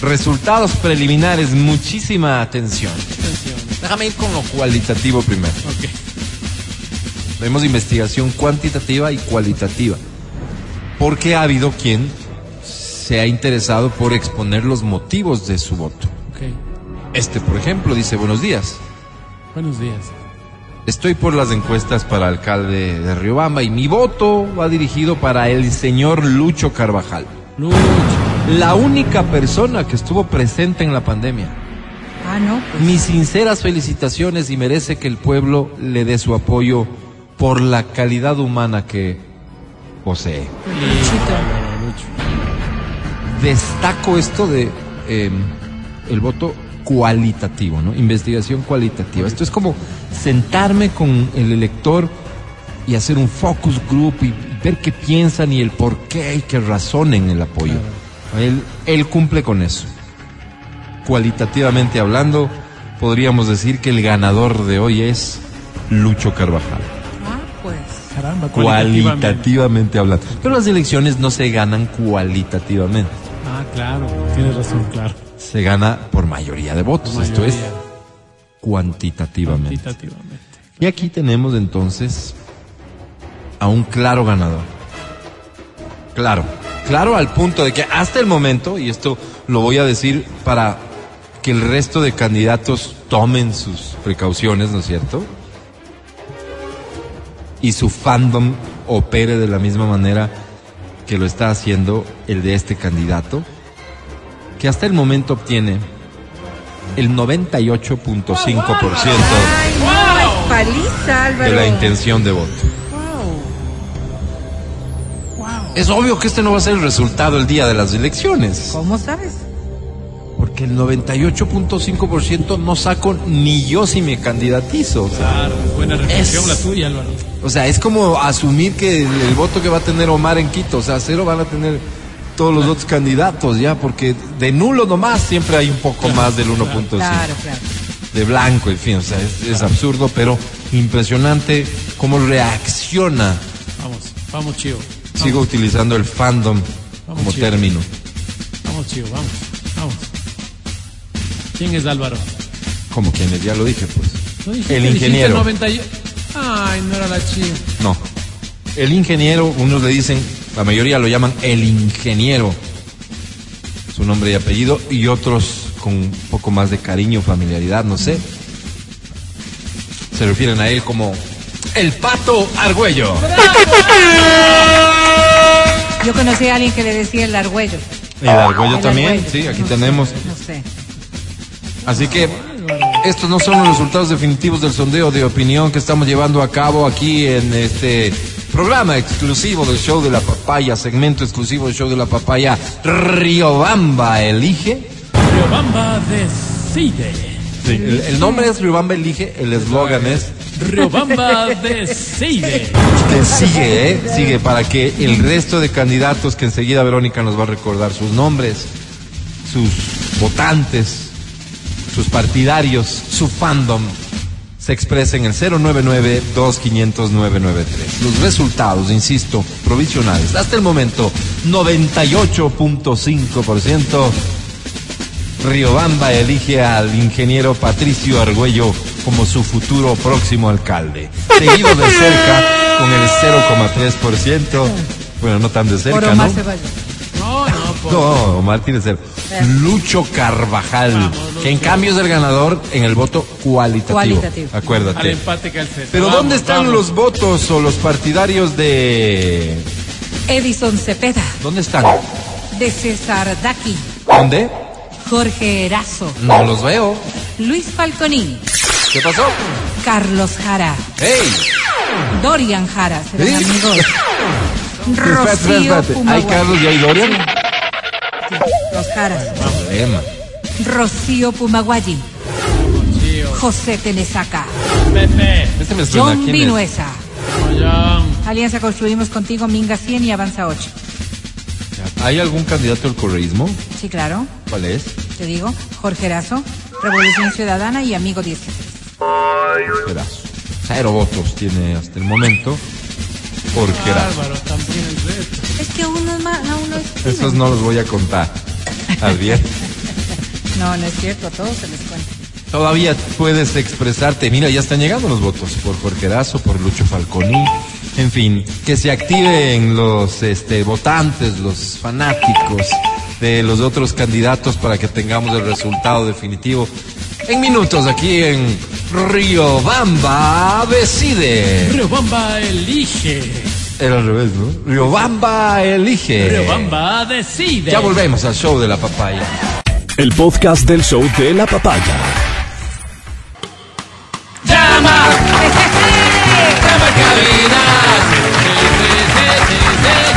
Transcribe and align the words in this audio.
Resultados 0.00 0.72
preliminares, 0.76 1.50
muchísima 1.50 2.42
atención. 2.42 2.92
Atención. 2.92 3.56
Déjame 3.80 4.06
ir 4.06 4.14
con 4.14 4.32
lo 4.32 4.42
cualitativo 4.42 5.22
primero. 5.22 5.54
Ok. 5.66 5.88
Vemos 7.40 7.64
investigación 7.64 8.30
cuantitativa 8.30 9.10
y 9.12 9.16
cualitativa. 9.16 9.96
Porque 10.98 11.34
ha 11.34 11.42
habido 11.42 11.72
quien 11.72 12.10
se 12.62 13.20
ha 13.20 13.26
interesado 13.26 13.90
por 13.90 14.12
exponer 14.12 14.64
los 14.64 14.82
motivos 14.82 15.46
de 15.46 15.58
su 15.58 15.76
voto. 15.76 16.08
Este, 17.12 17.40
por 17.40 17.56
ejemplo, 17.56 17.94
dice 17.94 18.16
buenos 18.16 18.40
días. 18.40 18.76
Buenos 19.54 19.78
días. 19.78 20.10
Estoy 20.84 21.14
por 21.14 21.32
las 21.32 21.52
encuestas 21.52 22.04
para 22.04 22.26
alcalde 22.26 22.98
de 22.98 23.14
Riobamba 23.14 23.62
y 23.62 23.70
mi 23.70 23.86
voto 23.86 24.48
va 24.58 24.68
dirigido 24.68 25.14
para 25.14 25.48
el 25.48 25.70
señor 25.70 26.24
Lucho 26.24 26.72
Carvajal. 26.72 27.24
Lucho. 27.56 27.76
La 28.58 28.74
única 28.74 29.22
persona 29.22 29.86
que 29.86 29.94
estuvo 29.94 30.24
presente 30.24 30.82
en 30.82 30.92
la 30.92 31.04
pandemia. 31.04 31.46
Ah, 32.28 32.40
no, 32.40 32.60
pues. 32.72 32.82
Mis 32.82 33.02
sinceras 33.02 33.62
felicitaciones 33.62 34.50
y 34.50 34.56
merece 34.56 34.96
que 34.96 35.06
el 35.06 35.18
pueblo 35.18 35.70
le 35.80 36.04
dé 36.04 36.18
su 36.18 36.34
apoyo 36.34 36.88
por 37.38 37.60
la 37.60 37.84
calidad 37.84 38.40
humana 38.40 38.84
que 38.84 39.20
posee. 40.04 40.48
Destaco 43.40 44.18
esto 44.18 44.48
de 44.48 44.68
eh, 45.08 45.30
el 46.10 46.20
voto 46.20 46.54
cualitativo, 46.82 47.80
¿no? 47.80 47.94
Investigación 47.94 48.62
cualitativa. 48.62 49.28
Esto 49.28 49.44
es 49.44 49.50
como 49.50 49.76
sentarme 50.12 50.90
con 50.90 51.30
el 51.34 51.52
elector 51.52 52.08
y 52.86 52.94
hacer 52.94 53.18
un 53.18 53.28
focus 53.28 53.80
group 53.88 54.14
y 54.22 54.34
ver 54.62 54.78
qué 54.78 54.92
piensan 54.92 55.52
y 55.52 55.60
el 55.60 55.70
por 55.70 55.96
qué 56.08 56.36
y 56.36 56.40
que 56.42 56.60
razonen 56.60 57.30
el 57.30 57.42
apoyo. 57.42 57.78
Él, 58.38 58.62
él 58.86 59.06
cumple 59.06 59.42
con 59.42 59.62
eso. 59.62 59.86
Cualitativamente 61.06 62.00
hablando, 62.00 62.48
podríamos 63.00 63.48
decir 63.48 63.80
que 63.80 63.90
el 63.90 64.02
ganador 64.02 64.64
de 64.64 64.78
hoy 64.78 65.02
es 65.02 65.40
Lucho 65.90 66.34
Carvajal. 66.34 66.80
Ah, 67.26 67.40
pues. 67.62 67.76
Caramba, 68.14 68.48
cualitativamente. 68.48 69.20
Cualitativamente 69.20 69.98
hablando. 69.98 70.26
Pero 70.42 70.54
las 70.54 70.66
elecciones 70.66 71.18
no 71.18 71.30
se 71.30 71.50
ganan 71.50 71.86
cualitativamente. 71.86 73.10
Ah, 73.46 73.64
claro. 73.74 74.06
Tienes 74.34 74.54
razón, 74.54 74.84
claro. 74.92 75.14
Se 75.36 75.62
gana 75.62 75.98
por 76.10 76.26
mayoría 76.26 76.74
de 76.74 76.82
votos. 76.82 77.16
Esto 77.18 77.44
es 77.44 77.56
cuantitativamente. 78.62 79.82
Cuantitativamente. 79.82 80.36
Y 80.80 80.86
aquí 80.86 81.10
tenemos 81.10 81.54
entonces 81.54 82.34
a 83.58 83.68
un 83.68 83.82
claro 83.82 84.24
ganador. 84.24 84.62
Claro, 86.14 86.44
claro 86.86 87.16
al 87.16 87.34
punto 87.34 87.64
de 87.64 87.72
que 87.72 87.82
hasta 87.82 88.20
el 88.20 88.26
momento, 88.26 88.78
y 88.78 88.88
esto 88.88 89.18
lo 89.48 89.60
voy 89.60 89.78
a 89.78 89.84
decir 89.84 90.24
para 90.44 90.78
que 91.42 91.50
el 91.50 91.60
resto 91.60 92.00
de 92.00 92.12
candidatos 92.12 92.94
tomen 93.08 93.52
sus 93.52 93.96
precauciones, 94.04 94.70
¿no 94.70 94.78
es 94.78 94.86
cierto? 94.86 95.24
Y 97.60 97.72
su 97.72 97.90
fandom 97.90 98.54
opere 98.86 99.38
de 99.38 99.48
la 99.48 99.58
misma 99.58 99.86
manera 99.86 100.30
que 101.06 101.18
lo 101.18 101.26
está 101.26 101.50
haciendo 101.50 102.04
el 102.28 102.42
de 102.42 102.54
este 102.54 102.76
candidato, 102.76 103.42
que 104.60 104.68
hasta 104.68 104.86
el 104.86 104.92
momento 104.92 105.34
obtiene 105.34 105.78
el 106.96 107.10
98.5% 107.10 108.34
Ay, 108.44 108.54
no, 108.54 110.18
es 110.18 110.48
paliza, 110.48 111.24
Álvaro. 111.26 111.50
de 111.50 111.56
la 111.56 111.66
intención 111.66 112.22
de 112.24 112.32
voto. 112.32 112.50
Es 115.74 115.88
obvio 115.88 116.18
que 116.18 116.26
este 116.26 116.42
no 116.42 116.52
va 116.52 116.58
a 116.58 116.60
ser 116.60 116.74
el 116.74 116.82
resultado 116.82 117.38
el 117.38 117.46
día 117.46 117.66
de 117.66 117.72
las 117.74 117.94
elecciones, 117.94 118.70
¿Cómo 118.72 118.98
sabes? 118.98 119.32
porque 120.36 120.64
el 120.64 120.76
98.5% 120.76 122.58
no 122.58 122.76
saco 122.76 123.14
ni 123.26 123.64
yo 123.64 123.86
si 123.86 124.02
me 124.02 124.18
candidatizo. 124.18 125.04
O 125.04 125.08
sea, 125.08 125.18
Claro, 125.18 125.54
buena 125.76 125.96
reflexión 125.96 126.42
Es- 126.42 126.48
la 126.48 126.56
tuya, 126.56 126.86
Álvaro. 126.88 127.08
o 127.42 127.48
sea, 127.48 127.66
es 127.68 127.78
como 127.78 128.20
asumir 128.20 128.74
que 128.74 129.02
el, 129.04 129.20
el 129.28 129.34
voto 129.34 129.62
que 129.62 129.68
va 129.70 129.78
a 129.78 129.80
tener 129.80 130.10
Omar 130.10 130.36
en 130.38 130.48
Quito, 130.50 130.78
o 130.78 130.82
sea, 130.82 131.00
cero 131.00 131.24
van 131.24 131.40
a 131.40 131.44
tener 131.46 131.78
todos 132.42 132.52
los 132.56 132.64
otros 132.66 132.86
candidatos 132.86 133.60
ya, 133.60 133.76
porque 133.76 134.16
de 134.40 134.50
nulo 134.50 134.84
nomás 134.84 135.20
siempre 135.22 135.56
hay 135.56 135.70
un 135.70 135.76
poco 135.76 136.08
más 136.08 136.36
del 136.36 136.48
1.5. 136.48 136.88
Claro, 136.88 137.34
claro. 137.40 137.58
de 138.14 138.24
blanco, 138.24 138.68
en 138.68 138.78
fin, 138.78 138.96
o 138.96 139.00
sea, 139.00 139.16
es, 139.20 139.46
es 139.48 139.62
absurdo, 139.62 140.08
pero 140.12 140.36
impresionante 140.72 141.64
cómo 141.98 142.18
reacciona. 142.18 143.36
Vamos, 143.80 143.98
vamos, 144.32 144.56
Chío. 144.56 144.76
Sigo 145.14 145.38
utilizando 145.38 145.94
el 145.94 146.04
fandom 146.04 146.60
Vamos, 147.06 147.22
como 147.22 147.32
término. 147.32 147.78
Vamos, 148.64 148.88
Chío, 148.88 149.04
vamos, 149.12 149.30
vamos. 149.76 149.94
¿Quién 151.56 151.76
es 151.76 151.86
Álvaro? 151.86 152.16
Como 152.92 153.12
quienes 153.12 153.40
ya 153.44 153.54
lo 153.54 153.64
dije, 153.64 153.86
pues. 153.86 154.08
¿No 154.46 154.52
dijiste- 154.52 154.76
El 154.78 154.86
ingeniero. 154.86 155.34
90 155.36 155.68
y- 155.68 155.80
Ay, 156.34 156.80
no 156.88 156.96
era 156.96 157.06
la 157.06 157.24
Chío. 157.24 157.46
No. 157.84 157.96
El 158.74 158.90
ingeniero, 158.92 159.46
unos 159.46 159.80
le 159.80 159.90
dicen, 159.90 160.18
la 160.56 160.64
mayoría 160.64 160.98
lo 160.98 161.08
llaman 161.08 161.32
el 161.42 161.62
ingeniero. 161.64 162.54
Su 163.94 164.04
nombre 164.04 164.30
y 164.30 164.34
apellido, 164.34 164.80
y 164.90 165.06
otros 165.06 165.66
con 165.80 165.94
un 165.94 166.10
poco 166.30 166.50
más 166.50 166.70
de 166.70 166.78
cariño, 166.78 167.20
familiaridad, 167.22 167.84
no 167.84 167.98
sé. 167.98 168.18
Se 170.16 170.26
refieren 170.26 170.60
a 170.60 170.68
él 170.68 170.82
como 170.82 171.12
el 171.74 171.92
pato 171.92 172.48
Argüello. 172.58 173.14
Yo 176.04 176.12
conocí 176.12 176.48
a 176.48 176.56
alguien 176.56 176.72
que 176.72 176.82
le 176.82 176.94
decía 176.94 177.24
el 177.26 177.34
argüello. 177.34 177.78
El 178.20 178.28
Argüello 178.28 178.76
El 178.76 178.82
también, 178.82 179.08
argüello. 179.12 179.30
sí, 179.30 179.46
aquí 179.46 179.62
No 179.62 179.66
tenemos. 179.68 180.08
sé, 180.08 180.14
no 180.26 180.34
sé. 180.46 180.62
Así 181.86 182.08
que 182.08 182.28
estos 183.04 183.28
no 183.30 183.38
son 183.40 183.58
los 183.58 183.68
resultados 183.68 184.08
definitivos 184.08 184.60
del 184.60 184.72
sondeo 184.72 185.10
de 185.10 185.24
opinión 185.24 185.70
que 185.70 185.78
estamos 185.78 186.06
llevando 186.06 186.42
a 186.42 186.50
cabo 186.50 186.86
aquí 186.86 187.26
en 187.26 187.52
este 187.54 188.12
programa 188.52 188.98
exclusivo 188.98 189.64
del 189.64 189.78
show 189.78 190.02
de 190.02 190.10
la 190.10 190.20
papaya, 190.20 190.76
segmento 190.76 191.24
exclusivo 191.24 191.66
del 191.66 191.74
show 191.74 191.88
de 191.88 191.96
la 191.96 192.06
papaya. 192.06 192.58
Riobamba 192.84 194.22
elige. 194.22 194.86
Riobamba 195.34 196.00
decide. 196.00 197.12
El, 197.66 198.00
el 198.00 198.20
nombre 198.20 198.48
es 198.48 198.60
Riobamba 198.60 198.94
elige, 198.94 199.34
el 199.38 199.52
eslogan 199.52 200.06
es 200.06 200.26
Riobamba 200.60 201.46
decide. 201.62 202.70
Que 203.08 203.24
sigue, 203.24 203.90
¿eh? 203.90 204.00
Sigue 204.14 204.38
para 204.38 204.64
que 204.64 204.92
el 204.98 205.18
resto 205.18 205.58
de 205.60 205.70
candidatos 205.70 206.36
que 206.36 206.44
enseguida 206.44 206.82
Verónica 206.82 207.22
nos 207.22 207.38
va 207.38 207.44
a 207.44 207.46
recordar 207.46 207.92
sus 207.92 208.10
nombres, 208.10 208.66
sus 209.50 210.20
votantes, 210.20 211.08
sus 211.94 212.08
partidarios, 212.08 212.86
su 212.88 213.28
fandom, 213.28 213.82
se 214.62 214.72
expresen 214.72 215.24
en 215.24 215.32
el 215.32 215.36
099-2500-993. 215.36 218.02
Los 218.02 218.20
resultados, 218.20 218.92
insisto, 218.92 219.44
provisionales. 219.64 220.36
Hasta 220.36 220.54
el 220.54 220.62
momento, 220.62 221.10
98.5%. 221.48 224.10
Riobamba 225.44 226.12
elige 226.12 226.62
al 226.62 226.94
ingeniero 226.94 227.54
Patricio 227.54 228.22
Argüello 228.22 228.72
como 229.04 229.26
su 229.26 229.42
futuro 229.42 229.96
próximo 229.96 230.48
alcalde. 230.48 231.10
Seguido 231.36 231.74
de 231.74 231.90
cerca 231.90 232.44
con 232.78 232.92
el 232.92 233.08
0,3%. 233.08 234.68
Bueno, 235.20 235.40
no 235.40 235.48
tan 235.48 235.68
de 235.68 235.78
cerca, 235.78 236.14
¿no? 236.14 236.28
No, 237.18 237.48
no, 237.48 237.72
por... 237.82 237.92
No, 237.92 238.38
Omar 238.38 238.60
tiene 238.60 238.80
cero. 238.80 238.98
Lucho 239.60 240.06
Carvajal, 240.14 241.10
que 241.42 241.50
en 241.50 241.58
cambio 241.58 241.92
es 241.92 241.98
el 241.98 242.08
ganador 242.08 242.60
en 242.72 242.84
el 242.84 242.94
voto 242.94 243.22
cualitativo. 243.42 243.94
Cualitativo. 243.94 244.48
Al 244.52 244.58
Acuérdate. 244.62 245.10
empate 245.12 245.50
que 245.50 245.60
al 245.60 245.66
cese. 245.68 245.88
Pero 245.90 246.04
Vamos, 246.06 246.18
¿dónde 246.20 246.36
están 246.36 246.58
vamos. 246.58 246.72
los 246.72 246.90
votos 246.94 247.50
o 247.50 247.60
los 247.60 247.74
partidarios 247.74 248.56
de... 248.56 249.56
Edison 250.28 250.78
Cepeda, 250.78 251.22
¿Dónde 251.42 251.60
están? 251.62 251.84
de 252.58 252.70
César 252.70 253.36
Daki, 253.42 253.76
¿Dónde? 254.06 254.48
Jorge 255.10 255.66
Erazo, 255.66 256.12
No 256.22 256.44
los 256.44 256.62
veo. 256.62 256.94
Luis 257.38 257.64
Falconi, 257.76 258.38
¿Qué 258.92 259.00
pasó? 259.00 259.24
Carlos 259.84 260.32
Jara, 260.42 260.74
¡Hey! 260.98 261.32
Dorian 262.22 262.66
Jara, 262.68 263.02
serán 263.10 263.28
¿Eh? 263.28 263.36
amigos. 263.36 263.78
Rocío. 264.96 265.82
¿Hay. 266.08 266.22
Carlos 266.24 266.58
y 266.62 266.66
hay 266.66 266.78
Dorian? 266.78 267.10
Los 268.82 268.94
Jaras. 268.94 269.24
Problema. 269.38 270.00
Rocío 270.66 271.30
Pumaguayi, 271.30 271.96
José 273.40 273.78
Tenesaca, 273.78 274.44
Pepe, 274.92 275.44
Este 275.60 275.74
me 275.76 275.86
suena. 275.86 276.16
John. 276.16 276.26
Vinuesa. 276.26 276.86
Alianza 278.26 278.58
Construimos 278.60 279.08
Contigo, 279.08 279.46
Minga 279.46 279.76
100 279.76 280.04
y 280.04 280.10
Avanza 280.10 280.48
8. 280.48 280.60
¿Hay 282.02 282.18
algún 282.18 282.42
candidato 282.44 282.88
al 282.88 282.96
correísmo? 282.96 283.48
Sí, 283.80 283.88
claro, 283.88 284.26
¿Cuál 284.50 284.64
es? 284.64 284.82
te 285.16 285.26
digo. 285.26 285.54
Jorge 285.80 286.06
Erazo, 286.06 286.42
Revolución 286.82 287.32
Ciudadana 287.32 287.84
y 287.84 287.94
Amigo 287.94 288.20
16. 288.22 288.56
Esperazo. 289.78 290.22
Cero 290.66 290.90
votos 290.92 291.34
tiene 291.36 291.76
hasta 291.76 291.98
el 292.00 292.04
momento. 292.04 292.56
Porque 293.54 293.90
era. 293.90 294.06
Álvaro, 294.08 294.34
también 294.40 294.84
el 294.88 294.96
resto. 294.96 295.36
Es 295.60 295.68
que 295.68 295.82
aún 295.82 296.04
no 296.04 296.16
es 296.16 296.22
más, 296.24 296.48
aún 296.48 296.70
no 296.70 296.76
es. 296.76 297.06
Esos 297.06 297.34
no 297.34 297.48
los 297.50 297.60
voy 297.60 297.78
a 297.78 297.84
contar. 297.84 298.28
Adrián. 299.00 299.40
No, 300.58 300.76
no 300.76 300.86
es 300.86 300.94
cierto, 301.00 301.26
a 301.26 301.30
todos 301.30 301.56
se 301.56 301.66
les 301.66 301.80
cuenta. 301.80 302.06
Todavía 302.52 302.94
puedes 303.18 303.56
expresarte. 303.56 304.30
Mira, 304.30 304.48
ya 304.48 304.60
están 304.60 304.78
llegando 304.78 305.08
los 305.08 305.20
votos 305.20 305.50
por 305.64 305.76
Jorge 305.80 306.06
Erazo, 306.06 306.38
por 306.38 306.60
Lucho 306.60 306.84
Falconi. 306.84 307.44
En 307.96 308.12
fin, 308.12 308.44
que 308.64 308.76
se 308.76 308.92
activen 308.92 309.74
los 309.74 310.22
este, 310.22 310.62
votantes, 310.62 311.40
los 311.40 311.78
fanáticos 311.78 312.68
de 313.20 313.42
los 313.42 313.60
otros 313.60 313.92
candidatos 313.92 314.56
para 314.56 314.78
que 314.78 314.86
tengamos 314.86 315.34
el 315.34 315.46
resultado 315.46 316.06
definitivo 316.06 316.68
en 317.28 317.40
minutos 317.40 317.86
aquí 317.86 318.22
en 318.22 318.58
Riobamba 319.10 320.66
Decide. 320.68 321.68
Riobamba 321.70 322.40
elige. 322.40 323.51
Era 323.82 323.96
al 323.96 324.06
revés, 324.06 324.30
¿no? 324.34 324.46
Riobamba 324.64 325.60
elige. 325.60 326.28
Riobamba 326.28 327.04
decide. 327.04 327.72
Ya 327.72 327.80
volvemos 327.80 328.24
al 328.24 328.32
show 328.32 328.56
de 328.60 328.68
la 328.68 328.76
papaya. 328.76 329.22
El 329.96 330.12
podcast 330.12 330.64
del 330.68 330.84
show 330.84 331.02
de 331.18 331.34
la 331.34 331.46
papaya. 331.46 331.96
¡Llama! 334.44 335.08
¡Llama 336.62 336.90
cabina! 337.02 337.62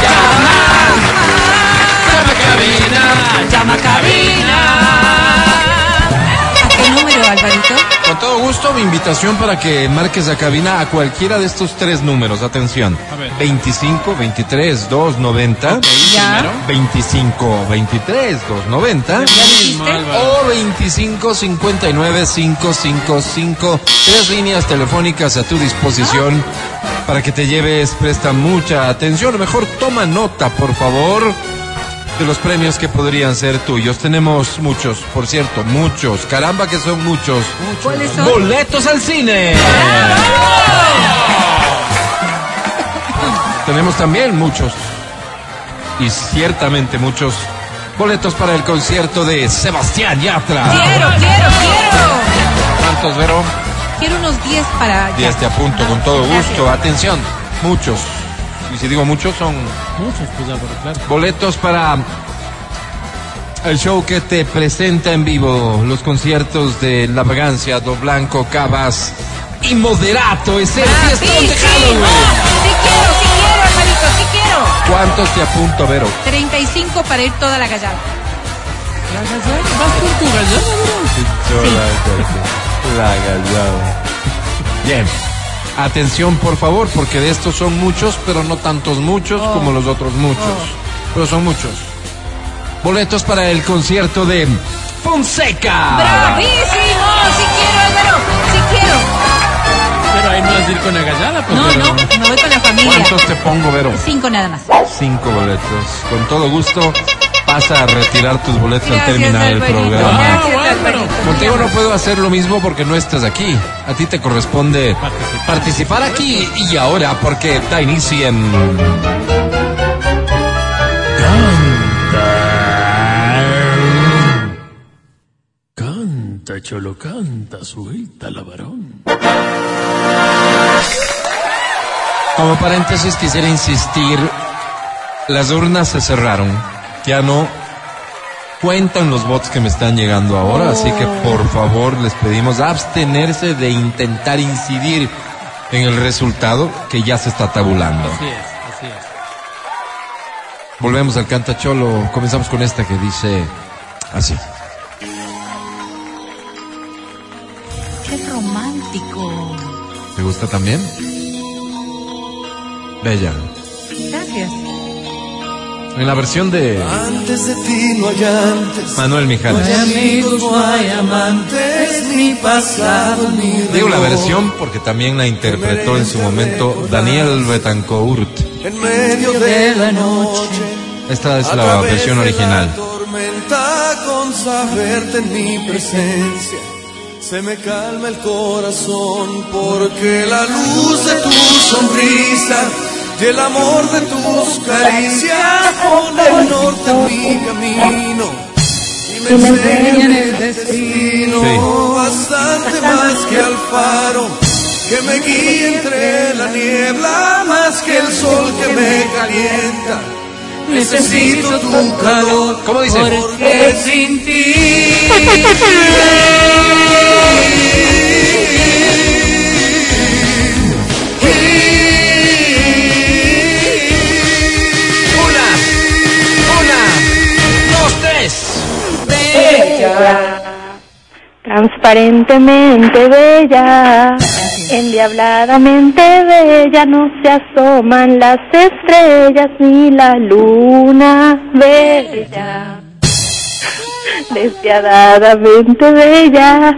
¡Llama! 0.03 0.57
¡Llama 2.11 2.33
cabina! 2.45 3.03
¡Llama 3.51 3.77
cabina! 3.77 4.59
¿A 6.63 6.67
qué 6.69 6.89
número, 6.91 7.27
Alvarito? 7.27 7.94
Con 8.07 8.19
todo 8.19 8.37
gusto, 8.39 8.71
mi 8.73 8.81
invitación 8.81 9.35
para 9.37 9.59
que 9.59 9.89
marques 9.89 10.27
a 10.27 10.37
cabina 10.37 10.79
a 10.79 10.85
cualquiera 10.89 11.39
de 11.39 11.45
estos 11.47 11.75
tres 11.75 12.03
números. 12.03 12.43
Atención. 12.43 12.95
A 13.11 13.15
ver. 13.15 13.31
25, 13.39 14.15
23, 14.15 14.89
290. 14.89 15.81
Ya. 16.13 16.53
25, 16.67 17.65
23, 17.67 18.47
290. 18.47 19.25
¿Ya 19.25 19.43
dijiste? 19.43 19.91
Álvaro. 19.91 20.41
O 20.43 20.47
25, 20.49 21.33
59, 21.33 22.23
555. 22.35 23.79
Tres 23.83 24.29
líneas 24.29 24.67
telefónicas 24.67 25.37
a 25.37 25.43
tu 25.43 25.57
disposición 25.57 26.43
para 27.07 27.23
que 27.23 27.31
te 27.31 27.47
lleves. 27.47 27.95
Presta 27.99 28.33
mucha 28.33 28.87
atención. 28.87 29.39
Mejor, 29.39 29.65
toma 29.79 30.05
nota, 30.05 30.49
por 30.49 30.75
favor. 30.75 31.33
De 32.19 32.25
los 32.25 32.37
premios 32.37 32.77
que 32.77 32.87
podrían 32.87 33.35
ser 33.35 33.59
tuyos. 33.59 33.97
Tenemos 33.97 34.59
muchos, 34.59 34.99
por 35.13 35.27
cierto, 35.27 35.63
muchos. 35.65 36.25
Caramba 36.27 36.65
que 36.67 36.79
son 36.79 37.03
muchos. 37.03 37.43
¿Cuáles 37.83 38.09
son? 38.11 38.25
¡Boletos 38.25 38.87
al 38.87 39.01
cine! 39.01 39.53
Tenemos 43.65 43.95
también 43.95 44.37
muchos, 44.37 44.71
y 45.99 46.09
ciertamente 46.09 46.99
muchos, 46.99 47.33
boletos 47.97 48.35
para 48.35 48.53
el 48.53 48.61
concierto 48.63 49.25
de 49.25 49.49
Sebastián 49.49 50.21
Yatra. 50.21 50.63
Quiero, 50.71 51.09
quiero, 51.17 51.49
quiero. 51.59 52.07
¿Cuántos, 52.79 53.17
Vero? 53.17 53.43
Quiero 53.99 54.17
unos 54.19 54.41
10 54.43 54.65
para. 54.77 55.09
ya. 55.11 55.17
Diez 55.17 55.35
te 55.37 55.47
apunto 55.47 55.83
con 55.87 55.99
todo 56.03 56.21
Gracias. 56.27 56.47
gusto. 56.47 56.69
Atención, 56.69 57.19
muchos. 57.63 57.99
Y 58.73 58.77
si 58.77 58.87
digo 58.87 59.05
muchos, 59.05 59.35
son 59.37 59.55
Muchos, 59.99 60.27
pues 60.37 60.49
Álvaro, 60.49 60.75
claro. 60.83 60.99
boletos 61.07 61.55
para 61.57 61.97
el 63.65 63.77
show 63.79 64.03
que 64.05 64.21
te 64.21 64.45
presenta 64.45 65.11
en 65.13 65.23
vivo 65.25 65.81
los 65.85 66.01
conciertos 66.01 66.79
de 66.81 67.07
La 67.07 67.23
Vagancia, 67.23 67.79
Do 67.79 67.95
Blanco, 67.95 68.45
Cabas 68.51 69.13
y 69.61 69.73
Moderato. 69.75 70.59
Es 70.59 70.75
el 70.77 70.83
Ah, 70.83 71.09
sí, 71.11 71.25
fiestón 71.25 71.39
sí, 71.41 71.47
de 71.47 71.55
sí 71.55 71.65
Halloween. 71.65 71.99
quiero, 72.83 73.11
sí 73.21 73.27
quiero, 73.33 73.61
Alvarito, 73.63 74.07
sí 74.17 74.25
quiero. 74.31 74.59
¿Cuántos 74.95 75.29
te 75.35 75.41
apunto, 75.41 75.87
Vero? 75.87 76.07
35 76.25 77.03
para 77.03 77.23
ir 77.23 77.31
toda 77.33 77.57
la 77.57 77.67
gallada. 77.67 77.95
¿La 79.13 79.21
gallada? 79.21 79.61
¿Vas 79.79 79.93
con 80.01 80.11
tu 80.19 80.25
gallada, 80.35 80.73
bro? 80.83 80.95
La 82.97 83.15
gallada. 83.15 84.01
Bien. 84.85 85.05
Atención, 85.77 86.35
por 86.37 86.55
favor, 86.57 86.87
porque 86.95 87.19
de 87.19 87.29
estos 87.29 87.55
son 87.55 87.77
muchos, 87.79 88.17
pero 88.25 88.43
no 88.43 88.55
tantos 88.57 88.97
muchos 88.99 89.41
como 89.41 89.71
los 89.71 89.85
otros 89.87 90.13
muchos. 90.13 90.43
Pero 91.13 91.25
son 91.27 91.43
muchos. 91.43 91.71
Boletos 92.83 93.23
para 93.23 93.49
el 93.49 93.61
concierto 93.63 94.25
de 94.25 94.47
Fonseca. 95.03 95.95
¡Bravísimo! 95.97 96.55
Sí 97.35 97.43
quiero, 97.57 97.79
Álvaro, 97.87 98.17
sí 98.51 98.59
quiero. 98.79 98.97
Pero 100.13 100.29
ahí 100.31 100.41
no 100.41 100.47
vas 100.53 100.67
a 100.67 100.71
ir 100.71 100.77
con 100.79 100.93
la 100.93 101.01
gallada, 101.01 101.45
pues. 101.45 101.59
No, 101.59 101.67
pero- 101.67 101.79
no, 101.85 101.93
me 101.93 102.29
voy 102.29 102.37
con 102.41 102.49
la 102.49 102.59
familia. 102.61 102.91
¿Cuántos 102.91 103.21
te 103.25 103.35
pongo, 103.35 103.71
Vero? 103.73 103.91
Cinco 104.05 104.29
nada 104.29 104.47
más. 104.49 104.61
Cinco 104.97 105.29
boletos. 105.31 105.85
Con 106.09 106.25
todo 106.29 106.49
gusto, 106.49 106.93
pasa 107.45 107.83
a 107.83 107.85
retirar 107.87 108.41
tus 108.43 108.57
boletos 108.61 108.89
al 108.91 109.05
terminar 109.05 109.51
el 109.51 109.61
programa. 109.61 110.19
Gracias, 110.19 110.77
Ah. 110.77 110.94
Contigo 111.25 111.57
no 111.57 111.67
puedo 111.69 111.91
hacer 111.93 112.19
lo 112.19 112.29
mismo 112.29 112.61
porque 112.61 112.85
no 112.85 112.95
estás 112.95 113.23
aquí. 113.23 113.57
A 113.87 113.93
ti 113.95 114.05
te 114.05 114.21
corresponde 114.21 114.95
Participar. 115.01 115.45
participar 115.45 116.03
aquí 116.03 116.47
y 116.55 116.77
ahora 116.77 117.19
porque 117.19 117.59
da 117.71 117.81
inicio 117.81 118.27
en... 118.27 118.51
Canta, 125.73 126.61
cholo, 126.61 126.97
canta, 126.97 127.63
suelta 127.63 128.29
la 128.29 128.43
varón. 128.43 129.01
Como 132.37 132.55
paréntesis 132.59 133.15
quisiera 133.15 133.47
insistir, 133.47 134.19
las 135.27 135.49
urnas 135.51 135.87
se 135.87 136.01
cerraron. 136.01 136.51
Ya 137.05 137.21
no 137.21 137.47
cuentan 138.61 139.09
los 139.09 139.27
votos 139.27 139.49
que 139.49 139.59
me 139.59 139.67
están 139.67 139.95
llegando 139.95 140.37
ahora, 140.37 140.69
así 140.69 140.91
que 140.91 141.05
por 141.23 141.47
favor 141.49 141.97
les 141.97 142.13
pedimos 142.15 142.59
abstenerse 142.59 143.53
de 143.53 143.69
intentar 143.69 144.39
incidir 144.39 145.09
en 145.71 145.81
el 145.83 145.97
resultado 145.97 146.69
que 146.89 147.03
ya 147.03 147.17
se 147.17 147.29
está 147.29 147.51
tabulando. 147.51 148.09
Así 148.11 148.25
es, 148.25 148.75
así 148.75 148.85
es. 148.87 149.05
Volvemos 150.79 151.17
al 151.17 151.27
cantacholo, 151.27 152.09
comenzamos 152.13 152.47
con 152.47 152.61
esta 152.61 152.85
que 152.85 152.97
dice 152.97 153.45
así. 154.13 154.35
Qué 158.07 158.29
romántico. 158.29 159.55
¿Te 160.15 160.21
gusta 160.21 160.47
también? 160.47 160.81
Bella. 163.03 163.33
Gracias. 164.09 164.64
En 165.97 166.07
la 166.07 166.13
versión 166.13 166.51
de 166.51 166.83
Antes 166.83 167.47
de 167.47 167.55
ti 167.55 167.93
no 167.97 168.09
hay 168.09 168.23
antes. 168.23 168.97
Manuel 168.97 169.27
Mijares. 169.27 169.79
amigos, 169.79 170.41
no 170.41 170.59
hay 170.59 170.89
amantes, 170.89 172.03
ni 172.13 172.35
pasado, 172.35 173.31
ni 173.31 173.61
Digo 173.73 173.87
la 173.87 173.99
versión 173.99 174.51
porque 174.59 174.79
también 174.79 175.17
la 175.17 175.25
interpretó 175.25 175.95
en 175.97 176.05
su 176.05 176.19
momento 176.19 176.85
Daniel 176.91 177.45
Betancourt. 177.45 178.39
En 178.61 178.77
medio 178.79 179.39
de 179.39 179.75
la 179.75 179.91
noche. 179.93 180.61
Esta 181.09 181.39
es 181.39 181.55
la 181.55 181.79
versión 181.81 182.17
original. 182.19 182.67
La 182.67 182.75
tormenta 182.75 184.03
con 184.05 184.33
saberte 184.33 185.19
en 185.19 185.33
mi 185.33 185.67
presencia. 185.69 186.59
Se 187.21 187.41
me 187.41 187.55
calma 187.55 188.09
el 188.09 188.17
corazón 188.19 189.45
porque 189.51 190.25
la 190.29 190.45
luz 190.45 191.05
de 191.05 191.15
tu 191.21 191.31
sonrisa 191.31 192.69
y 193.19 193.25
el 193.25 193.39
amor 193.39 193.89
de 193.91 194.01
tus 194.01 194.59
caricias 194.65 195.73
pone 195.83 196.27
el 196.27 196.49
norte 196.49 196.91
en 196.91 197.05
mi 197.05 197.45
camino. 197.45 198.25
Y 199.15 199.19
me 199.39 199.47
enseñan 199.47 200.11
el 200.11 200.37
destino 200.37 201.41
Sí. 201.41 201.95
bastante 201.95 202.81
más 202.81 203.13
que 203.29 203.37
al 203.39 203.57
faro 203.71 204.27
que 204.89 205.01
me 205.01 205.19
guía 205.19 205.67
entre 205.77 206.35
la 206.35 206.47
niebla 206.47 207.43
más 207.47 207.81
que 207.81 207.97
el 207.97 208.11
sol 208.11 208.53
que 208.61 208.67
me 208.73 209.05
calienta. 209.17 210.01
Necesito 210.69 211.59
tu 211.59 211.97
calor. 211.97 212.59
¿Cómo 212.65 212.81
dice? 212.81 212.97
Porque 212.99 213.75
sin 213.83 214.25
ti. 214.25 214.53
Transparentemente 231.43 233.07
bella, 233.07 234.17
endiabladamente 234.71 236.01
bella, 236.25 236.85
no 236.85 237.07
se 237.21 237.29
asoman 237.29 238.17
las 238.17 238.39
estrellas 238.51 239.51
ni 239.59 239.91
la 239.91 240.13
luna 240.15 241.39
bella. 241.53 242.79
Despiadadamente 244.31 245.91
bella, 245.91 246.73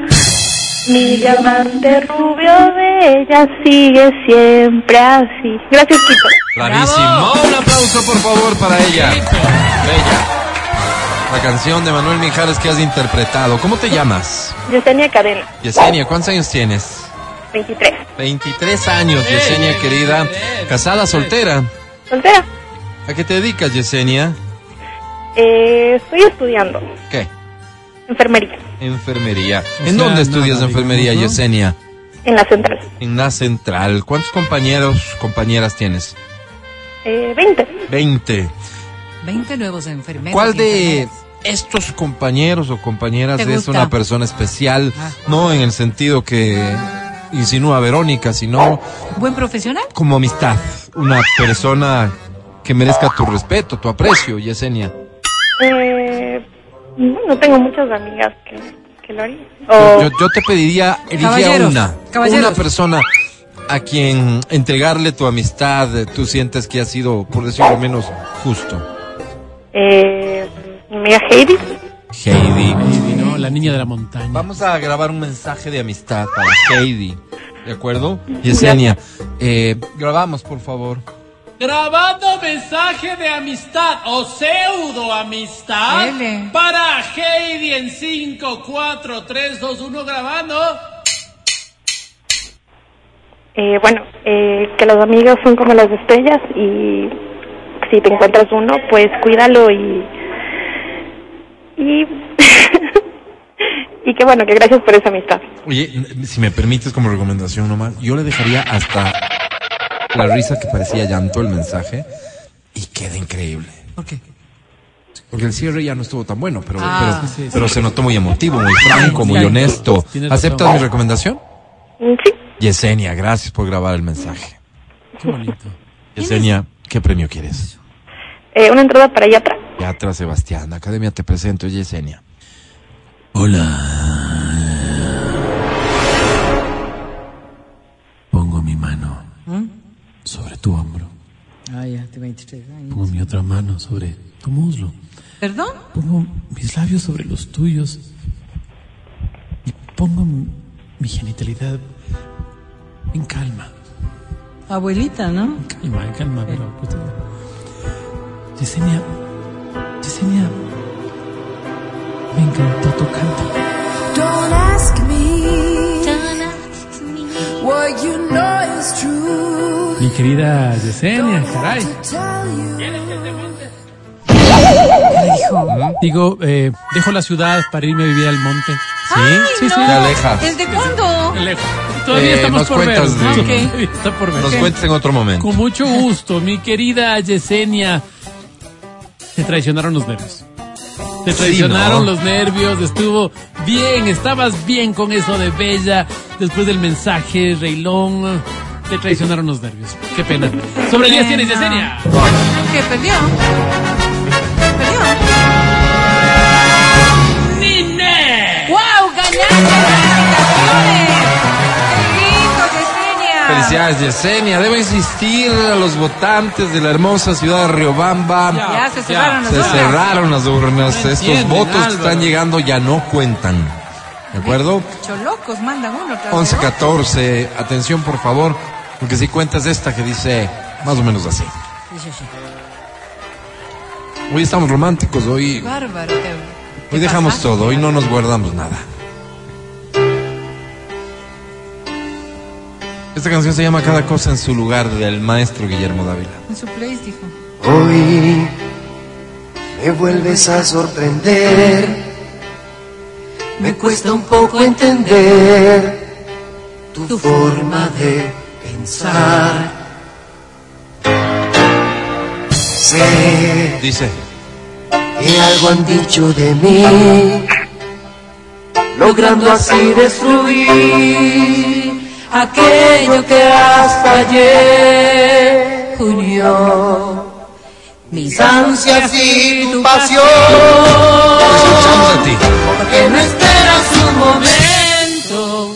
mi 0.89 1.15
diamante 1.15 2.01
rubio 2.01 2.53
bella 2.75 3.47
sigue 3.63 4.11
siempre 4.27 4.97
así. 4.97 5.57
Gracias, 5.71 5.99
Quito. 6.07 6.27
Bravísimo. 6.57 7.31
Un 7.45 7.53
aplauso 7.55 8.05
por 8.05 8.17
favor 8.17 8.57
para 8.57 8.77
ella. 8.79 9.11
Bella. 9.11 10.36
La 11.32 11.41
canción 11.41 11.84
de 11.84 11.91
Manuel 11.91 12.19
Mijares 12.19 12.57
que 12.59 12.69
has 12.69 12.80
interpretado. 12.80 13.57
¿Cómo 13.59 13.75
te 13.78 13.89
llamas? 13.89 14.55
Yesenia 14.71 15.09
Cadena, 15.09 15.45
Yesenia, 15.61 16.05
¿cuántos 16.05 16.30
años 16.30 16.49
tienes? 16.49 17.03
23. 17.53 17.93
23 18.17 18.88
años, 18.88 19.30
Yesenia 19.30 19.78
querida. 19.80 20.28
Casada, 20.69 21.05
soltera. 21.05 21.63
Soltera. 22.09 22.43
¿A 23.07 23.13
qué 23.13 23.23
te 23.23 23.36
dedicas, 23.36 23.73
Yesenia? 23.73 24.34
Eh, 25.36 25.95
estoy 25.97 26.21
estudiando 26.21 26.82
¿Qué? 27.11 27.28
enfermería 28.07 28.57
Enfermería. 28.80 29.63
O 29.84 29.88
¿En 29.88 29.95
sea, 29.95 30.03
dónde 30.05 30.21
estudias 30.23 30.55
nada, 30.57 30.65
enfermería, 30.67 31.11
digamos, 31.11 31.23
¿no? 31.23 31.30
Yesenia? 31.30 31.75
en 32.25 32.36
la 32.36 32.43
central. 32.45 32.80
En 32.99 33.15
la 33.15 33.32
central. 33.32 34.03
¿Cuántos 34.03 34.32
compañeros, 34.32 35.15
compañeras 35.19 35.75
tienes? 35.75 36.15
Eh, 37.05 37.34
20. 37.36 37.67
20. 37.89 38.49
20 39.28 39.57
nuevos 39.57 39.88
enfermeros. 39.88 40.32
¿Cuál 40.34 40.53
de 40.55 41.07
estos 41.43 41.91
compañeros 41.91 42.69
o 42.69 42.78
compañeras 42.82 43.38
¿Te 43.38 43.53
es 43.53 43.67
una 43.67 43.89
persona 43.89 44.23
especial? 44.23 44.93
Ah. 44.97 45.11
No 45.28 45.51
en 45.51 45.59
el 45.61 45.73
sentido 45.73 46.23
que 46.23 46.57
insinúa 47.34 47.82
Verónica, 47.82 48.32
sino 48.32 48.80
¿Buen 49.17 49.34
profesional? 49.36 49.84
como 49.93 50.15
amistad. 50.15 50.55
Una 50.95 51.21
persona 51.38 52.09
que 52.63 52.73
merezca 52.73 53.09
tu 53.15 53.25
respeto, 53.25 53.78
tu 53.78 53.89
aprecio, 53.89 54.39
Yesenia. 54.39 54.91
Eh, 55.61 56.45
no 56.97 57.38
tengo 57.38 57.59
muchas 57.59 57.91
amigas 57.91 58.34
que, 58.49 58.55
que 59.05 59.11
lo 59.13 59.23
harían. 59.23 59.39
Yo, 59.69 59.75
O, 59.97 60.01
yo- 60.03 60.09
yo 60.21 60.30
te 60.34 60.41
pediría, 60.41 60.99
elige 61.09 61.45
a 61.45 61.67
una. 61.67 61.95
caballeros. 62.11 62.47
Una 62.47 62.55
persona 62.55 63.01
a 63.67 63.80
quien 63.82 64.39
entregarle 64.49 65.11
tu 65.11 65.25
amistad, 65.25 65.89
tú 66.15 66.25
sientes 66.25 66.67
que 66.69 66.80
ha 66.80 66.86
sido, 66.86 67.25
por 67.25 67.43
decirlo 67.43 67.78
menos, 67.78 68.05
justo. 68.43 68.93
Eh, 69.80 70.47
mi 70.89 70.97
amiga 70.97 71.21
Heidi. 71.30 71.55
Heidi. 72.25 72.73
Heidi, 72.73 73.15
¿no? 73.15 73.38
La 73.38 73.49
niña 73.49 73.71
de 73.71 73.78
la 73.78 73.86
montaña. 73.86 74.28
Vamos 74.32 74.61
a 74.61 74.78
grabar 74.80 75.11
un 75.11 75.19
mensaje 75.19 75.69
de 75.69 75.80
amistad 75.80 76.25
para 76.36 76.82
Heidi. 76.82 77.15
¿De 77.65 77.73
acuerdo? 77.73 78.19
Yesenia, 78.43 78.97
eh, 79.39 79.75
grabamos, 79.97 80.41
por 80.41 80.59
favor. 80.59 80.97
Grabando 81.59 82.28
mensaje 82.41 83.15
de 83.17 83.28
amistad 83.28 83.97
o 84.05 84.23
pseudo 84.23 85.11
amistad 85.11 86.09
Ele. 86.09 86.49
para 86.53 87.01
Heidi 87.15 87.73
en 87.73 87.89
5, 87.89 88.63
4, 88.65 89.23
3, 89.23 89.59
2, 89.59 89.82
1 89.82 90.05
grabando. 90.05 90.55
Eh, 93.55 93.80
bueno, 93.82 94.01
eh, 94.23 94.69
que 94.78 94.86
los 94.86 94.97
amigos 94.97 95.36
son 95.43 95.55
como 95.55 95.73
las 95.73 95.89
estrellas 95.91 96.39
y 96.55 97.09
si 97.91 98.01
te 98.01 98.13
encuentras 98.13 98.45
uno, 98.51 98.75
pues 98.89 99.07
cuídalo 99.21 99.69
y... 99.71 100.03
Y... 101.77 102.03
y 104.05 104.15
que 104.15 104.25
bueno, 104.25 104.45
que 104.45 104.55
gracias 104.55 104.81
por 104.81 104.95
esa 104.95 105.09
amistad. 105.09 105.39
Oye, 105.65 105.89
si 106.23 106.39
me 106.41 106.51
permites 106.51 106.93
como 106.93 107.09
recomendación 107.09 107.67
nomás, 107.67 107.99
yo 107.99 108.15
le 108.15 108.23
dejaría 108.23 108.61
hasta 108.61 109.11
la 110.15 110.27
risa 110.27 110.57
que 110.59 110.67
parecía 110.71 111.05
llanto 111.05 111.41
el 111.41 111.49
mensaje 111.49 112.05
y 112.73 112.85
queda 112.88 113.17
increíble. 113.17 113.67
¿Por 113.95 114.05
qué? 114.05 114.17
Porque 115.29 115.45
el 115.45 115.53
cierre 115.53 115.83
ya 115.83 115.93
no 115.95 116.03
estuvo 116.03 116.23
tan 116.23 116.39
bueno, 116.39 116.61
pero, 116.65 116.79
Ah. 116.81 117.17
pero, 117.19 117.27
Sí, 117.27 117.43
sí, 117.43 117.49
pero 117.51 117.67
se 117.67 117.81
notó 117.81 118.01
muy 118.01 118.15
emotivo, 118.15 118.59
muy 118.59 118.73
franco, 118.75 119.25
muy 119.25 119.43
honesto. 119.43 120.05
¿Aceptas 120.29 120.73
mi 120.73 120.79
recomendación? 120.79 121.39
Mm, 121.99 122.13
Sí, 122.23 122.33
Yesenia, 122.59 123.13
gracias 123.13 123.51
por 123.51 123.65
grabar 123.67 123.95
el 123.95 124.03
mensaje. 124.03 124.57
Qué 125.21 125.29
bonito. 125.29 125.65
Yesenia, 126.15 126.63
¿qué 126.88 127.01
premio 127.01 127.27
quieres? 127.27 127.76
Eh, 128.57 128.71
una 128.71 128.81
entrada 128.81 129.13
para 129.13 129.27
allá 129.27 129.37
atrás. 129.37 129.59
Teatro 129.77 130.13
Sebastián, 130.13 130.73
Academia 130.73 131.11
te 131.11 131.23
presento, 131.23 131.67
Yesenia. 131.67 132.23
Hola. 133.33 133.63
Pongo 138.31 138.61
mi 138.63 138.75
mano 138.75 139.23
sobre 140.23 140.57
tu 140.57 140.73
hombro. 140.73 141.07
Ah, 141.71 141.85
ya, 141.85 142.05
de 142.07 142.19
23 142.19 142.69
años. 142.71 142.89
Pongo 142.95 143.05
mi 143.07 143.21
otra 143.21 143.43
mano 143.43 143.79
sobre 143.79 144.15
tu 144.41 144.49
muslo. 144.49 144.91
¿Perdón? 145.39 145.69
Pongo 145.93 146.25
mis 146.49 146.75
labios 146.75 147.03
sobre 147.03 147.25
los 147.25 147.51
tuyos. 147.51 147.99
Y 149.65 149.73
pongo 149.95 150.25
mi 150.97 151.07
genitalidad 151.07 151.79
en 153.13 153.25
calma. 153.25 153.69
Abuelita, 154.67 155.31
¿no? 155.31 155.43
En 155.43 155.63
calma, 155.63 156.05
en 156.05 156.13
calma, 156.13 156.45
pero. 156.47 157.26
Yesenia. 158.59 159.01
Yesenia. 160.03 160.49
Me 162.35 162.41
encantó 162.43 162.89
tu 162.97 163.05
canto. 163.11 163.43
Don't 164.15 164.53
ask 164.53 164.97
me 165.07 165.23
what 167.63 168.03
you 168.03 168.17
know 168.29 168.79
is 168.79 168.93
true. 168.99 169.95
Mi 169.99 170.09
querida 170.11 170.75
Yesenia, 170.83 171.43
caray. 171.53 171.81
You. 171.81 172.27
Digo, 176.01 176.37
eh, 176.41 176.71
dejo 176.93 177.11
la 177.11 177.21
ciudad 177.21 177.61
para 177.71 177.85
irme 177.85 178.03
a 178.03 178.07
vivir 178.07 178.27
al 178.27 178.37
monte. 178.39 178.71
Ay, 179.15 179.39
sí, 179.59 179.65
no. 179.65 179.69
sí. 179.69 179.75
Te 179.85 179.91
alejas. 179.91 180.41
¿Desde 180.41 180.65
cuándo? 180.67 181.35
Lejos. 181.41 181.63
Todavía 182.05 182.29
Eh, 182.29 182.35
estamos 182.35 182.59
nos 182.61 182.67
por 182.69 182.77
ver. 182.85 182.97
cuentas, 182.99 183.15
¿no? 183.17 183.33
sí. 183.33 183.41
Todavía 183.41 183.89
está 183.93 184.11
por 184.19 184.31
ver. 184.33 184.41
Nos 184.43 184.53
Ok. 184.53 184.59
cuentes 184.59 184.83
en 184.83 184.89
otro 184.91 185.11
momento. 185.13 185.45
Con 185.45 185.55
mucho 185.55 185.85
gusto, 185.85 186.39
mi 186.39 186.57
querida 186.59 187.19
Yesenia. 187.19 188.01
Te 189.38 189.43
traicionaron 189.43 189.93
los 189.93 190.07
nervios. 190.07 190.43
Te 191.23 191.31
traicionaron 191.31 192.05
¿no? 192.07 192.13
los 192.13 192.23
nervios, 192.23 192.81
estuvo 192.81 193.31
bien, 193.67 194.07
estabas 194.07 194.65
bien 194.65 194.95
con 194.95 195.11
eso 195.11 195.38
de 195.38 195.51
Bella, 195.51 196.07
después 196.39 196.65
del 196.65 196.79
mensaje, 196.79 197.55
Reilón, 197.59 198.41
te 198.89 198.97
traicionaron 198.97 199.45
los 199.45 199.61
nervios. 199.61 199.95
Qué 200.15 200.23
pena. 200.23 200.49
Sobre 200.89 201.11
10 201.11 201.27
tienes, 201.27 201.49
Yesenia. 201.49 201.99
¿Qué 202.71 202.81
perdió? 202.89 203.13
¿Perdió? 204.75 204.97
¡Nine! 207.59 208.67
¡Wow! 208.69 209.11
¡Ganaste! 209.15 210.36
Felicidades, 213.47 213.99
Yesenia. 213.99 214.59
Debo 214.59 214.75
insistir 214.75 215.51
a 215.51 215.75
los 215.75 215.95
votantes 215.95 216.71
de 216.73 216.81
la 216.81 216.89
hermosa 216.89 217.33
ciudad 217.35 217.67
de 217.67 217.73
Riobamba. 217.73 218.51
Ya 218.53 218.89
se 218.93 219.03
cerraron 219.03 219.43
las 219.43 219.53
Se 219.53 219.59
urnas. 219.59 219.71
cerraron 219.71 220.31
las 220.31 220.45
urnas. 220.45 220.71
No 220.73 220.87
Estos 220.89 221.05
entienden, 221.21 221.49
votos 221.49 221.87
que 221.87 221.93
están 221.93 222.19
llegando 222.19 222.59
ya 222.59 222.79
no 222.79 223.03
cuentan. 223.05 223.55
¿De 224.33 224.39
acuerdo? 224.39 224.81
Cholocos 225.05 225.59
mandan 225.61 225.95
uno 225.95 226.15
tras 226.21 226.33
11, 226.33 226.51
de 226.57 226.67
otro. 226.67 226.71
14. 226.79 227.49
Atención, 227.57 228.01
por 228.01 228.19
favor. 228.21 228.55
Porque 228.99 229.15
si 229.15 229.27
cuentas 229.27 229.65
esta 229.65 229.95
que 229.95 230.03
dice 230.03 230.49
más 230.85 230.97
o 230.97 231.03
menos 231.03 231.25
así. 231.25 231.43
Sí, 232.03 232.09
sí. 232.11 232.25
Hoy 234.35 234.43
estamos 234.43 234.69
románticos. 234.69 235.25
Hoy, 235.25 235.61
Bárbaro. 235.61 236.07
¿qué- 236.07 236.35
qué 236.89 236.95
hoy 236.95 236.99
dejamos 237.01 237.39
todo. 237.41 237.67
Hoy 237.67 237.77
no 237.77 237.91
nos 237.91 238.07
guardamos 238.09 238.53
nada. 238.53 238.77
Esta 243.18 243.32
canción 243.32 243.51
se 243.55 243.63
llama 243.63 243.82
Cada 243.82 244.05
cosa 244.05 244.30
en 244.30 244.38
su 244.38 244.53
lugar 244.53 244.88
del 244.91 245.20
maestro 245.20 245.68
Guillermo 245.68 246.03
Dávila. 246.03 246.30
En 246.51 246.55
su 246.55 246.68
place 246.68 246.99
dijo. 247.03 247.18
Hoy 247.65 248.47
me 249.84 249.91
vuelves 249.93 250.47
a 250.49 250.63
sorprender. 250.63 251.88
Me 253.59 253.74
cuesta 253.74 254.13
un 254.13 254.22
poco 254.22 254.61
entender 254.61 256.28
tu 256.93 257.18
forma 257.18 257.89
de 257.97 258.32
pensar. 258.63 259.72
Sé 262.51 263.80
Dice. 263.82 264.11
que 264.91 265.41
algo 265.41 265.70
han 265.70 265.84
dicho 265.88 266.32
de 266.34 266.53
mí, 266.53 267.47
logrando 268.99 269.51
así 269.51 269.91
destruir 269.95 271.76
aquello 272.32 273.25
que 273.25 273.41
hasta 273.43 274.19
ayer 274.19 275.95
unió 275.99 277.25
mis 278.11 278.39
ansias 278.39 279.11
y 279.13 279.71
tu 279.71 279.82
pasión. 279.82 280.23
Porque 282.78 283.09
no 283.09 283.17
esperas 283.17 283.91
un 284.07 284.19
momento. 284.19 285.75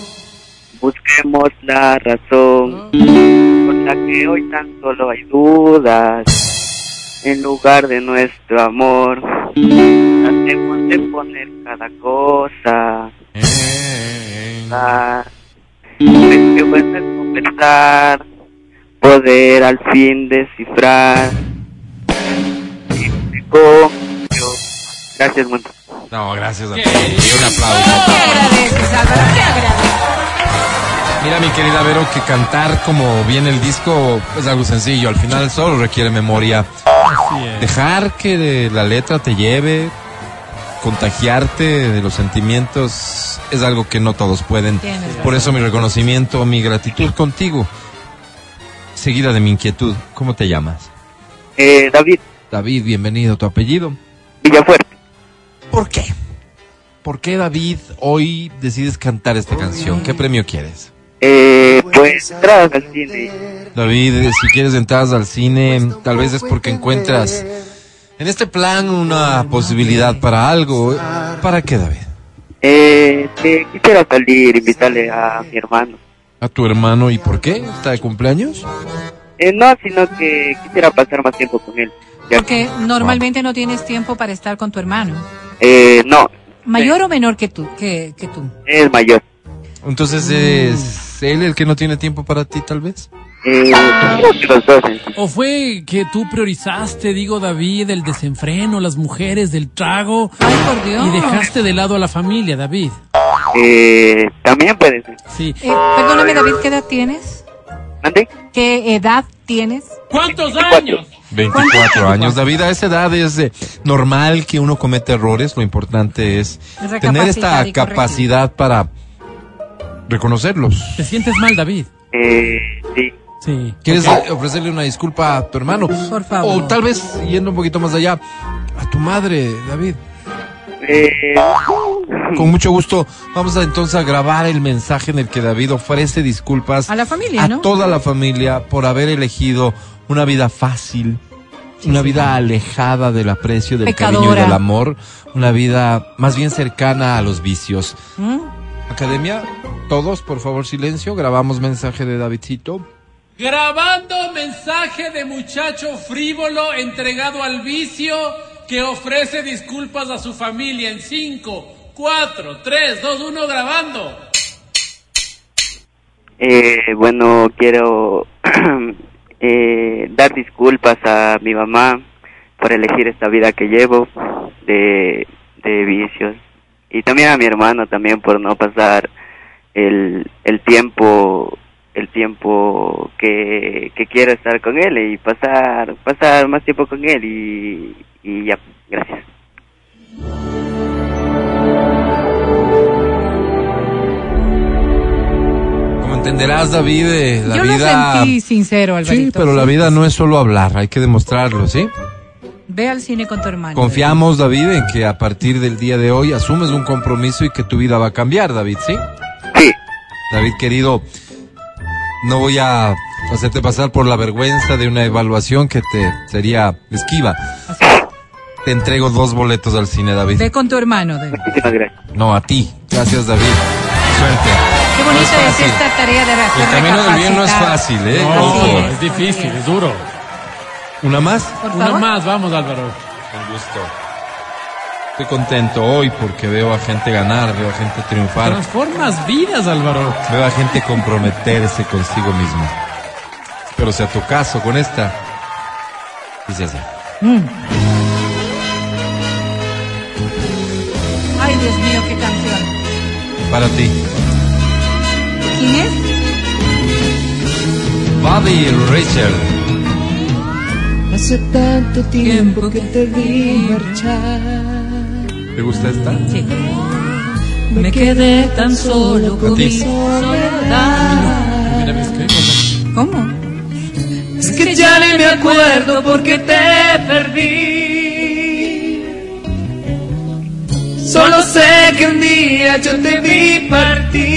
Busquemos 0.79 1.49
la 1.63 1.99
razón 1.99 2.89
por 2.91 3.75
la 3.75 3.93
que 3.93 4.27
hoy 4.27 4.49
tan 4.49 4.79
solo 4.81 5.09
hay 5.09 5.23
dudas. 5.23 6.25
En 7.23 7.43
lugar 7.43 7.87
de 7.87 8.01
nuestro 8.01 8.61
amor, 8.61 9.21
tratemos 9.53 10.89
de 10.89 10.99
poner 11.11 11.47
cada 11.63 11.87
cosa. 12.01 13.11
Ah, 14.73 15.23
es 15.25 15.40
que 16.05 16.63
bueno 16.63 16.97
es 16.97 17.03
conversar, 17.17 18.25
poder 18.99 19.63
al 19.63 19.79
fin 19.91 20.29
descifrar. 20.29 21.31
Gracias, 25.17 25.47
mundo. 25.47 25.69
No, 26.09 26.33
gracias 26.33 26.71
a 26.71 26.75
ti. 26.75 26.81
Y 26.81 26.83
un 26.83 27.43
aplauso. 27.43 27.91
¿Qué 28.05 28.11
agradeces, 28.11 28.93
Álvaro? 28.93 29.21
¿Qué 29.33 29.41
agradeces? 29.41 30.01
Mira, 31.23 31.39
mi 31.39 31.49
querida 31.49 31.83
Vero, 31.83 32.07
que 32.13 32.19
cantar 32.21 32.81
como 32.83 33.23
viene 33.25 33.49
el 33.49 33.61
disco 33.61 34.19
es 34.39 34.47
algo 34.47 34.63
sencillo. 34.63 35.09
Al 35.09 35.15
final 35.17 35.51
solo 35.51 35.77
requiere 35.77 36.09
memoria. 36.09 36.65
Así 36.85 37.45
es. 37.45 37.61
Dejar 37.61 38.13
que 38.13 38.69
la 38.73 38.83
letra 38.83 39.19
te 39.19 39.35
lleve, 39.35 39.89
contagiarte 40.81 41.63
de 41.63 42.01
los 42.01 42.13
sentimientos, 42.13 43.39
es 43.51 43.61
algo 43.63 43.87
que 43.87 43.99
no 43.99 44.13
todos 44.13 44.43
pueden. 44.43 44.79
Tienes 44.79 45.01
razón. 45.01 45.23
Por 45.23 45.35
eso 45.35 45.51
mi 45.51 45.59
reconocimiento, 45.59 46.45
mi 46.45 46.61
gratitud 46.61 47.11
contigo. 47.11 47.67
Seguida 48.95 49.33
de 49.33 49.39
mi 49.39 49.51
inquietud. 49.51 49.95
¿Cómo 50.13 50.35
te 50.35 50.47
llamas? 50.47 50.89
Eh, 51.57 51.89
David 51.91 52.19
David, 52.51 52.83
bienvenido. 52.83 53.37
¿Tu 53.37 53.45
apellido? 53.45 53.93
Villafuerte. 54.43 54.85
¿Por 55.71 55.87
qué? 55.87 56.03
¿Por 57.01 57.21
qué, 57.21 57.37
David, 57.37 57.77
hoy 57.99 58.51
decides 58.59 58.97
cantar 58.97 59.37
esta 59.37 59.55
canción? 59.55 60.03
¿Qué 60.03 60.13
premio 60.13 60.45
quieres? 60.45 60.91
Eh, 61.21 61.81
pues 61.93 62.29
entradas 62.31 62.71
al 62.73 62.91
cine. 62.91 63.31
David, 63.73 64.31
si 64.41 64.47
quieres 64.49 64.73
entradas 64.73 65.13
al 65.13 65.25
cine, 65.25 65.91
tal 66.03 66.17
vez 66.17 66.33
es 66.33 66.43
porque 66.43 66.71
encuentras 66.71 67.45
en 68.21 68.27
este 68.27 68.45
plan 68.45 68.87
una 68.87 69.47
posibilidad 69.49 70.19
para 70.19 70.47
algo. 70.47 70.95
¿Para 71.41 71.63
qué, 71.63 71.79
David? 71.79 71.97
Eh, 72.61 73.27
que 73.41 73.65
quisiera 73.73 74.05
salir, 74.07 74.55
invitarle 74.55 75.09
a 75.09 75.41
mi 75.41 75.57
hermano. 75.57 75.97
¿A 76.39 76.47
tu 76.47 76.63
hermano 76.67 77.09
y 77.09 77.17
por 77.17 77.41
qué? 77.41 77.57
¿Está 77.57 77.89
de 77.89 77.99
cumpleaños? 77.99 78.63
Eh, 79.39 79.51
no, 79.51 79.73
sino 79.81 80.07
que 80.19 80.55
quisiera 80.61 80.91
pasar 80.91 81.23
más 81.23 81.35
tiempo 81.35 81.57
con 81.57 81.79
él. 81.79 81.91
Ya 82.29 82.37
Porque 82.37 82.69
normalmente 82.81 83.41
no 83.41 83.55
tienes 83.55 83.83
tiempo 83.85 84.15
para 84.15 84.33
estar 84.33 84.55
con 84.55 84.71
tu 84.71 84.77
hermano. 84.77 85.15
Eh, 85.59 86.03
no, 86.05 86.29
¿Mayor 86.65 87.01
o 87.01 87.09
menor 87.09 87.35
que 87.35 87.47
tú? 87.47 87.67
Que, 87.75 88.13
que 88.15 88.27
tú. 88.27 88.47
es 88.67 88.91
mayor. 88.91 89.23
Entonces 89.83 90.29
es 90.29 91.23
él 91.23 91.41
el 91.41 91.55
que 91.55 91.65
no 91.65 91.75
tiene 91.75 91.97
tiempo 91.97 92.23
para 92.23 92.45
ti, 92.45 92.61
tal 92.61 92.81
vez. 92.81 93.09
Eh. 93.45 93.71
¿O 95.17 95.27
fue 95.27 95.83
que 95.85 96.05
tú 96.11 96.29
priorizaste, 96.29 97.13
digo 97.13 97.39
David, 97.39 97.89
el 97.89 98.03
desenfreno, 98.03 98.79
las 98.79 98.97
mujeres 98.97 99.51
del 99.51 99.69
trago 99.69 100.31
Ay, 100.39 100.55
por 100.67 100.85
Dios. 100.85 101.07
y 101.07 101.09
dejaste 101.09 101.63
de 101.63 101.73
lado 101.73 101.95
a 101.95 101.99
la 101.99 102.07
familia, 102.07 102.55
David? 102.55 102.91
Eh, 103.55 104.29
también 104.43 104.77
puede 104.77 105.01
ser. 105.01 105.17
Sí. 105.35 105.55
Eh, 105.61 105.73
perdóname, 105.95 106.33
David, 106.33 106.53
¿qué 106.61 106.67
edad 106.67 106.83
tienes? 106.87 107.45
¿Mande? 108.03 108.27
¿Qué 108.53 108.95
edad 108.95 109.25
tienes? 109.45 109.85
¿Cuántos 110.09 110.55
años? 110.55 111.07
24 111.31 112.09
años. 112.09 112.35
David, 112.35 112.61
a 112.61 112.69
esa 112.69 112.87
edad 112.87 113.13
es 113.13 113.37
eh, 113.39 113.51
normal 113.83 114.45
que 114.45 114.59
uno 114.59 114.75
cometa 114.77 115.13
errores. 115.13 115.55
Lo 115.55 115.63
importante 115.63 116.39
es 116.39 116.59
tener 116.99 117.27
esta 117.27 117.71
capacidad 117.71 118.53
para 118.53 118.89
reconocerlos. 120.09 120.83
¿Te 120.97 121.03
sientes 121.03 121.35
mal, 121.37 121.55
David? 121.55 121.85
Eh, 122.11 122.59
sí. 122.95 123.13
Sí. 123.43 123.73
¿Quieres 123.83 124.07
ofrecerle 124.29 124.69
una 124.69 124.83
disculpa 124.83 125.37
a 125.37 125.47
tu 125.49 125.57
hermano? 125.57 125.87
Por 125.87 126.23
favor. 126.23 126.63
O 126.63 126.67
tal 126.67 126.83
vez, 126.83 127.19
yendo 127.27 127.49
un 127.49 127.55
poquito 127.55 127.79
más 127.79 127.93
allá, 127.93 128.19
a 128.77 128.89
tu 128.89 128.99
madre, 128.99 129.49
David. 129.67 129.95
Eh, 130.87 131.11
Con 132.37 132.49
mucho 132.49 132.71
gusto, 132.71 133.05
vamos 133.35 133.55
a 133.57 133.63
entonces 133.63 133.95
a 133.95 134.03
grabar 134.03 134.45
el 134.45 134.61
mensaje 134.61 135.11
en 135.11 135.19
el 135.19 135.27
que 135.27 135.41
David 135.41 135.73
ofrece 135.73 136.23
disculpas 136.23 136.89
A 136.89 136.95
la 136.95 137.05
familia, 137.05 137.43
a 137.43 137.47
¿no? 137.47 137.59
toda 137.61 137.87
la 137.87 137.99
familia 137.99 138.67
por 138.67 138.85
haber 138.85 139.09
elegido 139.09 139.73
una 140.07 140.25
vida 140.25 140.49
fácil, 140.49 141.17
una 141.85 142.01
vida 142.01 142.35
alejada 142.35 143.11
del 143.11 143.29
aprecio, 143.29 143.77
del 143.77 143.93
cariño 143.95 144.33
y 144.33 144.39
del 144.39 144.51
amor, 144.53 144.95
una 145.33 145.51
vida 145.51 146.07
más 146.17 146.35
bien 146.35 146.49
cercana 146.49 147.17
a 147.17 147.21
los 147.21 147.41
vicios. 147.41 147.95
¿Mm? 148.17 148.39
Academia, 148.89 149.43
todos, 149.87 150.21
por 150.21 150.39
favor, 150.39 150.65
silencio, 150.65 151.15
grabamos 151.15 151.59
mensaje 151.59 152.05
de 152.05 152.17
Davidcito. 152.17 152.85
Grabando 153.37 154.15
mensaje 154.33 155.09
de 155.09 155.25
muchacho 155.25 155.97
frívolo 155.97 156.73
entregado 156.73 157.41
al 157.41 157.61
vicio 157.61 158.15
que 158.67 158.81
ofrece 158.81 159.41
disculpas 159.41 160.09
a 160.09 160.17
su 160.17 160.33
familia 160.33 160.89
en 160.91 160.99
5, 160.99 161.91
4, 161.95 162.57
3, 162.63 163.01
2, 163.01 163.21
1, 163.21 163.47
grabando. 163.47 164.17
eh, 166.37 166.93
bueno, 166.95 167.47
quiero 167.57 168.27
eh, 169.39 170.07
dar 170.11 170.33
disculpas 170.33 170.97
a 171.03 171.37
mi 171.41 171.53
mamá 171.53 171.99
por 172.59 172.71
elegir 172.71 173.07
esta 173.07 173.27
vida 173.27 173.51
que 173.53 173.65
llevo 173.65 174.07
de, 174.65 175.27
de 175.63 175.85
vicios. 175.85 176.35
Y 176.89 177.01
también 177.03 177.29
a 177.29 177.37
mi 177.37 177.45
hermano 177.45 177.87
también 177.87 178.21
por 178.21 178.39
no 178.39 178.55
pasar 178.55 179.09
el, 179.73 180.29
el 180.43 180.59
tiempo 180.61 181.57
el 181.93 182.07
tiempo 182.09 183.11
que, 183.17 183.91
que 183.95 184.05
quiero 184.05 184.31
estar 184.31 184.61
con 184.61 184.77
él 184.77 184.97
y 185.13 185.17
pasar 185.17 185.95
pasar 186.03 186.47
más 186.47 186.63
tiempo 186.63 186.87
con 186.87 187.03
él 187.07 187.23
y, 187.23 187.95
y 188.23 188.45
ya, 188.45 188.57
gracias. 188.89 189.25
Como 196.01 196.15
entenderás, 196.15 196.71
David, 196.71 197.05
eh, 197.07 197.43
la 197.45 197.57
Yo 197.57 197.63
vida... 197.63 198.13
lo 198.13 198.19
sentí 198.19 198.41
sincero, 198.41 198.95
Alvarito. 198.95 199.25
Sí, 199.25 199.31
pero 199.33 199.53
la 199.53 199.65
vida 199.65 199.89
no 199.91 200.05
es 200.05 200.13
solo 200.13 200.37
hablar, 200.37 200.77
hay 200.77 200.87
que 200.87 200.99
demostrarlo, 200.99 201.67
¿sí? 201.67 201.87
Ve 202.73 202.87
al 202.87 203.01
cine 203.01 203.27
con 203.27 203.41
tu 203.41 203.49
hermano. 203.49 203.75
Confiamos, 203.75 204.37
David, 204.37 204.71
en 204.71 204.83
que 204.93 205.05
a 205.05 205.17
partir 205.17 205.59
del 205.59 205.77
día 205.77 205.97
de 205.97 206.11
hoy 206.11 206.31
asumes 206.31 206.69
un 206.69 206.85
compromiso 206.85 207.43
y 207.43 207.49
que 207.49 207.63
tu 207.63 207.75
vida 207.77 207.97
va 207.97 208.07
a 208.07 208.11
cambiar, 208.13 208.53
David, 208.53 208.77
¿sí? 208.85 208.95
Sí, 209.55 209.71
David, 210.31 210.51
querido, 210.57 211.01
no 212.25 212.39
voy 212.39 212.57
a 212.57 212.95
hacerte 213.33 213.61
pasar 213.61 213.91
por 213.91 214.05
la 214.05 214.15
vergüenza 214.15 214.77
de 214.77 214.87
una 214.87 215.03
evaluación 215.03 215.67
que 215.67 215.81
te 215.91 216.13
sería 216.27 216.75
esquiva. 216.89 217.35
Así. 217.67 217.85
Te 218.65 218.71
entrego 218.71 219.09
dos 219.09 219.33
boletos 219.33 219.73
al 219.73 219.87
cine, 219.87 220.13
David. 220.13 220.37
Ve 220.37 220.51
con 220.51 220.69
tu 220.69 220.77
hermano. 220.77 221.17
David. 221.17 221.87
No, 222.13 222.35
a 222.35 222.41
ti. 222.41 222.71
Gracias, 222.91 223.25
David. 223.25 223.41
Suerte. 224.19 224.49
Qué 224.97 225.03
bonito 225.03 225.23
No 225.31 225.49
es 225.49 225.59
es 225.59 225.65
esta 225.65 225.97
tarea 225.97 226.25
de 226.25 226.31
hacer 226.33 226.63
El 226.63 226.69
camino 226.69 227.03
del 227.03 227.15
bien 227.15 227.35
no 227.35 227.43
es 227.43 227.51
fácil, 227.51 227.99
¿eh? 228.07 228.21
No, 228.23 228.43
Ojo. 228.45 228.79
es 228.79 228.99
difícil, 228.99 229.51
es 229.51 229.65
duro. 229.65 229.91
¿Una 231.01 231.19
más? 231.19 231.41
Por 231.43 231.71
Una 231.71 231.85
favor. 231.85 232.01
más, 232.01 232.25
vamos 232.25 232.53
Álvaro. 232.53 232.83
Con 233.31 233.53
gusto. 233.53 233.79
Estoy 235.11 235.25
contento 235.25 235.83
hoy 235.83 236.09
porque 236.09 236.47
veo 236.47 236.73
a 236.73 236.79
gente 236.79 237.11
ganar, 237.11 237.53
veo 237.55 237.69
a 237.69 237.73
gente 237.73 238.01
triunfar, 238.09 238.51
Transformas 238.51 239.27
vidas, 239.27 239.67
Álvaro. 239.67 240.13
veo 240.31 240.45
a 240.45 240.49
gente 240.51 240.81
comprometerse 240.81 241.83
consigo 241.85 242.31
mismo. 242.33 242.63
Pero 243.75 243.91
sea 243.91 244.07
tu 244.07 244.21
caso 244.21 244.59
con 244.61 244.77
esta. 244.77 245.11
Dice 246.47 246.63
así. 246.65 246.77
Ay, 251.41 251.55
Dios 251.57 251.75
mío, 251.77 252.01
qué 252.07 252.15
canción. 252.15 253.51
Para 253.51 253.67
ti. 253.69 253.89
¿Quién 255.59 255.75
es? 255.75 255.91
Bobby 258.23 258.69
Richard. 258.91 259.33
Hace 261.13 261.37
tanto 261.51 262.03
tiempo 262.05 262.69
que 262.69 262.79
te 262.79 263.05
vi 263.05 263.67
marchar. 263.69 264.80
¿Te 265.55 265.61
gusta 265.61 265.89
esta? 265.89 266.17
Sí. 266.29 266.45
Me 267.73 267.91
quedé 267.91 268.47
tan 268.55 268.75
solo 268.75 269.37
con 269.37 269.55
ti. 269.55 269.65
mi 269.65 269.71
soledad. 269.71 271.31
¿Cómo? 272.95 273.31
Es 274.37 274.51
que 274.51 274.75
ya 274.75 274.99
ni 274.99 275.17
me 275.17 275.25
acuerdo 275.25 276.03
porque 276.03 276.39
te 276.39 276.99
perdí. 277.07 278.11
Solo 281.05 281.41
sé 281.43 281.93
que 281.97 282.07
un 282.07 282.21
día 282.21 282.77
yo 282.77 282.95
te 282.97 283.19
vi 283.19 283.67
partir. 283.69 284.31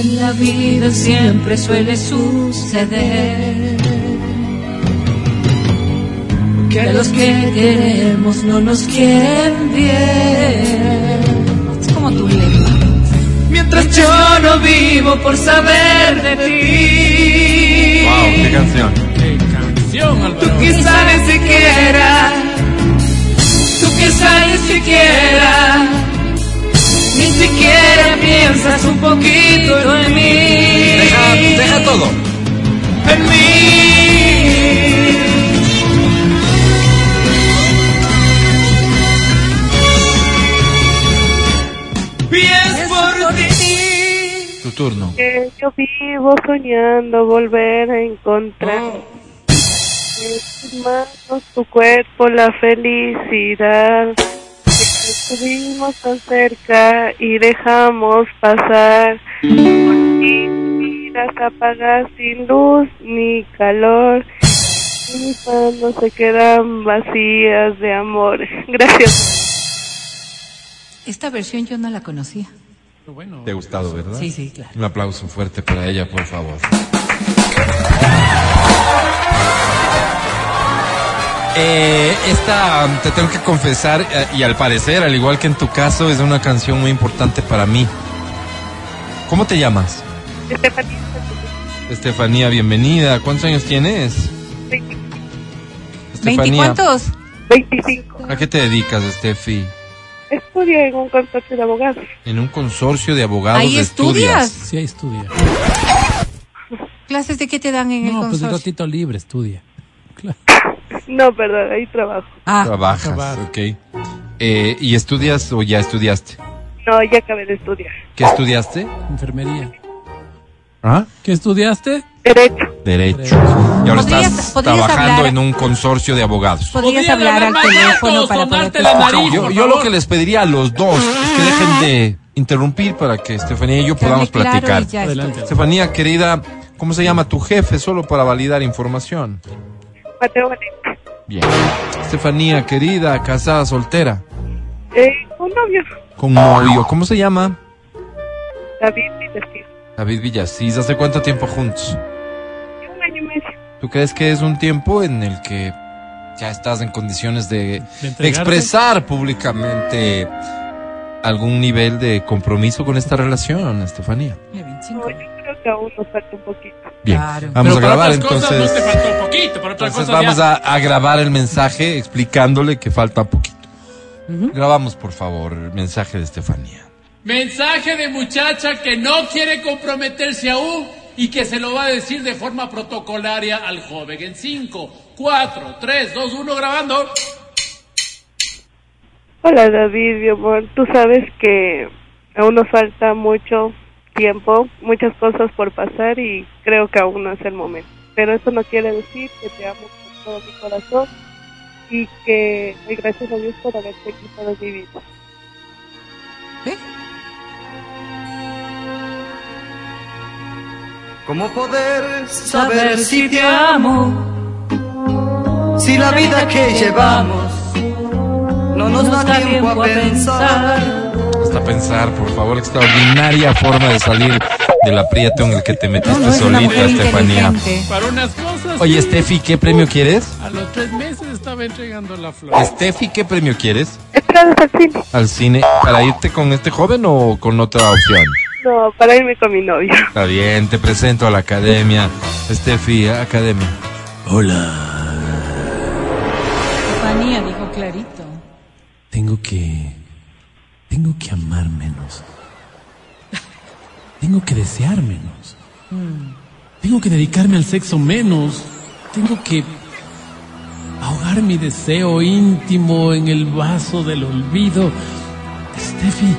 En 0.00 0.16
la 0.20 0.32
vida 0.32 0.90
siempre 0.90 1.56
suele 1.56 1.96
suceder. 1.96 3.76
Que 6.74 6.80
a 6.80 6.92
los 6.92 7.06
que 7.06 7.52
queremos 7.54 8.42
no 8.42 8.60
nos 8.60 8.82
quieren 8.82 9.72
bien. 9.72 11.20
Es 11.80 11.92
como 11.92 12.10
tu 12.10 12.26
lengua. 12.26 12.70
Mientras 13.48 13.96
yo 13.96 14.40
no 14.42 14.58
vivo 14.58 15.14
por 15.22 15.36
saber 15.36 16.20
de 16.20 16.34
ti. 16.44 18.00
Wow, 18.02 18.24
qué 18.34 18.50
canción. 18.50 18.92
¡Qué 19.14 19.38
canción, 19.54 20.36
Tú 20.40 20.46
quizá 20.58 21.04
ni 21.04 21.32
siquiera, 21.32 22.32
tú 23.80 23.86
quizá 23.96 24.46
ni 24.48 24.58
siquiera, 24.74 25.88
ni 27.18 27.26
siquiera 27.40 28.16
piensas 28.20 28.84
un 28.84 28.98
poquito 28.98 29.96
en 30.00 30.12
mí. 30.12 30.32
Deja, 30.98 31.34
deja 31.56 31.84
todo. 31.84 32.10
En 33.12 33.22
mí. 33.28 33.93
Turno. 44.74 45.12
Que 45.16 45.50
yo 45.60 45.72
vivo 45.76 46.34
soñando 46.46 47.26
volver 47.26 47.90
a 47.90 48.00
encontrar 48.00 48.92
en 48.94 49.02
tus 50.18 50.84
manos 50.84 51.42
tu 51.54 51.64
cuerpo 51.66 52.28
la 52.28 52.52
felicidad 52.60 54.14
que 54.14 54.70
estuvimos 54.70 56.00
tan 56.00 56.18
cerca 56.18 57.12
y 57.18 57.38
dejamos 57.38 58.26
pasar. 58.40 59.20
Y 59.42 60.48
vidas 60.78 61.28
apagadas 61.40 62.10
sin 62.16 62.46
luz 62.46 62.88
ni 63.00 63.44
calor. 63.56 64.24
Y 65.12 65.18
mis 65.18 65.46
manos 65.46 65.94
se 66.00 66.10
quedan 66.10 66.84
vacías 66.84 67.78
de 67.78 67.92
amor. 67.92 68.40
Gracias. 68.68 69.42
Esta 71.06 71.28
versión 71.28 71.66
yo 71.66 71.76
no 71.76 71.90
la 71.90 72.00
conocía. 72.00 72.46
Bueno. 73.06 73.42
Te 73.44 73.50
ha 73.50 73.54
gustado, 73.54 73.92
¿verdad? 73.92 74.18
Sí, 74.18 74.30
sí, 74.30 74.50
claro. 74.54 74.70
Un 74.74 74.84
aplauso 74.84 75.28
fuerte 75.28 75.62
para 75.62 75.86
ella, 75.86 76.08
por 76.08 76.24
favor. 76.24 76.56
Eh, 81.56 82.12
esta, 82.26 83.00
te 83.02 83.12
tengo 83.12 83.30
que 83.30 83.38
confesar, 83.40 84.00
eh, 84.00 84.26
y 84.36 84.42
al 84.42 84.56
parecer, 84.56 85.04
al 85.04 85.14
igual 85.14 85.38
que 85.38 85.46
en 85.46 85.54
tu 85.54 85.68
caso, 85.68 86.10
es 86.10 86.18
una 86.18 86.40
canción 86.40 86.80
muy 86.80 86.90
importante 86.90 87.42
para 87.42 87.64
mí. 87.64 87.86
¿Cómo 89.30 89.46
te 89.46 89.56
llamas? 89.58 90.02
Estefanía 90.50 90.98
Estefanía, 91.90 92.48
bienvenida. 92.48 93.20
¿Cuántos 93.20 93.44
años 93.44 93.64
tienes? 93.64 94.30
¿Veinticuántos? 96.22 97.04
25 97.50 98.26
¿A 98.28 98.36
qué 98.36 98.46
te 98.46 98.58
dedicas, 98.58 99.04
Estefi? 99.04 99.64
Estudia 100.30 100.86
en 100.88 100.94
un 100.94 101.08
consorcio 101.08 101.56
de 101.56 101.62
abogados 101.62 102.04
En 102.24 102.38
un 102.38 102.48
consorcio 102.48 103.14
de 103.14 103.22
abogados 103.22 103.60
¿Ahí 103.60 103.74
de 103.76 103.80
estudias? 103.80 104.48
Sí, 104.50 104.76
ahí 104.78 104.84
estudia. 104.84 105.24
¿Clases 107.08 107.38
de 107.38 107.46
qué 107.48 107.60
te 107.60 107.70
dan 107.70 107.92
en 107.92 108.06
el 108.06 108.12
No, 108.12 108.20
pues 108.20 108.34
el 108.34 108.40
consorcio? 108.40 108.58
ratito 108.58 108.86
libre 108.86 109.18
estudia. 109.18 109.62
Claro. 110.14 110.36
no 111.06 111.34
perdón 111.34 111.72
ahí 111.72 111.86
trabajo 111.88 112.26
Ah, 112.46 112.62
Trabajas, 112.66 113.02
trabajar. 113.14 113.38
ok. 113.48 113.58
Eh, 114.38 114.76
¿Y 114.80 114.94
estudias 114.94 115.52
o 115.52 115.62
ya 115.62 115.78
estudiaste? 115.80 116.36
no 116.86 117.02
ya 117.04 117.18
acabé 117.18 117.46
de 117.46 117.54
estudiar 117.54 117.92
¿Qué 118.14 118.24
estudiaste? 118.24 118.86
Enfermería. 119.10 119.70
¿Ah? 120.82 121.06
¿Qué 121.22 121.32
estudiaste? 121.32 122.02
Derecho 122.24 122.56
Derecho. 122.84 123.36
Y 123.84 123.88
ahora 123.88 124.02
¿Podrías- 124.02 124.26
estás 124.38 124.62
trabajando 124.62 125.12
hablar- 125.12 125.26
en 125.26 125.38
un 125.38 125.52
consorcio 125.54 126.14
de 126.14 126.22
abogados. 126.22 126.68
podrías 126.70 127.08
hablar 127.08 127.42
al 127.44 127.54
teléfono 127.54 128.26
para 128.28 128.46
poder. 128.46 128.72
Yo, 129.32 129.50
yo 129.50 129.66
lo 129.66 129.80
que 129.80 129.88
les 129.90 130.04
pediría 130.06 130.42
a 130.42 130.44
los 130.46 130.74
dos 130.74 130.98
es 130.98 131.30
que 131.30 131.42
dejen 131.42 131.80
de 131.80 132.18
interrumpir 132.34 132.94
para 132.96 133.16
que 133.18 133.34
Estefanía 133.36 133.80
y 133.80 133.86
yo 133.86 133.96
podamos 133.96 134.28
platicar. 134.30 134.82
Adelante. 134.82 135.40
Estefanía, 135.40 135.92
querida, 135.92 136.42
¿cómo 136.76 136.92
se 136.92 137.04
llama 137.04 137.26
tu 137.28 137.40
jefe? 137.40 137.78
Solo 137.78 138.02
para 138.02 138.22
validar 138.24 138.62
información. 138.62 139.40
Mateo 140.20 140.48
Valente 140.48 141.00
Bien. 141.26 141.42
Estefanía, 142.02 142.66
querida, 142.66 143.22
casada, 143.22 143.64
soltera, 143.64 144.22
eh, 144.94 145.10
un 145.38 145.48
novio 145.48 145.82
con 146.16 146.34
novio. 146.34 146.86
¿Cómo 146.86 147.04
se 147.06 147.16
llama? 147.16 147.58
David 148.80 149.10
Villasir 149.18 149.64
David 149.96 150.20
Villasís. 150.20 150.76
¿Hace 150.76 150.96
cuánto 150.96 151.22
tiempo 151.22 151.46
juntos? 151.46 151.96
Un 153.20 153.30
año 153.30 153.32
y 153.32 153.40
medio 153.40 153.48
¿Tú 153.80 153.88
crees 153.90 154.14
que 154.14 154.30
es 154.32 154.40
un 154.40 154.58
tiempo 154.58 155.02
en 155.02 155.22
el 155.22 155.40
que 155.42 155.72
ya 156.38 156.50
estás 156.50 156.80
en 156.80 156.88
condiciones 156.90 157.48
de, 157.48 157.82
De 158.18 158.28
expresar 158.28 159.04
públicamente 159.06 160.26
algún 161.22 161.60
nivel 161.60 161.98
de 161.98 162.24
compromiso 162.24 162.84
con 162.84 162.96
esta 162.96 163.16
relación, 163.16 163.82
Estefanía? 163.82 164.36
no, 164.52 164.60
yo 164.60 165.02
creo 165.42 165.62
que 165.62 165.68
aún 165.70 165.92
nos 165.96 166.06
falta 166.08 166.28
un 166.36 166.42
poquito 166.42 166.74
Bien, 167.04 167.18
Claro. 167.18 167.48
vamos 167.52 167.74
Pero 167.74 167.78
a 167.78 167.80
para 167.80 167.94
grabar 167.96 168.10
otras 168.12 168.32
cosas 168.32 168.50
entonces. 168.52 168.74
no 168.84 168.90
te 168.90 168.92
faltó 168.92 169.24
poquito, 169.24 169.60
para 169.60 169.74
otras 169.74 169.90
Entonces 169.90 170.06
cosas 170.06 170.08
vamos 170.22 170.36
ya- 170.38 170.52
a, 170.54 170.74
a 170.74 170.78
grabar 170.78 171.18
el 171.20 171.30
mensaje 171.30 171.98
explicándole 171.98 172.78
que 172.78 172.90
falta 172.90 173.24
poquito. 173.24 173.54
Grabamos, 174.26 174.96
por 174.96 175.12
favor, 175.12 175.52
el 175.52 175.72
mensaje 175.72 176.16
de 176.16 176.24
Estefanía. 176.24 176.86
Mensaje 177.24 177.94
de 177.96 178.08
muchacha 178.08 178.80
que 178.82 178.96
no 178.96 179.28
quiere 179.30 179.60
comprometerse 179.62 180.50
aún 180.50 180.86
y 181.16 181.30
que 181.30 181.44
se 181.44 181.60
lo 181.60 181.74
va 181.74 181.84
a 181.84 181.88
decir 181.88 182.22
de 182.22 182.34
forma 182.34 182.68
protocolaria 182.68 183.56
al 183.56 183.80
joven. 183.80 184.22
En 184.22 184.34
5, 184.34 184.92
4, 185.16 185.76
3, 185.80 186.14
2, 186.14 186.34
1, 186.34 186.54
grabando. 186.54 187.08
Hola 189.42 189.68
David, 189.68 190.22
mi 190.22 190.28
amor, 190.30 190.66
tú 190.74 190.86
sabes 190.90 191.30
que 191.38 191.86
aún 192.34 192.54
nos 192.54 192.68
falta 192.70 193.12
mucho 193.12 193.74
tiempo, 194.14 194.68
muchas 194.80 195.14
cosas 195.16 195.50
por 195.52 195.70
pasar 195.72 196.18
y 196.18 196.46
creo 196.62 196.88
que 196.88 197.00
aún 197.00 197.24
no 197.24 197.32
es 197.32 197.40
el 197.42 197.52
momento. 197.52 197.88
Pero 198.14 198.32
eso 198.32 198.50
no 198.50 198.64
quiere 198.64 198.92
decir 198.92 199.30
que 199.42 199.50
te 199.50 199.66
amo 199.66 199.80
con 199.80 200.24
todo 200.24 200.40
mi 200.40 200.52
corazón 200.60 201.08
y 201.90 202.06
que 202.24 202.74
doy 202.86 202.96
gracias 202.96 203.30
a 203.30 203.36
Dios 203.36 203.54
por 203.62 203.76
haberte 203.76 204.12
quitado 204.12 204.56
mi 204.60 204.70
vida. 204.70 205.00
¿Cómo 211.26 211.48
poder 211.54 212.28
saber 212.28 212.98
si 212.98 213.30
te 213.30 213.40
amo? 213.40 214.12
Si 215.78 215.96
la 215.96 216.10
vida 216.10 216.46
que 216.46 216.74
llevamos 216.74 217.50
no 218.76 218.90
nos 218.90 219.10
da 219.10 219.24
tiempo 219.24 219.70
a 219.70 219.84
pensar. 219.84 221.12
Hasta 221.42 221.64
pensar, 221.64 222.10
por 222.10 222.30
favor, 222.34 222.58
extraordinaria 222.58 223.54
forma 223.54 223.88
de 223.88 224.00
salir 224.00 224.38
del 224.84 224.98
aprieto 224.98 225.44
en 225.44 225.52
el 225.52 225.62
que 225.62 225.72
te 225.72 225.88
metiste 225.88 226.18
No, 226.18 226.26
no, 226.26 226.30
es 226.30 226.36
solita, 226.36 226.84
Estefanía. 226.84 227.54
Para 227.88 228.06
unas 228.06 228.30
cosas. 228.32 228.80
Oye, 228.82 229.00
sí. 229.00 229.08
Steffi, 229.08 229.40
¿qué 229.40 229.56
premio 229.56 229.86
quieres? 229.86 230.26
A 230.42 230.50
los 230.50 230.70
tres 230.72 230.92
meses 230.92 231.26
estaba 231.32 231.64
entregando 231.64 232.18
la 232.18 232.32
flor. 232.32 232.52
Steffi, 232.66 233.08
¿qué 233.08 233.24
premio 233.24 233.56
quieres? 233.56 233.98
Entradas 234.12 234.56
al 234.58 234.70
cine. 234.70 235.04
¿Al 235.12 235.28
cine? 235.28 235.62
¿Para 235.82 236.02
irte 236.02 236.30
con 236.30 236.52
este 236.52 236.70
joven 236.70 237.04
o 237.06 237.38
con 237.40 237.58
otra 237.60 237.90
opción? 237.90 238.24
No, 238.64 238.90
para 238.96 239.14
irme 239.14 239.36
con 239.36 239.52
mi 239.52 239.60
novio. 239.60 239.92
Está 239.92 240.24
bien, 240.24 240.68
te 240.68 240.78
presento 240.78 241.26
a 241.26 241.30
la 241.30 241.38
academia. 241.38 242.08
Steffi, 242.50 243.08
academia. 243.08 243.68
Hola. 244.30 244.72
Estefanía 246.88 247.42
dijo 247.42 247.70
clarito. 247.72 248.24
Tengo 249.10 249.38
que. 249.42 249.92
Tengo 250.88 251.14
que 251.18 251.30
amar 251.30 251.68
menos. 251.68 252.24
Tengo 254.20 254.42
que 254.42 254.54
desear 254.54 255.02
menos. 255.02 255.58
Tengo 256.80 257.00
que 257.02 257.10
dedicarme 257.10 257.58
al 257.58 257.64
sexo 257.64 257.98
menos. 257.98 258.64
Tengo 259.12 259.42
que 259.44 259.62
ahogar 261.02 261.42
mi 261.42 261.58
deseo 261.58 262.22
íntimo 262.22 263.12
en 263.12 263.28
el 263.28 263.44
vaso 263.44 264.02
del 264.02 264.24
olvido. 264.24 264.90
Steffi. 265.78 266.34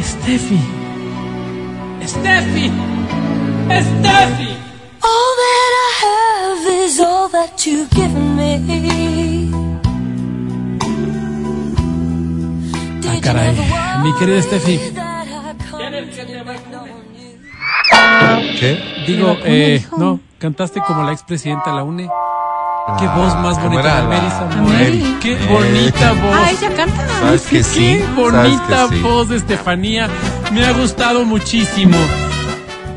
Steffi. 0.00 0.77
Steffi. 2.08 2.66
Steffi. 3.68 4.50
All 5.10 5.30
that 5.42 5.72
I 5.86 5.90
have 6.04 6.62
is 6.84 7.00
all 7.00 7.28
that 7.28 7.66
you've 7.66 7.90
given 7.90 8.36
me. 8.36 8.50
Ah, 13.06 13.18
caray. 13.22 13.52
Mi 14.02 14.10
querida 14.18 14.42
Steffi. 14.42 14.78
¿Qué? 18.58 19.04
Digo, 19.06 19.36
¿Pero 19.36 19.40
cómo 19.40 19.44
eh, 19.46 19.86
no, 19.98 20.20
cantaste 20.38 20.80
como 20.80 21.02
la 21.04 21.12
expresidenta 21.12 21.70
de 21.70 21.76
la 21.76 21.84
UNE. 21.84 22.08
Qué 22.98 23.06
voz 23.08 23.34
más 23.36 23.58
¿cómo 23.58 23.70
bonita 23.70 24.00
de 24.00 24.08
Mary? 24.08 25.16
Qué 25.20 25.32
Eh. 25.34 25.46
bonita 25.48 26.12
voz. 26.12 26.34
Ah, 26.34 26.50
ella 26.50 26.74
canta. 26.74 27.08
¿Sabes 27.20 27.42
que 27.46 27.62
sí? 27.62 27.98
Qué 27.98 28.06
bonita 28.16 28.66
¿Sabes 28.68 28.90
que 28.90 28.96
sí? 28.96 29.02
voz 29.02 29.28
de 29.28 29.36
Estefanía. 29.36 30.08
Me 30.52 30.64
ha 30.64 30.72
gustado 30.72 31.24
muchísimo. 31.24 31.96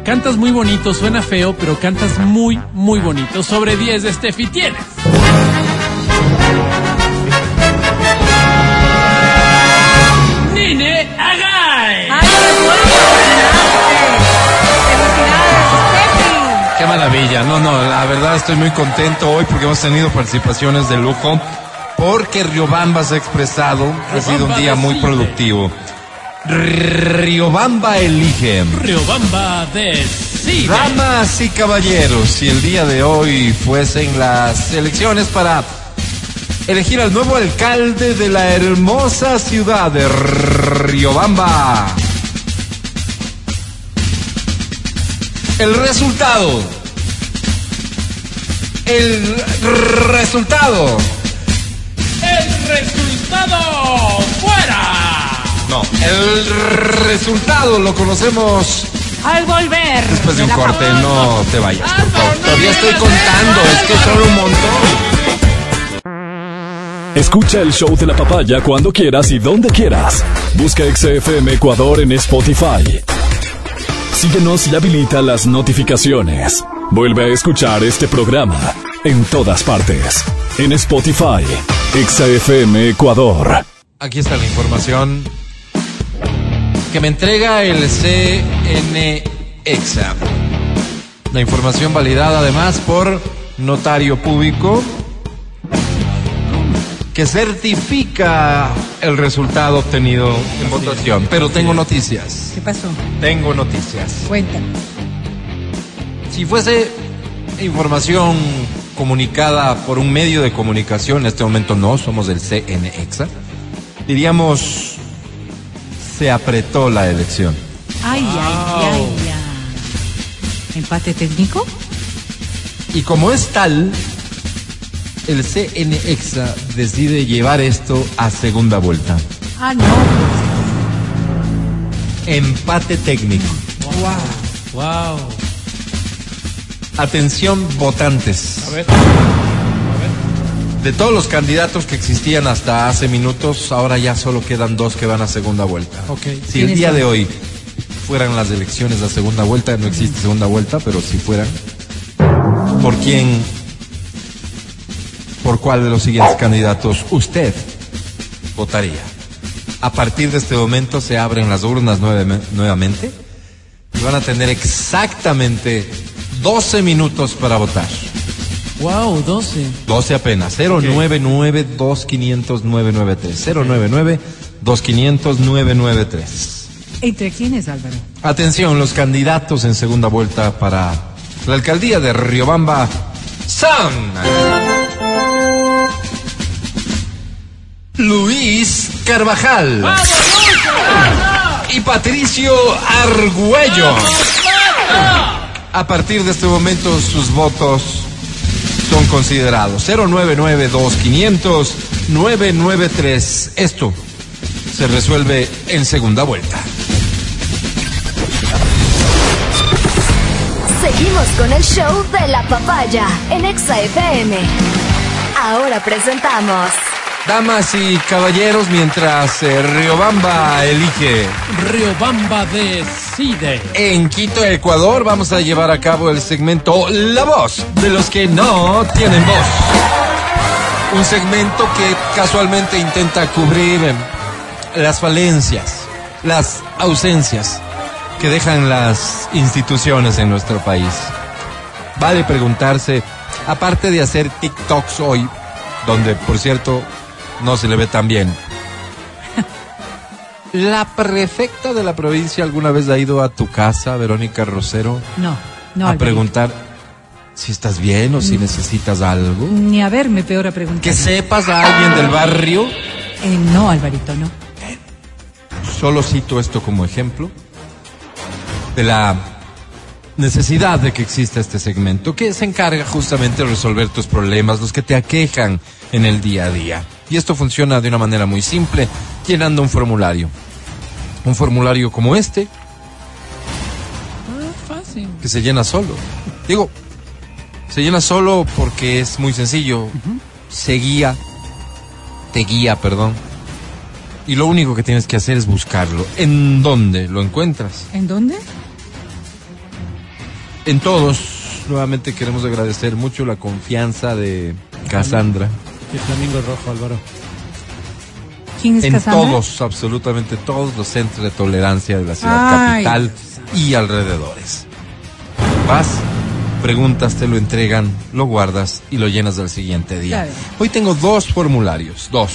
Cantas 0.05 0.37
muy 0.37 0.51
bonito, 0.51 0.93
suena 0.93 1.21
feo, 1.21 1.53
pero 1.53 1.77
cantas 1.79 2.17
muy, 2.19 2.59
muy 2.73 2.99
bonito. 2.99 3.43
Sobre 3.43 3.75
10 3.75 4.03
de 4.03 4.13
Steffi 4.13 4.47
tienes. 4.47 4.81
Nine 10.53 11.09
Agay. 11.19 12.07
¡Ay, 12.09 12.27
qué. 16.77 16.77
Qué 16.77 16.85
maravilla. 16.87 17.43
No, 17.43 17.59
no, 17.59 17.83
la 17.83 18.05
verdad 18.05 18.37
estoy 18.37 18.55
muy 18.55 18.71
contento 18.71 19.29
hoy 19.29 19.45
porque 19.47 19.65
hemos 19.65 19.79
tenido 19.79 20.09
participaciones 20.09 20.89
de 20.89 20.97
lujo. 20.97 21.39
Porque 21.97 22.43
Riobamba 22.43 23.03
se 23.03 23.15
ha 23.15 23.17
expresado. 23.17 23.85
Ha 24.15 24.21
sido 24.21 24.45
un 24.45 24.55
día 24.55 24.73
muy 24.75 24.95
productivo. 24.95 25.69
Riobamba 26.43 27.99
elige. 27.99 28.63
Riobamba 28.81 29.67
de 29.67 30.03
Cine. 30.43 30.67
Damas 30.67 31.39
y 31.39 31.49
caballeros, 31.49 32.27
si 32.29 32.49
el 32.49 32.59
día 32.63 32.83
de 32.83 33.03
hoy 33.03 33.53
fuesen 33.53 34.17
las 34.17 34.73
elecciones 34.73 35.27
para 35.27 35.63
elegir 36.67 36.99
al 36.99 37.13
nuevo 37.13 37.35
alcalde 37.35 38.15
de 38.15 38.29
la 38.29 38.55
hermosa 38.55 39.37
ciudad 39.37 39.91
de 39.91 40.07
Riobamba. 40.07 41.87
El 45.59 45.75
resultado. 45.75 46.63
El 48.87 49.35
resultado. 50.07 50.97
El 52.23 52.67
resultado 52.67 54.21
fuera. 54.41 55.30
No, 55.71 55.81
el 55.83 56.45
resultado 57.07 57.79
lo 57.79 57.95
conocemos 57.95 58.85
Al 59.23 59.45
volver. 59.45 60.05
después 60.09 60.35
de 60.35 60.43
un 60.43 60.49
corte. 60.49 60.73
pausa. 60.85 61.01
No 61.01 61.45
te 61.49 61.59
vayas, 61.59 61.89
por 61.93 62.05
favor. 62.11 62.29
Álvaro, 62.29 62.35
no 62.35 62.45
Todavía 62.45 62.71
estoy 62.71 62.93
contando, 62.95 63.61
es 63.71 63.81
que 63.87 63.93
son 64.03 64.21
un 64.21 64.35
montón. 64.35 64.81
Escucha 67.15 67.61
el 67.61 67.71
show 67.73 67.95
de 67.95 68.05
la 68.05 68.15
papaya 68.17 68.59
cuando 68.61 68.91
quieras 68.91 69.31
y 69.31 69.39
donde 69.39 69.69
quieras. 69.69 70.23
Busca 70.55 70.83
XFM 70.93 71.53
Ecuador 71.53 72.01
en 72.01 72.11
Spotify. 72.13 73.01
Síguenos 74.13 74.67
y 74.67 74.75
habilita 74.75 75.21
las 75.21 75.45
notificaciones. 75.47 76.63
Vuelve 76.91 77.25
a 77.25 77.33
escuchar 77.33 77.81
este 77.85 78.09
programa 78.09 78.59
en 79.05 79.23
todas 79.25 79.63
partes. 79.63 80.23
En 80.57 80.73
Spotify, 80.73 81.45
XFM 81.93 82.89
Ecuador. 82.89 83.65
Aquí 83.99 84.19
está 84.19 84.35
la 84.35 84.45
información 84.45 85.23
que 86.91 86.99
me 86.99 87.07
entrega 87.07 87.63
el 87.63 87.87
CNEXA. 87.87 89.23
La 91.31 91.39
información 91.39 91.93
validada 91.93 92.39
además 92.39 92.79
por 92.79 93.21
notario 93.57 94.17
público 94.17 94.83
que 97.13 97.25
certifica 97.25 98.69
el 99.01 99.15
resultado 99.17 99.79
obtenido 99.79 100.35
en 100.61 100.69
votación. 100.69 101.27
Pero 101.29 101.49
tengo 101.49 101.73
noticias. 101.73 102.51
¿Qué 102.55 102.61
pasó? 102.61 102.89
Tengo 103.21 103.53
noticias. 103.53 104.25
Cuéntame. 104.27 104.65
Si 106.31 106.45
fuese 106.45 106.91
información 107.61 108.35
comunicada 108.97 109.85
por 109.85 109.97
un 109.97 110.11
medio 110.11 110.41
de 110.41 110.51
comunicación, 110.51 111.19
en 111.19 111.27
este 111.27 111.43
momento 111.43 111.75
no, 111.75 111.97
somos 111.97 112.27
del 112.27 112.39
CNEXA, 112.39 113.27
diríamos, 114.07 114.90
se 116.21 116.29
apretó 116.29 116.91
la 116.91 117.09
elección. 117.09 117.55
Ay, 118.03 118.23
ay, 118.23 118.55
ay, 118.75 118.91
ay. 118.93 120.75
¿Empate 120.75 121.15
técnico? 121.15 121.65
Y 122.93 123.01
como 123.01 123.31
es 123.31 123.47
tal, 123.47 123.91
el 125.27 125.43
CNEXA 125.43 126.53
decide 126.75 127.25
llevar 127.25 127.59
esto 127.59 128.05
a 128.17 128.29
segunda 128.29 128.77
vuelta. 128.77 129.17
Ah, 129.59 129.73
no. 129.73 129.83
Empate 132.27 132.97
técnico. 132.97 133.47
Wow. 134.73 135.17
Atención 136.97 137.67
votantes. 137.79 138.67
A 138.67 138.69
ver. 138.69 138.85
De 140.83 140.91
todos 140.93 141.13
los 141.13 141.27
candidatos 141.27 141.85
que 141.85 141.95
existían 141.95 142.47
hasta 142.47 142.89
hace 142.89 143.07
minutos, 143.07 143.71
ahora 143.71 143.97
ya 143.99 144.15
solo 144.15 144.43
quedan 144.43 144.75
dos 144.75 144.95
que 144.95 145.05
van 145.05 145.21
a 145.21 145.27
segunda 145.27 145.63
vuelta. 145.63 145.97
Si 146.23 146.29
el 146.31 146.41
¿Quiénes 146.67 146.75
día 146.75 146.87
son? 146.87 146.97
de 146.97 147.03
hoy 147.03 147.27
fueran 148.07 148.35
las 148.35 148.49
elecciones 148.49 149.01
a 149.03 149.09
segunda 149.09 149.43
vuelta, 149.43 149.77
no 149.77 149.85
existe 149.87 150.19
segunda 150.21 150.47
vuelta, 150.47 150.79
pero 150.79 150.99
si 150.99 151.17
fueran, 151.19 151.47
¿por 152.81 152.95
quién, 152.97 153.41
por 155.43 155.59
cuál 155.59 155.83
de 155.83 155.91
los 155.91 156.01
siguientes 156.01 156.35
candidatos 156.37 157.05
usted 157.11 157.53
votaría? 158.55 158.99
A 159.81 159.91
partir 159.91 160.31
de 160.31 160.39
este 160.39 160.55
momento 160.55 160.99
se 160.99 161.17
abren 161.19 161.47
las 161.49 161.63
urnas 161.63 161.99
nueve- 162.01 162.39
nuevamente 162.53 163.11
y 163.99 164.03
van 164.03 164.15
a 164.15 164.21
tener 164.21 164.49
exactamente 164.49 165.87
12 166.41 166.81
minutos 166.81 167.33
para 167.33 167.57
votar. 167.57 167.87
Wow, 168.81 169.23
12. 169.23 169.65
12 169.87 170.15
apenas. 170.15 170.57
099 170.57 171.65
2500 171.77 172.63
993 172.63 173.55
099 173.55 174.19
2500 174.61 175.39
993 175.39 176.61
¿Entre 177.01 177.31
quiénes, 177.31 177.67
Álvaro? 177.67 177.95
Atención, 178.21 178.77
los 178.77 178.93
candidatos 178.93 179.65
en 179.65 179.73
segunda 179.73 180.07
vuelta 180.07 180.59
para 180.59 180.93
la 181.47 181.53
alcaldía 181.55 181.99
de 181.99 182.13
Riobamba 182.13 182.87
son 183.47 184.11
Luis 187.97 188.91
Carvajal 189.03 189.83
y 191.73 191.79
Patricio 191.79 192.53
Argüello. 193.03 193.95
A 195.73 195.87
partir 195.87 196.23
de 196.23 196.31
este 196.31 196.45
momento 196.45 196.99
sus 196.99 197.31
votos 197.31 197.81
son 198.91 199.05
considerados 199.05 199.87
099 199.87 200.67
2500 200.67 201.75
993 202.09 203.51
Esto 203.55 203.93
se 204.75 204.87
resuelve 204.87 205.47
en 205.67 205.85
segunda 205.85 206.23
vuelta. 206.23 206.59
Seguimos 210.81 211.27
con 211.37 211.53
el 211.53 211.63
show 211.63 212.05
de 212.11 212.27
la 212.27 212.43
papaya 212.47 213.07
en 213.29 213.45
Exa 213.45 213.79
FM. 213.79 214.37
Ahora 215.39 215.81
presentamos 215.83 216.69
Damas 217.31 217.73
y 217.75 217.95
caballeros, 218.09 218.67
mientras 218.69 219.41
eh, 219.41 219.61
Riobamba 219.61 220.65
elige 220.65 221.25
Riobamba 221.69 222.45
decide. 222.47 223.61
en 223.73 224.09
Quito, 224.09 224.43
Ecuador, 224.43 225.05
vamos 225.05 225.31
a 225.31 225.39
llevar 225.39 225.71
a 225.71 225.79
cabo 225.79 226.09
el 226.09 226.19
segmento 226.19 226.89
La 226.89 227.23
Voz 227.23 227.65
de 227.75 227.89
los 227.89 228.09
que 228.09 228.27
no 228.27 228.85
tienen 228.97 229.25
voz. 229.25 229.45
Un 230.93 231.05
segmento 231.05 231.63
que 231.77 231.95
casualmente 232.17 232.77
intenta 232.77 233.25
cubrir 233.27 233.79
eh, 233.81 233.93
las 234.75 234.99
falencias, 234.99 235.85
las 236.23 236.61
ausencias 236.79 237.61
que 238.19 238.27
dejan 238.27 238.67
las 238.67 239.29
instituciones 239.31 240.19
en 240.19 240.29
nuestro 240.29 240.59
país. 240.59 240.93
Vale 241.95 242.25
preguntarse, 242.25 243.01
aparte 243.47 243.89
de 243.89 244.01
hacer 244.01 244.29
TikToks 244.41 244.99
hoy, 244.99 245.25
donde 245.87 246.15
por 246.15 246.37
cierto 246.37 246.83
no 247.43 247.57
se 247.57 247.67
le 247.67 247.75
ve 247.75 247.87
tan 247.87 248.07
bien. 248.07 248.33
¿La 250.53 250.85
prefecta 250.95 251.73
de 251.73 251.83
la 251.83 251.95
provincia 251.95 252.43
alguna 252.43 252.71
vez 252.71 252.89
ha 252.89 252.97
ido 252.97 253.21
a 253.23 253.29
tu 253.29 253.47
casa, 253.49 253.95
Verónica 253.97 254.43
Rosero, 254.45 254.99
No, 255.17 255.35
no. 255.75 255.87
a 255.87 255.93
preguntar 255.95 256.51
si 257.33 257.51
estás 257.53 257.79
bien 257.79 258.13
o 258.15 258.21
si 258.21 258.37
necesitas 258.37 259.01
algo? 259.01 259.47
Ni 259.47 259.81
a 259.81 259.89
verme 259.89 260.23
peor 260.23 260.47
a 260.47 260.51
preguntar. 260.51 260.81
Que 260.81 260.93
sepas 260.93 261.47
a 261.49 261.61
alguien 261.65 261.95
del 261.95 262.09
barrio. 262.09 262.65
Eh, 263.23 263.37
no, 263.53 263.69
Alvarito, 263.69 264.13
no. 264.15 264.29
Solo 265.79 266.03
cito 266.03 266.39
esto 266.39 266.61
como 266.61 266.85
ejemplo 266.85 267.31
de 268.75 268.83
la 268.83 269.15
necesidad 270.17 270.79
de 270.79 270.91
que 270.91 271.01
exista 271.01 271.39
este 271.39 271.57
segmento 271.59 272.15
que 272.15 272.33
se 272.33 272.45
encarga 272.45 272.85
justamente 272.85 273.43
de 273.43 273.49
resolver 273.49 273.87
tus 273.89 274.05
problemas, 274.05 274.59
los 274.61 274.71
que 274.73 274.81
te 274.83 274.95
aquejan 274.95 275.59
en 275.91 276.05
el 276.05 276.21
día 276.21 276.45
a 276.45 276.51
día. 276.51 276.83
Y 277.11 277.17
esto 277.17 277.35
funciona 277.35 277.79
de 277.81 277.89
una 277.89 277.97
manera 277.99 278.25
muy 278.25 278.41
simple, 278.41 278.87
llenando 279.27 279.61
un 279.61 279.69
formulario. 279.69 280.29
Un 281.25 281.35
formulario 281.35 281.91
como 281.91 282.15
este, 282.15 282.47
Ah, 284.27 284.51
fácil. 284.67 285.07
que 285.21 285.27
se 285.27 285.41
llena 285.41 285.63
solo. 285.63 285.89
Digo, 286.47 286.69
se 287.69 287.83
llena 287.83 288.01
solo 288.01 288.45
porque 288.55 289.01
es 289.01 289.19
muy 289.19 289.33
sencillo. 289.33 289.87
Se 290.49 290.73
guía, 290.73 291.15
te 292.33 292.39
guía, 292.45 292.77
perdón. 292.77 293.13
Y 294.25 294.35
lo 294.35 294.45
único 294.45 294.73
que 294.73 294.83
tienes 294.83 295.05
que 295.05 295.17
hacer 295.17 295.35
es 295.35 295.45
buscarlo. 295.45 296.05
¿En 296.17 296.63
dónde 296.63 297.07
lo 297.09 297.21
encuentras? 297.21 297.87
¿En 297.93 298.07
dónde? 298.07 298.35
En 300.65 300.79
todos, 300.79 301.19
nuevamente 301.67 302.13
queremos 302.15 302.45
agradecer 302.45 302.95
mucho 302.95 303.25
la 303.25 303.35
confianza 303.35 304.15
de 304.15 304.53
Cassandra. 304.89 305.49
El 305.93 305.99
flamingo 305.99 306.41
rojo, 306.41 306.71
Álvaro. 306.71 306.99
¿Quién 308.61 308.77
es 308.77 308.83
En 308.83 308.93
Cassandra? 308.93 309.21
todos, 309.31 309.61
absolutamente 309.61 310.37
todos 310.37 310.75
los 310.77 310.87
centros 310.87 311.23
de 311.23 311.31
tolerancia 311.31 311.97
de 311.97 312.05
la 312.05 312.15
ciudad 312.15 312.73
Ay. 312.73 312.83
capital 312.83 313.11
y 313.55 313.73
alrededores. 313.73 314.65
Vas, 315.67 315.87
preguntas, 316.61 317.15
te 317.15 317.27
lo 317.27 317.37
entregan, 317.37 317.91
lo 318.13 318.25
guardas 318.25 318.83
y 318.91 318.97
lo 318.97 319.07
llenas 319.07 319.39
al 319.39 319.49
siguiente 319.49 319.99
día. 319.99 320.23
Claro. 320.23 320.31
Hoy 320.59 320.69
tengo 320.69 320.93
dos 320.93 321.27
formularios, 321.27 322.09
dos. 322.11 322.31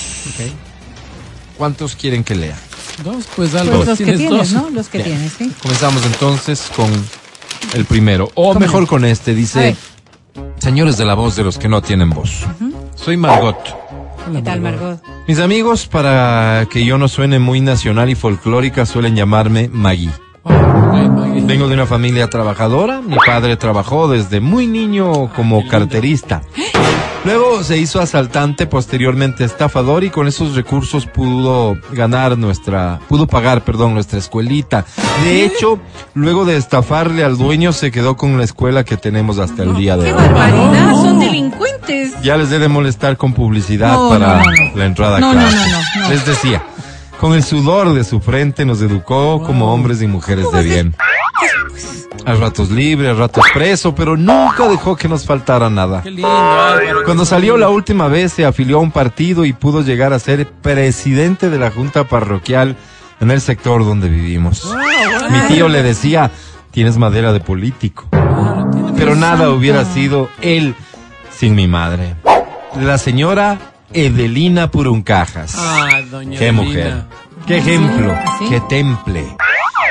¿Cuántos 1.57 1.95
quieren 1.97 2.25
que 2.25 2.35
lea? 2.35 2.57
Dos, 3.05 3.27
pues 3.37 3.55
Álvaro, 3.55 3.79
Pues 3.79 3.89
los 3.89 3.99
que 3.99 4.05
tienes 4.17 4.31
dos. 4.31 4.53
¿no? 4.53 4.71
Los 4.71 4.89
que 4.89 4.99
Bien. 4.99 5.11
tienes, 5.11 5.33
sí. 5.39 5.53
Comenzamos 5.63 6.05
entonces 6.07 6.65
con 6.75 6.91
el 7.75 7.85
primero, 7.85 8.31
o 8.35 8.55
mejor 8.55 8.87
con 8.87 9.05
este, 9.05 9.35
dice, 9.35 9.77
señores 10.59 10.97
de 10.99 11.05
la 11.05 11.15
voz 11.15 11.37
de 11.37 11.45
los 11.45 11.57
que 11.59 11.69
no 11.69 11.83
tienen 11.83 12.11
voz. 12.11 12.41
Soy 13.07 13.17
Margot. 13.17 13.57
¿Qué 14.33 14.43
tal, 14.43 14.61
Margot? 14.61 15.01
Mis 15.29 15.39
amigos, 15.39 15.87
para 15.87 16.67
que 16.69 16.85
yo 16.85 16.99
no 16.99 17.07
suene 17.07 17.39
muy 17.39 17.61
nacional 17.61 18.11
y 18.11 18.17
folclórica, 18.17 18.85
suelen 18.85 19.15
llamarme 19.15 19.71
Maggie. 19.73 20.11
Vengo 20.43 21.69
de 21.69 21.75
una 21.75 21.87
familia 21.87 22.29
trabajadora. 22.29 23.01
Mi 23.03 23.17
padre 23.25 23.57
trabajó 23.57 24.09
desde 24.09 24.41
muy 24.41 24.67
niño 24.67 25.33
como 25.37 25.69
carterista. 25.69 26.43
Luego 27.25 27.63
se 27.63 27.79
hizo 27.79 28.01
asaltante, 28.01 28.67
posteriormente 28.67 29.45
estafador 29.45 30.03
y 30.03 30.11
con 30.11 30.27
esos 30.27 30.57
recursos 30.57 31.07
pudo 31.07 31.77
ganar 31.93 32.37
nuestra, 32.37 32.99
pudo 33.09 33.29
pagar, 33.29 33.63
perdón, 33.63 33.95
nuestra 33.95 34.19
escuelita. 34.19 34.85
De 35.25 35.45
hecho, 35.45 35.79
luego 36.15 36.45
de 36.45 36.57
estafarle 36.57 37.23
al 37.23 37.37
dueño 37.37 37.73
se 37.73 37.93
quedó 37.93 38.17
con 38.17 38.37
la 38.37 38.45
escuela 38.45 38.85
que 38.85 38.97
tenemos 38.97 39.39
hasta 39.39 39.63
el 39.63 39.77
día 39.77 39.97
de 39.97 40.07
¡Qué 40.07 40.13
hoy. 40.13 40.23
barbaridad! 40.23 40.93
Son 40.93 41.19
delincuentes. 41.21 41.66
Ya 42.23 42.37
les 42.37 42.51
he 42.53 42.59
de 42.59 42.69
molestar 42.69 43.17
con 43.17 43.33
publicidad 43.33 43.93
No, 43.93 44.09
para 44.09 44.39
no, 44.39 44.45
no, 44.45 44.51
no. 44.71 44.77
la 44.77 44.85
entrada 44.87 45.17
a 45.17 45.21
clase. 45.21 45.37
no, 45.37 45.43
no, 45.73 46.03
no. 46.03 46.09
Les 46.11 46.27
decía, 46.27 46.63
con 47.21 47.33
el 47.35 47.43
sudor 47.43 47.95
de 47.95 48.05
su 48.05 48.21
frente 48.21 48.65
nos 48.65 48.81
educó 48.83 49.43
como 49.43 49.73
hombres 49.73 50.03
y 50.03 50.07
mujeres 50.07 50.47
de 50.53 50.63
bien. 50.63 50.95
A 52.25 52.35
ratos 52.35 52.71
libre, 52.71 53.09
a 53.11 53.15
ratos 53.15 53.45
preso, 53.55 53.95
pero 53.95 54.17
nunca 54.17 54.67
dejó 54.69 54.97
que 54.97 55.07
nos 55.09 55.25
faltara 55.25 55.71
nada. 55.71 56.03
Qué 56.03 56.11
lindo, 56.11 56.29
Álvaro. 56.29 57.05
Cuando 57.05 57.25
salió 57.25 57.57
la 57.57 57.69
última 57.69 58.09
vez 58.09 58.33
se 58.33 58.45
afilió 58.45 58.79
a 58.79 58.81
un 58.81 58.91
partido 58.91 59.45
y 59.45 59.53
pudo 59.53 59.83
llegar 59.83 60.13
a 60.13 60.19
ser 60.19 60.49
presidente 60.49 61.51
de 61.51 61.59
la 61.59 61.71
junta 61.71 62.05
parroquial 62.05 62.75
en 63.21 63.31
el 63.31 63.41
sector 63.41 63.85
donde 63.85 64.09
vivimos. 64.09 64.69
Mi 65.31 65.55
tío 65.55 65.69
le 65.69 65.83
decía, 65.85 66.33
tienes 66.73 66.99
madera 66.99 67.33
de 67.33 67.39
político. 67.41 68.07
Pero 68.97 69.15
nada 69.15 69.51
hubiera 69.51 69.85
sido 69.85 70.29
él 70.41 70.75
sin 71.37 71.55
mi 71.55 71.67
madre. 71.67 72.17
La 72.81 72.99
señora 72.99 73.59
Edelina 73.93 74.71
Puruncajas. 74.71 75.55
Ah, 75.57 76.01
doña 76.11 76.39
Qué 76.39 76.53
mujer. 76.53 77.05
Qué 77.47 77.59
ejemplo. 77.59 78.17
¿Sí? 78.39 78.47
Qué 78.49 78.61
temple. 78.69 79.25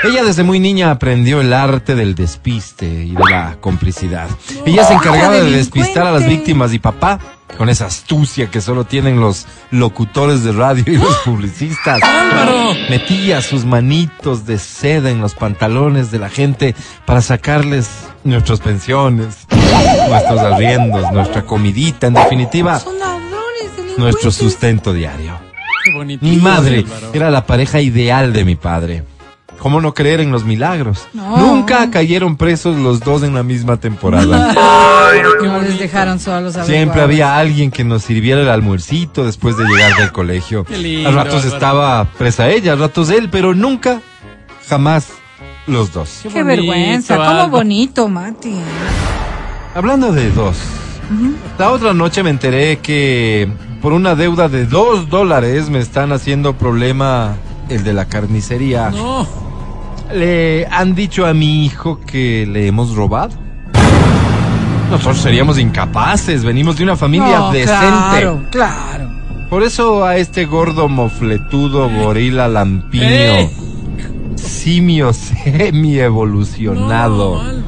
Ella 0.03 0.23
desde 0.23 0.43
muy 0.43 0.59
niña 0.59 0.91
aprendió 0.91 1.41
el 1.41 1.53
arte 1.53 1.95
del 1.95 2.13
despiste 2.13 2.85
y 2.85 3.11
de 3.15 3.23
la 3.30 3.57
complicidad. 3.59 4.27
Ella 4.65 4.84
se 4.84 4.93
encargaba 4.93 5.34
de 5.35 5.51
despistar 5.51 6.05
a 6.05 6.11
las 6.11 6.27
víctimas 6.27 6.73
y 6.73 6.80
papá, 6.80 7.19
con 7.57 7.69
esa 7.69 7.86
astucia 7.86 8.49
que 8.52 8.61
solo 8.61 8.84
tienen 8.84 9.19
los 9.19 9.45
locutores 9.72 10.44
de 10.44 10.52
radio 10.52 10.84
y 10.88 10.98
los 10.98 11.15
publicistas, 11.19 12.02
Álvaro. 12.03 12.73
metía 12.90 13.41
sus 13.41 13.65
manitos 13.65 14.45
de 14.45 14.57
seda 14.60 15.10
en 15.10 15.22
los 15.22 15.36
pantalones 15.36 16.11
de 16.11 16.19
la 16.19 16.30
gente 16.30 16.76
para 17.06 17.22
sacarles 17.22 17.88
nuestras 18.23 18.60
pensiones, 18.60 19.45
nuestros 20.10 20.40
arriendos, 20.41 21.11
nuestra 21.11 21.45
comidita, 21.45 22.07
en 22.07 22.14
definitiva, 22.15 22.80
Son 22.80 22.98
ladrones, 22.99 23.22
delincuentes. 23.72 23.98
nuestro 23.98 24.32
sustento 24.32 24.94
diario. 24.94 25.38
Qué 25.86 25.91
bonito. 25.94 26.26
Mi 26.26 26.38
madre 26.38 26.80
Álvaro. 26.80 27.11
era 27.14 27.30
la 27.30 27.45
pareja 27.45 27.80
ideal 27.80 28.34
de 28.34 28.44
mi 28.44 28.56
padre. 28.56 29.03
¿Cómo 29.65 29.81
no 29.81 29.95
creer 29.95 30.19
en 30.19 30.31
los 30.31 30.45
milagros? 30.45 31.07
No. 31.11 31.37
Nunca 31.37 31.89
cayeron 31.89 32.37
presos 32.37 32.77
los 32.77 32.99
dos 32.99 33.23
en 33.23 33.33
la 33.33 33.41
misma 33.41 33.77
temporada. 33.77 34.53
No 35.41 35.59
les 35.59 35.79
dejaron 35.79 36.19
solos 36.19 36.55
a 36.55 36.65
Siempre 36.65 37.01
había 37.01 37.35
alguien 37.35 37.71
que 37.71 37.83
nos 37.83 38.03
sirviera 38.03 38.41
el 38.41 38.49
almuercito 38.49 39.25
después 39.25 39.57
de 39.57 39.63
llegar 39.63 39.97
del 39.97 40.11
colegio. 40.11 40.65
Qué 40.65 40.77
lindo, 40.77 41.09
a 41.09 41.13
ratos 41.13 41.45
estaba 41.45 42.05
presa 42.05 42.49
ella, 42.49 42.73
a 42.73 42.75
ratos 42.75 43.09
él, 43.09 43.29
pero 43.31 43.55
nunca, 43.55 44.01
jamás 44.67 45.07
los 45.65 45.91
dos. 45.91 46.19
Qué 46.21 46.29
bonito, 46.29 46.45
vergüenza, 46.45 47.15
cómo 47.17 47.49
bonito, 47.49 48.07
Mati. 48.07 48.57
Hablando 49.73 50.11
de 50.11 50.29
dos, 50.29 50.57
la 51.57 51.71
otra 51.71 51.95
noche 51.95 52.21
me 52.21 52.29
enteré 52.29 52.77
que 52.77 53.49
por 53.81 53.93
una 53.93 54.13
deuda 54.13 54.47
de 54.47 54.67
dos 54.67 55.09
dólares 55.09 55.71
me 55.71 55.79
están 55.79 56.11
haciendo 56.11 56.55
problema 56.55 57.35
el 57.69 57.83
de 57.83 57.93
la 57.93 58.05
carnicería. 58.05 58.91
No. 58.91 59.44
Le 60.14 60.68
han 60.68 60.95
dicho 60.95 61.26
a 61.26 61.34
mi 61.34 61.65
hijo 61.65 61.99
que 61.99 62.45
le 62.45 62.68
hemos 62.68 62.95
robado. 62.95 63.34
Nosotros 64.90 65.18
seríamos 65.18 65.57
incapaces, 65.57 66.44
venimos 66.44 66.77
de 66.77 66.84
una 66.84 66.95
familia 66.95 67.40
No, 67.40 67.52
decente. 67.52 67.76
Claro, 67.80 68.44
claro. 68.52 69.10
Por 69.49 69.64
eso 69.64 70.06
a 70.06 70.18
este 70.18 70.45
gordo 70.45 70.88
mofletudo 70.88 71.90
gorila 71.90 72.48
lampiño, 72.48 73.06
¡Eh! 73.06 73.49
simio 74.36 75.11
semi 75.14 75.98
evolucionado, 75.99 77.41
No, 77.44 77.64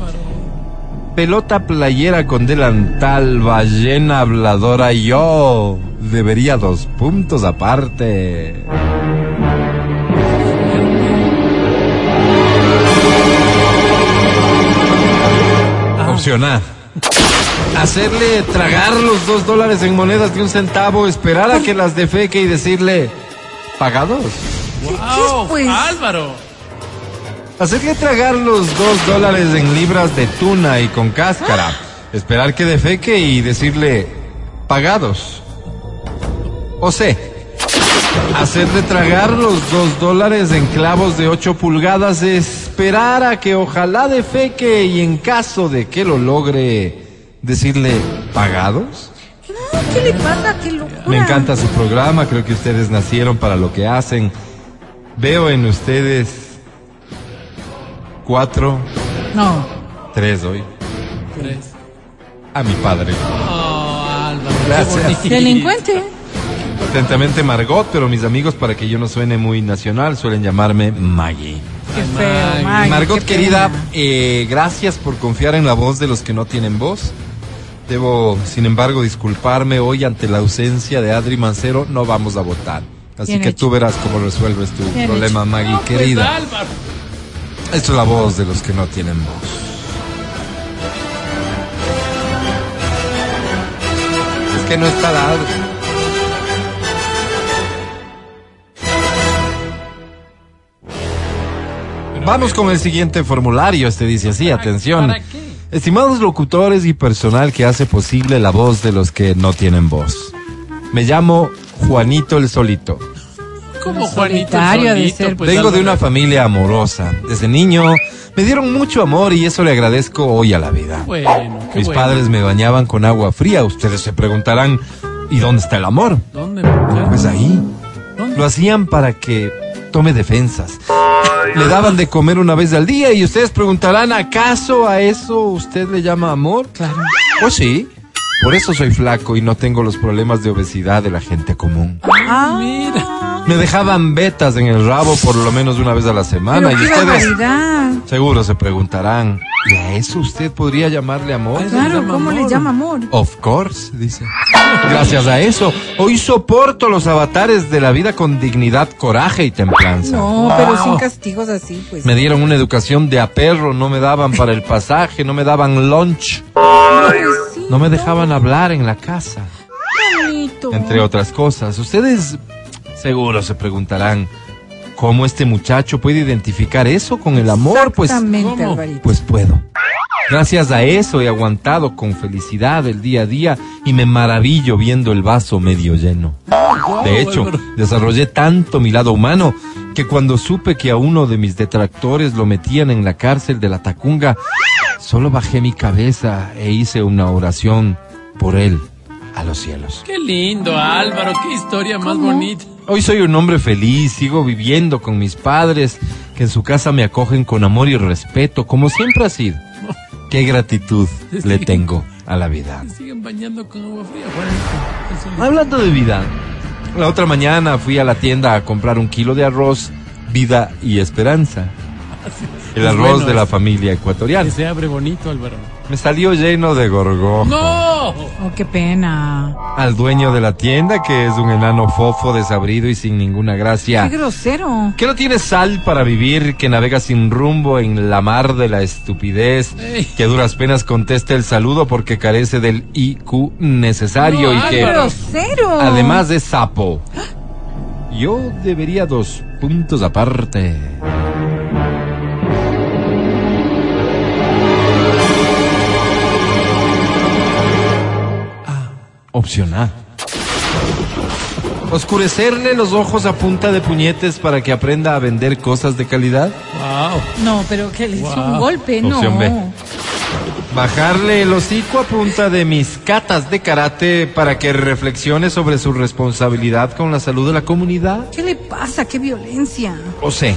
pelota 1.15 1.65
playera 1.65 2.27
con 2.27 2.45
delantal, 2.45 3.39
ballena 3.39 4.19
habladora, 4.21 4.93
yo 4.93 5.79
debería 5.99 6.57
dos 6.57 6.87
puntos 6.97 7.43
aparte. 7.43 8.63
Hacerle 17.77 18.41
tragar 18.51 18.93
los 18.93 19.25
dos 19.27 19.45
dólares 19.45 19.81
en 19.83 19.95
monedas 19.95 20.35
de 20.35 20.41
un 20.41 20.49
centavo, 20.49 21.07
esperar 21.07 21.51
a 21.51 21.59
que 21.61 21.73
las 21.73 21.95
defeque 21.95 22.41
y 22.41 22.47
decirle, 22.47 23.09
pagados. 23.79 24.25
Wow, 24.83 25.47
pues? 25.47 25.67
Álvaro. 25.69 26.33
Hacerle 27.59 27.95
tragar 27.95 28.35
los 28.35 28.77
dos 28.77 29.05
dólares 29.07 29.55
en 29.55 29.73
libras 29.73 30.15
de 30.15 30.27
tuna 30.27 30.79
y 30.79 30.87
con 30.89 31.09
cáscara. 31.09 31.71
Esperar 32.13 32.53
que 32.55 32.65
defeque 32.65 33.17
y 33.19 33.41
decirle, 33.41 34.07
pagados. 34.67 35.41
O 36.79 36.91
C. 36.91 37.17
Hacerle 38.35 38.81
tragar 38.83 39.31
los 39.31 39.71
dos 39.71 39.99
dólares 39.99 40.51
en 40.51 40.65
clavos 40.67 41.17
de 41.17 41.27
8 41.27 41.55
pulgadas, 41.55 42.21
esperar 42.77 43.23
a 43.23 43.39
que 43.39 43.55
ojalá 43.55 44.07
defeque 44.07 44.85
y 44.85 45.01
en 45.01 45.17
caso 45.17 45.67
de 45.67 45.87
que 45.87 46.05
lo 46.05 46.19
logre, 46.19 47.01
decirle 47.41 47.91
pagados. 48.35 49.09
No, 49.49 49.79
¿qué 49.95 50.01
le 50.03 50.13
pasa? 50.13 50.55
¿Qué 50.63 50.71
locura? 50.73 51.01
Me 51.07 51.17
encanta 51.17 51.55
su 51.55 51.65
programa, 51.69 52.27
creo 52.27 52.45
que 52.45 52.53
ustedes 52.53 52.91
nacieron 52.91 53.37
para 53.37 53.55
lo 53.55 53.73
que 53.73 53.87
hacen. 53.87 54.31
Veo 55.15 55.49
en 55.49 55.65
ustedes 55.65 56.27
cuatro, 58.27 58.77
No. 59.33 59.65
tres 60.13 60.43
hoy, 60.43 60.63
Tres. 61.35 61.71
a 62.53 62.61
mi 62.61 62.73
padre. 62.73 63.11
Oh, 63.49 64.05
Álvaro. 64.07 64.55
Gracias. 64.67 65.23
Delincuente. 65.27 66.03
Atentamente 66.89 67.43
Margot, 67.43 67.85
pero 67.91 68.07
mis 68.07 68.23
amigos, 68.23 68.53
para 68.55 68.75
que 68.75 68.87
yo 68.87 68.97
no 68.97 69.07
suene 69.07 69.37
muy 69.37 69.61
nacional, 69.61 70.15
suelen 70.17 70.41
llamarme 70.43 70.91
Maggie. 70.91 71.59
Qué 71.95 72.03
feo, 72.17 72.63
Maggie, 72.63 72.89
Margot, 72.89 73.19
qué 73.19 73.25
querida, 73.25 73.69
eh, 73.93 74.47
gracias 74.49 74.95
por 74.97 75.15
confiar 75.17 75.55
en 75.55 75.65
la 75.65 75.73
voz 75.73 75.99
de 75.99 76.07
los 76.07 76.21
que 76.21 76.33
no 76.33 76.45
tienen 76.45 76.79
voz. 76.79 77.11
Debo, 77.89 78.37
sin 78.45 78.65
embargo, 78.65 79.01
disculparme 79.01 79.79
hoy 79.79 80.03
ante 80.03 80.27
la 80.27 80.39
ausencia 80.39 81.01
de 81.01 81.11
Adri 81.13 81.37
Mancero. 81.37 81.85
No 81.89 82.05
vamos 82.05 82.35
a 82.35 82.41
votar. 82.41 82.83
Así 83.17 83.31
Bien 83.31 83.41
que 83.41 83.49
hecho. 83.49 83.65
tú 83.65 83.69
verás 83.71 83.95
cómo 84.03 84.19
resuelves 84.23 84.69
tu 84.71 84.83
Bien 84.93 85.07
problema, 85.07 85.41
hecho. 85.41 85.45
Maggie, 85.49 85.71
No, 85.71 85.81
pues, 85.81 85.89
querida. 85.99 86.35
Álvaro. 86.35 86.67
Esto 87.73 87.91
es 87.91 87.97
la 87.97 88.03
voz 88.03 88.37
de 88.37 88.45
los 88.45 88.61
que 88.61 88.73
no 88.73 88.85
tienen 88.87 89.15
voz. 89.23 89.49
Es 94.57 94.69
que 94.69 94.77
no 94.77 94.85
está 94.87 95.11
dado. 95.11 95.37
Vamos 102.27 102.53
con 102.53 102.69
el 102.69 102.77
siguiente 102.77 103.23
formulario. 103.23 103.87
Este 103.87 104.05
dice 104.05 104.29
así, 104.29 104.51
atención. 104.51 105.07
¿Para 105.07 105.21
qué? 105.21 105.47
Estimados 105.71 106.19
locutores 106.19 106.83
y 106.83 106.93
personal 106.93 107.53
que 107.53 107.63
hace 107.63 107.85
posible 107.85 108.37
la 108.41 108.49
voz 108.49 108.83
de 108.83 108.91
los 108.91 109.13
que 109.13 109.33
no 109.33 109.53
tienen 109.53 109.87
voz. 109.87 110.33
Me 110.91 111.03
llamo 111.03 111.49
Juanito 111.87 112.37
el 112.37 112.49
Solito. 112.49 112.99
Como 113.81 114.05
Juanito 114.07 114.57
de 114.57 114.89
solito, 114.89 115.37
pues, 115.37 115.55
Vengo 115.55 115.71
de 115.71 115.79
una 115.79 115.95
familia 115.95 116.43
amorosa. 116.43 117.13
Desde 117.29 117.47
niño 117.47 117.95
me 118.35 118.43
dieron 118.43 118.73
mucho 118.73 119.01
amor 119.01 119.31
y 119.31 119.45
eso 119.45 119.63
le 119.63 119.71
agradezco 119.71 120.25
hoy 120.25 120.53
a 120.53 120.59
la 120.59 120.69
vida. 120.69 121.03
Bueno, 121.05 121.59
qué 121.71 121.79
Mis 121.79 121.87
bueno. 121.87 122.01
padres 122.01 122.27
me 122.27 122.41
bañaban 122.41 122.87
con 122.87 123.05
agua 123.05 123.31
fría. 123.31 123.63
Ustedes 123.63 124.01
se 124.01 124.11
preguntarán, 124.11 124.81
¿y 125.29 125.39
dónde 125.39 125.61
está 125.61 125.77
el 125.77 125.85
amor? 125.85 126.17
¿Dónde? 126.33 126.61
Pues 127.07 127.23
ahí. 127.23 127.57
¿Dónde? 128.17 128.35
Lo 128.35 128.43
hacían 128.43 128.85
para 128.85 129.13
que 129.13 129.49
tome 129.93 130.11
defensas. 130.11 130.77
Le 131.55 131.67
daban 131.67 131.97
de 131.97 132.07
comer 132.07 132.39
una 132.39 132.55
vez 132.55 132.73
al 132.73 132.85
día 132.85 133.13
y 133.13 133.23
ustedes 133.23 133.49
preguntarán, 133.51 134.11
¿acaso 134.11 134.87
a 134.87 135.01
eso 135.01 135.39
usted 135.41 135.87
le 135.89 136.01
llama 136.01 136.31
amor? 136.31 136.67
Claro. 136.69 136.95
Pues 137.41 137.53
sí. 137.55 137.87
Por 138.43 138.53
eso 138.53 138.73
soy 138.73 138.91
flaco 138.91 139.35
y 139.35 139.41
no 139.41 139.55
tengo 139.55 139.81
los 139.81 139.97
problemas 139.97 140.43
de 140.43 140.51
obesidad 140.51 141.01
de 141.01 141.09
la 141.09 141.19
gente 141.19 141.55
común. 141.55 141.99
Ah, 142.03 142.57
Mira. 142.59 143.16
Me 143.47 143.55
dejaban 143.55 144.13
betas 144.13 144.57
en 144.57 144.67
el 144.67 144.85
rabo 144.85 145.15
por 145.23 145.33
lo 145.35 145.53
menos 145.53 145.79
una 145.79 145.93
vez 145.93 146.05
a 146.05 146.11
la 146.11 146.25
semana 146.25 146.67
pero 146.67 146.83
y 146.83 146.85
qué 146.85 146.93
ustedes 146.93 147.37
barbaridad. 147.37 147.91
seguro 148.05 148.43
se 148.43 148.55
preguntarán, 148.55 149.39
¿y 149.71 149.73
a 149.73 149.93
eso 149.95 150.19
usted 150.19 150.51
podría 150.51 150.89
llamarle 150.89 151.33
amor? 151.33 151.63
Claro, 151.67 152.05
¿cómo 152.05 152.31
le 152.31 152.39
amor. 152.39 152.51
llama 152.51 152.69
amor? 152.71 152.99
Of 153.11 153.37
course, 153.37 153.91
dice. 153.93 154.25
Gracias 154.89 155.27
a 155.27 155.39
eso, 155.39 155.71
hoy 155.97 156.17
soporto 156.17 156.89
los 156.89 157.07
avatares 157.07 157.71
de 157.71 157.79
la 157.79 157.93
vida 157.93 158.11
con 158.13 158.37
dignidad, 158.41 158.89
coraje 158.89 159.45
y 159.45 159.51
templanza. 159.51 160.17
No, 160.17 160.53
pero 160.57 160.83
sin 160.83 160.97
castigos 160.97 161.47
así, 161.47 161.87
pues. 161.89 162.05
Me 162.05 162.15
dieron 162.15 162.41
una 162.43 162.55
educación 162.55 163.09
de 163.09 163.21
a 163.21 163.33
perro, 163.33 163.73
no 163.73 163.87
me 163.87 164.01
daban 164.01 164.33
para 164.33 164.51
el 164.51 164.61
pasaje, 164.61 165.23
no 165.23 165.33
me 165.33 165.45
daban 165.45 165.89
lunch, 165.89 166.43
no 167.69 167.79
me 167.79 167.89
dejaban 167.89 168.33
hablar 168.33 168.73
en 168.73 168.85
la 168.85 168.95
casa, 168.95 169.45
bonito. 170.21 170.73
entre 170.73 170.99
otras 170.99 171.31
cosas. 171.31 171.79
Ustedes 171.79 172.37
seguro 173.01 173.41
se 173.41 173.55
preguntarán, 173.55 174.27
¿cómo 174.95 175.25
este 175.25 175.45
muchacho 175.45 176.01
puede 176.01 176.19
identificar 176.19 176.87
eso 176.87 177.17
con 177.17 177.37
el 177.37 177.49
amor? 177.49 177.91
Pues 177.93 178.11
¿cómo? 178.11 178.77
Pues 179.03 179.21
puedo. 179.21 179.61
Gracias 180.29 180.71
a 180.71 180.83
eso 180.83 181.21
he 181.21 181.27
aguantado 181.29 181.95
con 181.95 182.13
felicidad 182.13 182.85
el 182.85 183.01
día 183.01 183.21
a 183.21 183.25
día 183.25 183.57
y 183.85 183.93
me 183.93 184.05
maravillo 184.05 184.75
viendo 184.75 185.13
el 185.13 185.21
vaso 185.21 185.61
medio 185.61 185.95
lleno. 185.95 186.35
De 187.05 187.21
hecho, 187.21 187.49
desarrollé 187.77 188.25
tanto 188.25 188.81
mi 188.81 188.91
lado 188.91 189.13
humano 189.13 189.53
que 189.95 190.05
cuando 190.05 190.37
supe 190.37 190.75
que 190.75 190.91
a 190.91 190.97
uno 190.97 191.27
de 191.27 191.37
mis 191.37 191.55
detractores 191.55 192.33
lo 192.33 192.45
metían 192.45 192.91
en 192.91 193.05
la 193.05 193.15
cárcel 193.15 193.61
de 193.61 193.69
la 193.69 193.81
Tacunga, 193.81 194.35
solo 194.99 195.31
bajé 195.31 195.61
mi 195.61 195.71
cabeza 195.71 196.51
e 196.57 196.71
hice 196.71 197.03
una 197.03 197.31
oración 197.31 197.97
por 198.37 198.57
él 198.57 198.79
a 199.33 199.45
los 199.45 199.57
cielos. 199.59 200.03
Qué 200.05 200.19
lindo, 200.19 200.77
Álvaro. 200.77 201.31
Qué 201.41 201.53
historia 201.53 201.97
más 201.99 202.15
¿Cómo? 202.15 202.33
bonita. 202.33 202.65
Hoy 202.87 203.01
soy 203.01 203.19
un 203.21 203.35
hombre 203.35 203.59
feliz, 203.59 204.13
sigo 204.13 204.43
viviendo 204.45 205.01
con 205.01 205.17
mis 205.17 205.35
padres, 205.35 205.99
que 206.35 206.43
en 206.43 206.49
su 206.49 206.63
casa 206.63 206.91
me 206.91 207.03
acogen 207.03 207.43
con 207.43 207.63
amor 207.63 207.89
y 207.89 207.97
respeto, 207.97 208.65
como 208.65 208.89
siempre 208.89 209.25
ha 209.25 209.29
sido. 209.29 209.57
Qué 210.29 210.43
gratitud 210.43 211.07
le 211.43 211.59
tengo 211.59 212.05
a 212.25 212.37
la 212.37 212.47
vida. 212.47 212.83
Se 212.87 212.95
siguen 212.97 213.21
bañando 213.23 213.67
con 213.67 213.83
agua 213.83 214.03
fría, 214.05 214.25
Juanito. 214.33 215.19
Eso 215.19 215.37
le- 215.37 215.45
Hablando 215.45 215.77
de 215.79 215.89
vida, 215.89 216.21
la 216.97 217.07
otra 217.07 217.25
mañana 217.25 217.77
fui 217.77 217.97
a 217.99 218.03
la 218.05 218.15
tienda 218.15 218.55
a 218.55 218.63
comprar 218.63 218.97
un 218.99 219.09
kilo 219.09 219.35
de 219.35 219.43
arroz, 219.43 219.91
vida 220.31 220.71
y 220.81 220.99
esperanza. 220.99 221.65
El 222.75 222.87
arroz 222.87 223.09
bueno 223.11 223.25
de 223.25 223.33
la 223.33 223.45
familia 223.45 223.91
Que 223.91 223.97
ecuatoriana. 223.97 224.49
se 224.51 224.65
abre 224.67 224.87
bonito, 224.87 225.29
Álvaro. 225.29 225.55
Me 225.89 225.95
salió 225.95 226.33
lleno 226.33 226.75
de 226.75 226.89
gorgojo. 226.89 227.45
¡No! 227.45 228.09
Oh, 228.09 228.51
qué 228.55 228.65
pena. 228.65 229.55
Al 229.77 229.95
dueño 229.95 230.33
de 230.33 230.41
la 230.41 230.57
tienda, 230.57 231.01
que 231.01 231.25
es 231.27 231.33
un 231.33 231.49
enano 231.49 231.87
fofo, 231.89 232.33
desabrido 232.33 232.87
y 232.87 232.95
sin 232.95 233.17
ninguna 233.17 233.55
gracia. 233.55 234.09
Qué 234.09 234.17
grosero. 234.17 234.93
Que 234.97 235.07
no 235.07 235.15
tiene 235.15 235.39
sal 235.39 235.81
para 235.85 236.03
vivir, 236.03 236.55
que 236.55 236.67
navega 236.69 236.99
sin 236.99 237.31
rumbo 237.31 237.79
en 237.79 238.09
la 238.09 238.21
mar 238.21 238.55
de 238.55 238.67
la 238.69 238.81
estupidez, 238.81 239.75
Ey. 239.79 240.05
que 240.17 240.23
a 240.23 240.27
duras 240.27 240.55
penas 240.55 240.83
contesta 240.83 241.33
el 241.35 241.43
saludo 241.43 241.87
porque 241.87 242.17
carece 242.17 242.59
del 242.59 242.85
IQ 242.93 243.53
necesario 243.59 244.53
No, 244.53 244.59
y 244.67 244.69
que. 244.69 244.85
Grosero. 244.85 245.79
además 245.81 246.29
es 246.31 246.43
sapo. 246.43 247.01
Yo 248.11 248.39
debería 248.63 249.05
dos 249.05 249.43
puntos 249.61 250.01
aparte. 250.01 250.75
Opción 259.37 259.71
A. 259.75 259.91
Oscurecerle 261.91 262.73
los 262.73 262.91
ojos 262.93 263.27
a 263.27 263.33
punta 263.33 263.71
de 263.71 263.81
puñetes 263.81 264.39
para 264.39 264.61
que 264.61 264.71
aprenda 264.71 265.15
a 265.15 265.19
vender 265.19 265.59
cosas 265.59 265.95
de 265.95 266.07
calidad. 266.07 266.49
¡Wow! 266.79 267.21
No, 267.45 267.63
pero 267.69 267.91
que 267.91 268.07
le 268.07 268.17
hizo 268.17 268.35
Wow. 268.35 268.45
un 268.53 268.59
golpe, 268.59 268.99
no. 268.99 269.17
Opción 269.17 269.37
B. 269.37 269.51
Bajarle 270.73 271.43
el 271.43 271.53
hocico 271.53 271.99
a 271.99 272.03
punta 272.03 272.49
de 272.49 272.65
mis 272.65 272.97
catas 272.97 273.51
de 273.51 273.59
karate 273.59 274.25
para 274.25 274.57
que 274.57 274.73
reflexione 274.73 275.51
sobre 275.51 275.77
su 275.77 275.93
responsabilidad 275.93 276.93
con 276.97 277.11
la 277.11 277.19
salud 277.19 277.45
de 277.45 277.53
la 277.53 277.61
comunidad. 277.61 278.31
¿Qué 278.31 278.41
le 278.41 278.55
pasa? 278.55 279.05
¡Qué 279.05 279.19
violencia! 279.19 279.95
O 280.19 280.31
C. 280.31 280.55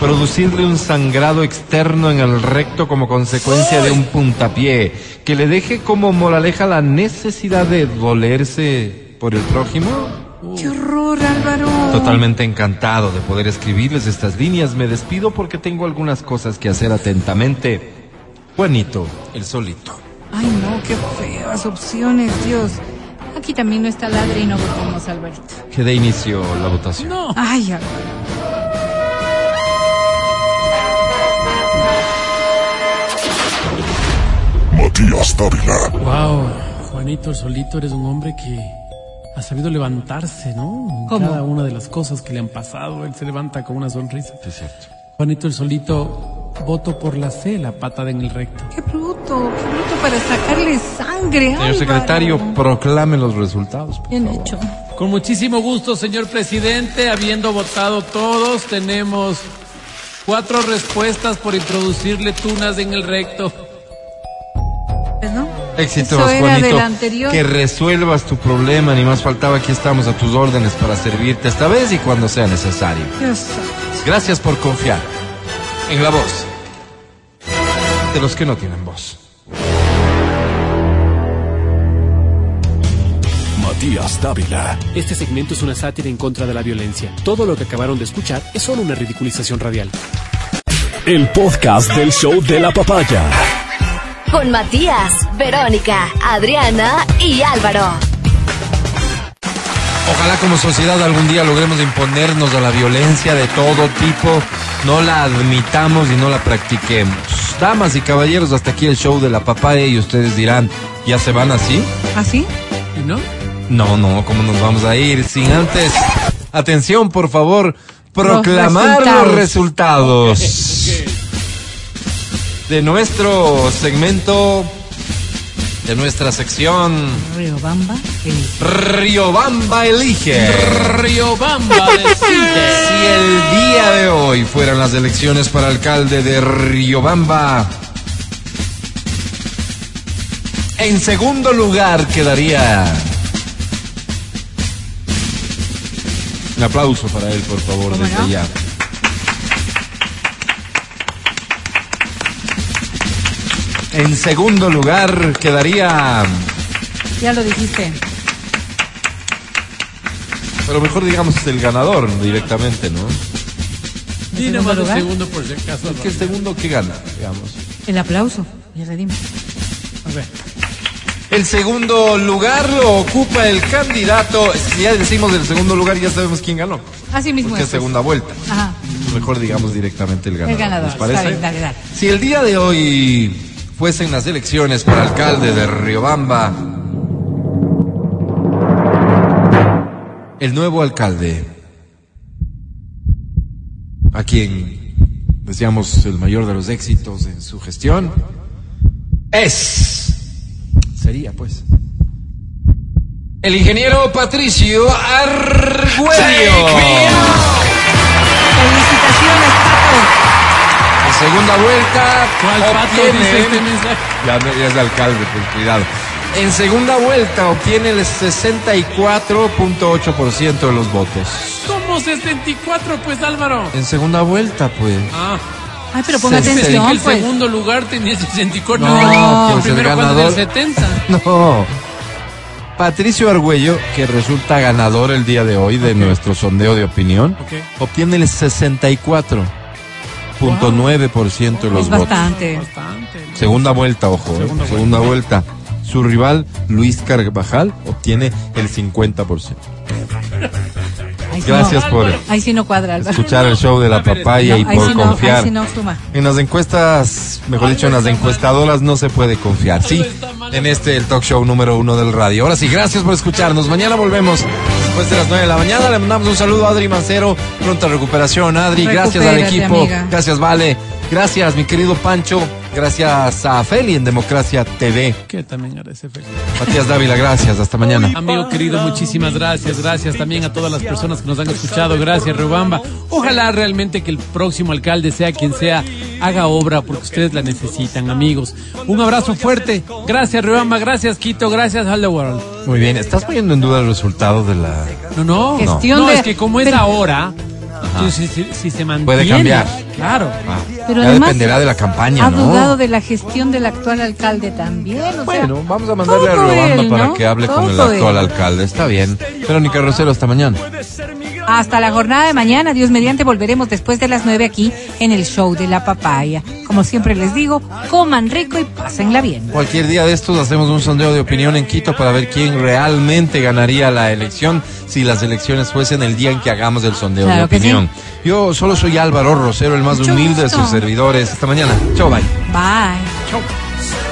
Producirle 0.00 0.66
un 0.66 0.78
sangrado 0.78 1.42
externo 1.42 2.10
en 2.10 2.18
el 2.18 2.42
recto 2.42 2.88
como 2.88 3.06
consecuencia 3.08 3.80
de 3.82 3.90
un 3.90 4.04
puntapié 4.04 4.92
que 5.24 5.36
le 5.36 5.46
deje 5.46 5.78
como 5.78 6.12
moraleja 6.12 6.66
la 6.66 6.82
necesidad 6.82 7.66
de 7.66 7.86
dolerse 7.86 9.16
por 9.20 9.34
el 9.34 9.40
prójimo. 9.42 9.88
¡Qué 10.58 10.68
horror, 10.68 11.18
Álvaro! 11.22 11.68
Totalmente 11.92 12.42
encantado 12.42 13.12
de 13.12 13.20
poder 13.20 13.46
escribirles 13.46 14.08
estas 14.08 14.38
líneas. 14.38 14.74
Me 14.74 14.88
despido 14.88 15.30
porque 15.30 15.56
tengo 15.56 15.84
algunas 15.84 16.22
cosas 16.22 16.58
que 16.58 16.68
hacer 16.68 16.90
atentamente. 16.90 17.92
Juanito, 18.56 19.06
el 19.34 19.44
solito. 19.44 19.98
Ay, 20.32 20.46
no, 20.46 20.82
qué 20.82 20.96
feas 21.22 21.64
opciones, 21.64 22.32
Dios. 22.44 22.72
Aquí 23.36 23.54
también 23.54 23.82
no 23.82 23.88
está 23.88 24.08
ladre 24.08 24.40
y 24.40 24.46
no 24.46 24.58
votamos, 24.58 25.08
Alvarito. 25.08 25.42
Que 25.74 25.84
dé 25.84 25.94
inicio 25.94 26.42
la 26.60 26.68
votación. 26.68 27.08
No. 27.08 27.32
Ay, 27.36 27.72
Álvaro. 27.72 28.21
Matías 34.92 35.36
Dávila. 35.36 35.88
Wow, 36.04 36.50
Juanito 36.90 37.30
el 37.30 37.36
solito, 37.36 37.78
eres 37.78 37.92
un 37.92 38.04
hombre 38.04 38.34
que 38.36 38.58
ha 39.34 39.40
sabido 39.40 39.70
levantarse, 39.70 40.52
¿no? 40.54 40.86
En 40.90 41.06
¿Cómo? 41.08 41.30
Cada 41.30 41.42
una 41.42 41.62
de 41.64 41.70
las 41.70 41.88
cosas 41.88 42.20
que 42.20 42.34
le 42.34 42.40
han 42.40 42.48
pasado, 42.48 43.04
él 43.06 43.14
se 43.14 43.24
levanta 43.24 43.64
con 43.64 43.76
una 43.78 43.88
sonrisa. 43.88 44.34
Es 44.46 44.54
cierto. 44.58 44.86
Juanito 45.16 45.46
el 45.46 45.54
solito, 45.54 46.52
voto 46.66 46.98
por 46.98 47.16
la 47.16 47.30
C, 47.30 47.56
la 47.58 47.72
patada 47.72 48.10
en 48.10 48.20
el 48.20 48.28
recto. 48.30 48.64
¡Qué 48.74 48.82
bruto! 48.82 49.50
¡Qué 49.56 49.70
bruto 49.70 50.02
para 50.02 50.18
sacarle 50.20 50.78
sangre, 50.78 51.40
Señor 51.46 51.60
Álvaro! 51.62 51.78
secretario, 51.78 52.54
proclame 52.54 53.16
los 53.16 53.34
resultados. 53.34 53.98
por 53.98 54.08
Bien 54.10 54.26
favor. 54.26 54.40
hecho. 54.42 54.58
Con 54.98 55.08
muchísimo 55.10 55.60
gusto, 55.60 55.96
señor 55.96 56.26
presidente. 56.28 57.08
Habiendo 57.08 57.50
votado 57.54 58.02
todos, 58.02 58.64
tenemos 58.64 59.38
cuatro 60.26 60.60
respuestas 60.60 61.38
por 61.38 61.54
introducirle 61.54 62.34
tunas 62.34 62.76
en 62.76 62.92
el 62.92 63.04
recto. 63.04 63.50
Éxitos, 65.78 66.12
Eso 66.12 66.28
era 66.30 66.38
Juanito. 66.40 66.66
del 66.68 66.78
anterior. 66.80 67.32
Que 67.32 67.42
resuelvas 67.42 68.24
tu 68.24 68.36
problema, 68.36 68.94
ni 68.94 69.04
más 69.04 69.22
faltaba. 69.22 69.56
Aquí 69.56 69.72
estamos 69.72 70.06
a 70.06 70.12
tus 70.16 70.34
órdenes 70.34 70.72
para 70.72 70.96
servirte 70.96 71.48
esta 71.48 71.66
vez 71.68 71.92
y 71.92 71.98
cuando 71.98 72.28
sea 72.28 72.46
necesario. 72.46 73.04
Gracias 74.04 74.38
por 74.40 74.58
confiar 74.58 75.00
en 75.90 76.02
la 76.02 76.10
voz 76.10 76.44
de 78.14 78.20
los 78.20 78.36
que 78.36 78.44
no 78.44 78.56
tienen 78.56 78.84
voz. 78.84 79.18
Matías 83.60 84.20
Dávila. 84.20 84.78
Este 84.94 85.14
segmento 85.14 85.54
es 85.54 85.62
una 85.62 85.74
sátira 85.74 86.08
en 86.08 86.16
contra 86.16 86.46
de 86.46 86.54
la 86.54 86.62
violencia. 86.62 87.10
Todo 87.24 87.46
lo 87.46 87.56
que 87.56 87.64
acabaron 87.64 87.98
de 87.98 88.04
escuchar 88.04 88.42
es 88.54 88.62
solo 88.62 88.82
una 88.82 88.94
ridiculización 88.94 89.58
radial. 89.58 89.90
El 91.06 91.28
podcast 91.30 91.92
del 91.94 92.12
show 92.12 92.40
de 92.42 92.60
la 92.60 92.70
papaya. 92.72 93.22
Con 94.32 94.50
Matías, 94.50 95.12
Verónica, 95.36 96.08
Adriana 96.24 97.06
y 97.20 97.42
Álvaro. 97.42 97.84
Ojalá 100.10 100.36
como 100.40 100.56
sociedad 100.56 101.00
algún 101.02 101.28
día 101.28 101.44
logremos 101.44 101.78
imponernos 101.78 102.54
a 102.54 102.60
la 102.60 102.70
violencia 102.70 103.34
de 103.34 103.46
todo 103.48 103.88
tipo, 104.00 104.42
no 104.86 105.02
la 105.02 105.24
admitamos 105.24 106.08
y 106.08 106.16
no 106.16 106.30
la 106.30 106.42
practiquemos. 106.42 107.14
Damas 107.60 107.94
y 107.94 108.00
caballeros, 108.00 108.52
hasta 108.52 108.70
aquí 108.70 108.86
el 108.86 108.96
show 108.96 109.20
de 109.20 109.28
la 109.28 109.40
papaya 109.40 109.84
y 109.84 109.98
ustedes 109.98 110.34
dirán, 110.34 110.70
¿ya 111.06 111.18
se 111.18 111.30
van 111.32 111.52
así? 111.52 111.84
¿Así? 112.16 112.46
¿Y 112.98 113.06
no? 113.06 113.20
No, 113.68 113.98
no, 113.98 114.24
¿cómo 114.24 114.42
nos 114.42 114.58
vamos 114.62 114.84
a 114.84 114.96
ir? 114.96 115.24
Sin 115.24 115.52
antes, 115.52 115.92
atención 116.52 117.10
por 117.10 117.28
favor, 117.28 117.76
proclamar 118.14 119.06
los 119.06 119.34
resultados, 119.34 120.38
de 122.72 122.80
nuestro 122.80 123.70
segmento, 123.70 124.64
de 125.86 125.94
nuestra 125.94 126.32
sección 126.32 127.06
Riobamba. 127.36 127.94
el- 128.24 128.66
Riobamba 128.96 129.86
Elige. 129.86 130.50
Riobamba 130.96 131.86
decide. 131.98 132.70
Si 132.88 132.94
el 133.04 133.60
día 133.60 133.90
de 133.90 134.08
hoy 134.08 134.44
fueran 134.46 134.78
las 134.78 134.94
elecciones 134.94 135.50
para 135.50 135.68
alcalde 135.68 136.22
de 136.22 136.40
Riobamba, 136.40 137.68
en 140.78 140.98
segundo 140.98 141.52
lugar 141.52 142.06
quedaría. 142.08 142.90
Un 146.56 146.62
aplauso 146.62 147.06
para 147.08 147.30
él, 147.30 147.40
por 147.42 147.60
favor, 147.60 147.92
¿Cómo 147.92 148.02
desde 148.02 148.18
no? 148.18 148.28
ya. 148.28 148.46
En 153.94 154.16
segundo 154.16 154.70
lugar 154.70 155.38
quedaría. 155.38 156.24
Ya 157.20 157.32
lo 157.32 157.44
dijiste. 157.44 157.92
Pero 160.66 160.80
mejor 160.80 161.04
digamos 161.04 161.46
el 161.46 161.60
ganador 161.60 162.08
directamente, 162.20 162.88
¿no? 162.90 163.00
Di 164.32 164.46
¿En 164.46 164.54
nomás 164.54 164.78
segundo 164.88 165.26
por 165.28 165.44
si 165.46 165.52
acaso. 165.52 165.90
Es 165.90 166.00
que 166.00 166.08
el 166.08 166.14
segundo 166.18 166.56
que 166.56 166.68
gana, 166.68 166.94
digamos. 167.18 167.50
El 167.86 167.98
aplauso. 167.98 168.46
Ya 168.74 168.86
le 168.86 168.96
dimos. 168.96 169.16
A 170.10 170.14
ver. 170.14 170.24
El 171.30 171.44
segundo 171.44 172.16
lugar 172.18 172.68
lo 172.70 172.98
ocupa 173.00 173.46
el 173.48 173.60
candidato. 173.60 174.52
Si 174.54 174.82
ya 174.82 174.94
decimos 174.94 175.32
el 175.34 175.46
segundo 175.46 175.76
lugar, 175.76 175.98
ya 175.98 176.10
sabemos 176.10 176.40
quién 176.40 176.56
ganó. 176.58 176.80
Así 177.12 177.32
mismo 177.32 177.50
Porque 177.50 177.62
es. 177.64 177.68
es 177.68 177.72
segunda 177.72 178.00
vuelta. 178.00 178.32
Ajá. 178.50 178.72
Mejor 179.14 179.38
digamos 179.38 179.74
directamente 179.74 180.30
el 180.30 180.38
ganador. 180.38 180.52
El 180.52 180.58
ganador. 180.58 180.88
¿Les 180.88 180.98
parece? 180.98 181.18
Está 181.18 181.28
bien, 181.28 181.42
dale, 181.42 181.60
dale. 181.60 181.76
Si 181.94 182.08
el 182.08 182.20
día 182.20 182.42
de 182.42 182.56
hoy 182.56 183.51
fuesen 183.76 184.12
las 184.12 184.26
elecciones 184.26 184.84
para 184.84 185.02
alcalde 185.02 185.52
de 185.52 185.66
Riobamba, 185.66 186.52
el 190.40 190.54
nuevo 190.54 190.82
alcalde, 190.82 191.44
a 194.12 194.24
quien 194.24 194.94
deseamos 195.42 196.04
el 196.06 196.18
mayor 196.18 196.46
de 196.46 196.54
los 196.54 196.68
éxitos 196.68 197.26
en 197.26 197.40
su 197.40 197.60
gestión, 197.60 198.12
es, 199.30 200.14
sería 201.00 201.32
pues, 201.32 201.64
el 203.42 203.56
ingeniero 203.56 204.12
Patricio 204.12 204.86
Argüello. 204.88 206.12
Segunda 211.22 211.56
vuelta 211.56 212.26
¿Cuál 212.42 212.60
pato 212.72 213.00
obtiene... 213.00 213.18
dice 213.18 213.38
este 213.40 213.60
mensaje? 213.60 213.96
Ya, 214.26 214.38
no- 214.38 214.54
ya 214.58 214.66
es 214.66 214.74
de 214.74 214.80
alcalde, 214.80 215.24
pues 215.32 215.44
cuidado. 215.54 215.84
En 216.36 216.50
segunda 216.50 216.96
vuelta 216.98 217.48
obtiene 217.48 217.90
el 217.90 218.00
64.8% 218.04 220.60
de 220.60 220.72
los 220.72 220.90
votos. 220.92 221.28
¿Cómo 221.66 222.00
64, 222.00 222.96
pues 223.04 223.22
Álvaro? 223.22 223.68
En 223.74 223.84
segunda 223.84 224.22
vuelta, 224.22 224.70
pues. 224.80 224.98
Ah, 225.12 225.36
Ay, 225.94 226.02
pero 226.06 226.18
ponga 226.20 226.38
atención, 226.38 226.90
el 226.90 226.98
pues. 227.00 227.18
segundo 227.18 227.46
lugar 227.48 227.84
tenía 227.84 228.18
64. 228.18 228.86
No, 228.86 228.98
el 228.98 229.06
pues 229.52 229.66
el 229.66 229.74
primero 229.74 229.94
cuando 229.94 230.14
ganador. 230.14 230.34
del 230.34 230.46
70. 230.48 230.88
No. 231.24 231.66
Patricio 232.78 233.28
Argüello, 233.30 233.76
que 233.94 234.06
resulta 234.06 234.58
ganador 234.58 235.10
el 235.12 235.26
día 235.26 235.44
de 235.44 235.56
hoy 235.58 235.76
de 235.76 235.94
nuestro 235.94 236.34
sondeo 236.34 236.74
de 236.74 236.84
opinión, 236.84 237.36
obtiene 237.78 238.16
el 238.16 238.26
64.9% 240.42 241.60
de 241.60 241.70
los 241.70 241.82
Es 241.84 241.90
votos. 241.90 242.08
bastante. 242.08 242.60
Segunda 243.34 243.70
vuelta, 243.72 244.08
ojo, 244.10 244.32
¿eh? 244.40 244.48
segunda, 244.68 244.98
vuelta. 244.98 245.44
Su 245.84 246.02
rival, 246.02 246.46
Luis 246.68 246.98
Carvajal, 247.02 247.72
obtiene 247.86 248.32
el 248.56 248.68
50%. 248.68 249.54
Ahí 251.32 251.42
Gracias 251.46 251.84
no, 251.84 251.90
por 251.90 252.06
Ahí 252.28 252.40
sí 252.42 252.52
no 252.52 252.64
cuadra, 252.66 252.98
escuchar 252.98 253.46
el 253.46 253.56
show 253.56 253.80
de 253.80 253.88
la 253.88 254.02
papaya 254.02 254.58
y 254.58 254.64
por 254.64 254.88
sí 254.88 254.94
confiar. 254.94 255.42
sí. 255.44 255.52
En 256.12 256.24
las 256.24 256.36
encuestas, 256.38 257.40
mejor 257.48 257.70
dicho, 257.70 257.86
en 257.86 257.94
las 257.94 258.04
encuestadoras 258.06 258.82
no 258.82 258.96
se 258.96 259.08
puede 259.08 259.36
confiar. 259.36 259.82
Sí, 259.82 260.04
en 260.52 260.66
este 260.66 260.96
el 260.96 261.04
talk 261.06 261.22
show 261.22 261.44
número 261.44 261.78
uno 261.78 261.96
del 261.96 262.12
radio. 262.12 262.44
Ahora 262.44 262.56
sí, 262.56 262.68
gracias 262.68 263.02
por 263.02 263.14
escucharnos. 263.14 263.68
Mañana 263.68 263.96
volvemos 263.96 264.44
después 264.92 265.08
de 265.08 265.16
las 265.16 265.28
nueve 265.28 265.42
de 265.42 265.48
la 265.48 265.56
mañana. 265.56 265.90
Le 265.90 265.98
mandamos 265.98 266.28
un 266.28 266.36
saludo 266.36 266.66
a 266.66 266.70
Adri 266.70 266.86
Mancero. 266.86 267.34
Pronta 267.62 267.88
recuperación, 267.88 268.56
Adri. 268.58 268.84
Gracias 268.84 269.24
al 269.24 269.38
equipo. 269.38 269.76
amiga. 269.76 270.06
Gracias, 270.10 270.38
Vale. 270.38 270.76
Gracias, 271.10 271.56
mi 271.56 271.64
querido 271.64 271.94
Pancho. 271.94 272.40
Gracias 272.74 273.44
a 273.44 273.62
Feli 273.64 273.94
en 273.96 274.04
Democracia 274.04 274.64
TV. 274.64 275.14
Que 275.28 275.42
también 275.42 275.76
agradece 275.78 276.08
feliz. 276.08 276.26
Matías 276.58 276.88
Dávila, 276.88 277.16
gracias. 277.16 277.60
Hasta 277.60 277.76
mañana. 277.76 278.10
Amigo 278.14 278.48
querido, 278.48 278.80
muchísimas 278.80 279.34
gracias. 279.34 279.82
Gracias 279.82 280.16
también 280.16 280.44
a 280.44 280.52
todas 280.54 280.72
las 280.72 280.82
personas 280.82 281.20
que 281.20 281.26
nos 281.28 281.38
han 281.38 281.50
escuchado. 281.50 281.98
Gracias, 281.98 282.34
Riobamba. 282.34 282.80
Ojalá 283.10 283.52
realmente 283.52 284.00
que 284.02 284.10
el 284.10 284.16
próximo 284.18 284.72
alcalde, 284.72 285.12
sea 285.12 285.32
quien 285.32 285.52
sea, 285.52 285.84
haga 286.22 286.46
obra 286.46 286.80
porque 286.80 287.02
ustedes 287.02 287.34
la 287.34 287.42
necesitan, 287.42 288.08
amigos. 288.08 288.54
Un 288.86 289.00
abrazo 289.02 289.34
fuerte. 289.34 289.82
Gracias, 290.06 290.42
Riobamba. 290.42 290.78
Gracias, 290.78 291.18
Quito. 291.18 291.50
Gracias, 291.50 291.86
All 291.86 292.00
the 292.00 292.06
World. 292.08 292.40
Muy 292.66 292.80
bien. 292.80 292.96
¿Estás 292.96 293.24
poniendo 293.26 293.52
en 293.52 293.60
duda 293.60 293.80
el 293.80 293.86
resultado 293.86 294.44
de 294.44 294.54
la... 294.54 294.86
No, 295.18 295.24
no. 295.24 295.58
Gestión 295.58 296.00
no, 296.00 296.06
de- 296.06 296.14
es 296.14 296.22
que 296.22 296.36
como 296.36 296.58
es 296.58 296.64
pero- 296.64 296.78
ahora, 296.78 297.32
entonces, 297.94 298.30
si, 298.30 298.46
si 298.52 298.70
se 298.70 298.84
mantiene. 298.86 299.04
Puede 299.04 299.28
cambiar. 299.28 299.66
Claro. 299.96 300.30
Ah, 300.48 300.56
Pero 300.86 301.02
ya 301.02 301.08
además 301.10 301.28
dependerá 301.28 301.58
de 301.60 301.66
la 301.66 301.74
campaña, 301.74 302.26
Ha 302.26 302.30
¿no? 302.30 302.46
dudado 302.46 302.76
de 302.76 302.88
la 302.88 303.00
gestión 303.00 303.50
del 303.52 303.66
actual 303.66 304.00
alcalde 304.00 304.50
también. 304.50 305.20
O 305.20 305.24
Bueno, 305.24 305.56
sea, 305.56 305.64
vamos 305.68 305.88
a 305.88 305.94
mandarle 305.94 306.28
a 306.28 306.32
todo 306.34 306.44
Riobamba 306.48 306.74
él, 306.82 306.88
para 306.88 307.06
¿no? 307.06 307.14
que 307.14 307.26
hable 307.26 307.46
con 307.46 307.64
el 307.64 307.70
Todo 307.76 307.82
actual 307.92 308.10
él. 308.12 308.18
alcalde. 308.18 308.64
Está 308.64 308.86
bien. 308.86 309.18
Verónica 309.46 309.80
Rosero, 309.80 310.10
hasta 310.10 310.26
mañana. 310.26 310.58
Hasta 311.46 311.80
la 311.80 311.90
jornada 311.90 312.26
de 312.26 312.34
mañana, 312.34 312.72
Dios 312.72 312.90
mediante, 312.90 313.24
volveremos 313.24 313.68
después 313.68 313.98
de 314.00 314.08
las 314.08 314.24
nueve 314.24 314.44
aquí 314.44 314.72
en 315.00 315.12
el 315.12 315.24
show 315.24 315.54
de 315.54 315.66
la 315.66 315.84
papaya. 315.84 316.42
Como 316.66 316.84
siempre 316.84 317.14
les 317.14 317.34
digo, 317.34 317.60
coman 317.90 318.30
rico 318.30 318.58
y 318.58 318.64
pásenla 318.64 319.20
bien. 319.20 319.48
Cualquier 319.48 319.86
día 319.86 320.06
de 320.06 320.12
estos 320.12 320.38
hacemos 320.38 320.68
un 320.70 320.80
sondeo 320.80 321.12
de 321.12 321.20
opinión 321.20 321.56
en 321.56 321.66
Quito 321.66 321.94
para 321.96 322.12
ver 322.12 322.30
quién 322.30 322.60
realmente 322.60 323.40
ganaría 323.40 323.90
la 323.90 324.12
elección 324.12 324.62
si 324.86 325.04
las 325.04 325.22
elecciones 325.22 325.72
fuesen 325.72 326.02
el 326.02 326.16
día 326.16 326.30
en 326.30 326.40
que 326.40 326.50
hagamos 326.50 326.84
el 326.84 326.94
sondeo 326.94 327.26
Claro 327.26 327.40
de 327.40 327.44
opinión. 327.44 327.90
Yo 328.24 328.54
solo 328.54 328.76
soy 328.76 328.98
Álvaro 328.98 329.34
Rosero, 329.34 329.74
el 329.74 329.82
más 329.82 329.98
Mucho 329.98 330.12
humilde 330.12 330.42
de 330.42 330.48
sus 330.48 330.68
servidores. 330.68 331.32
Hasta 331.32 331.46
mañana. 331.46 331.72
Chao, 331.96 332.08
bye. 332.08 332.22
Bye. 332.52 334.11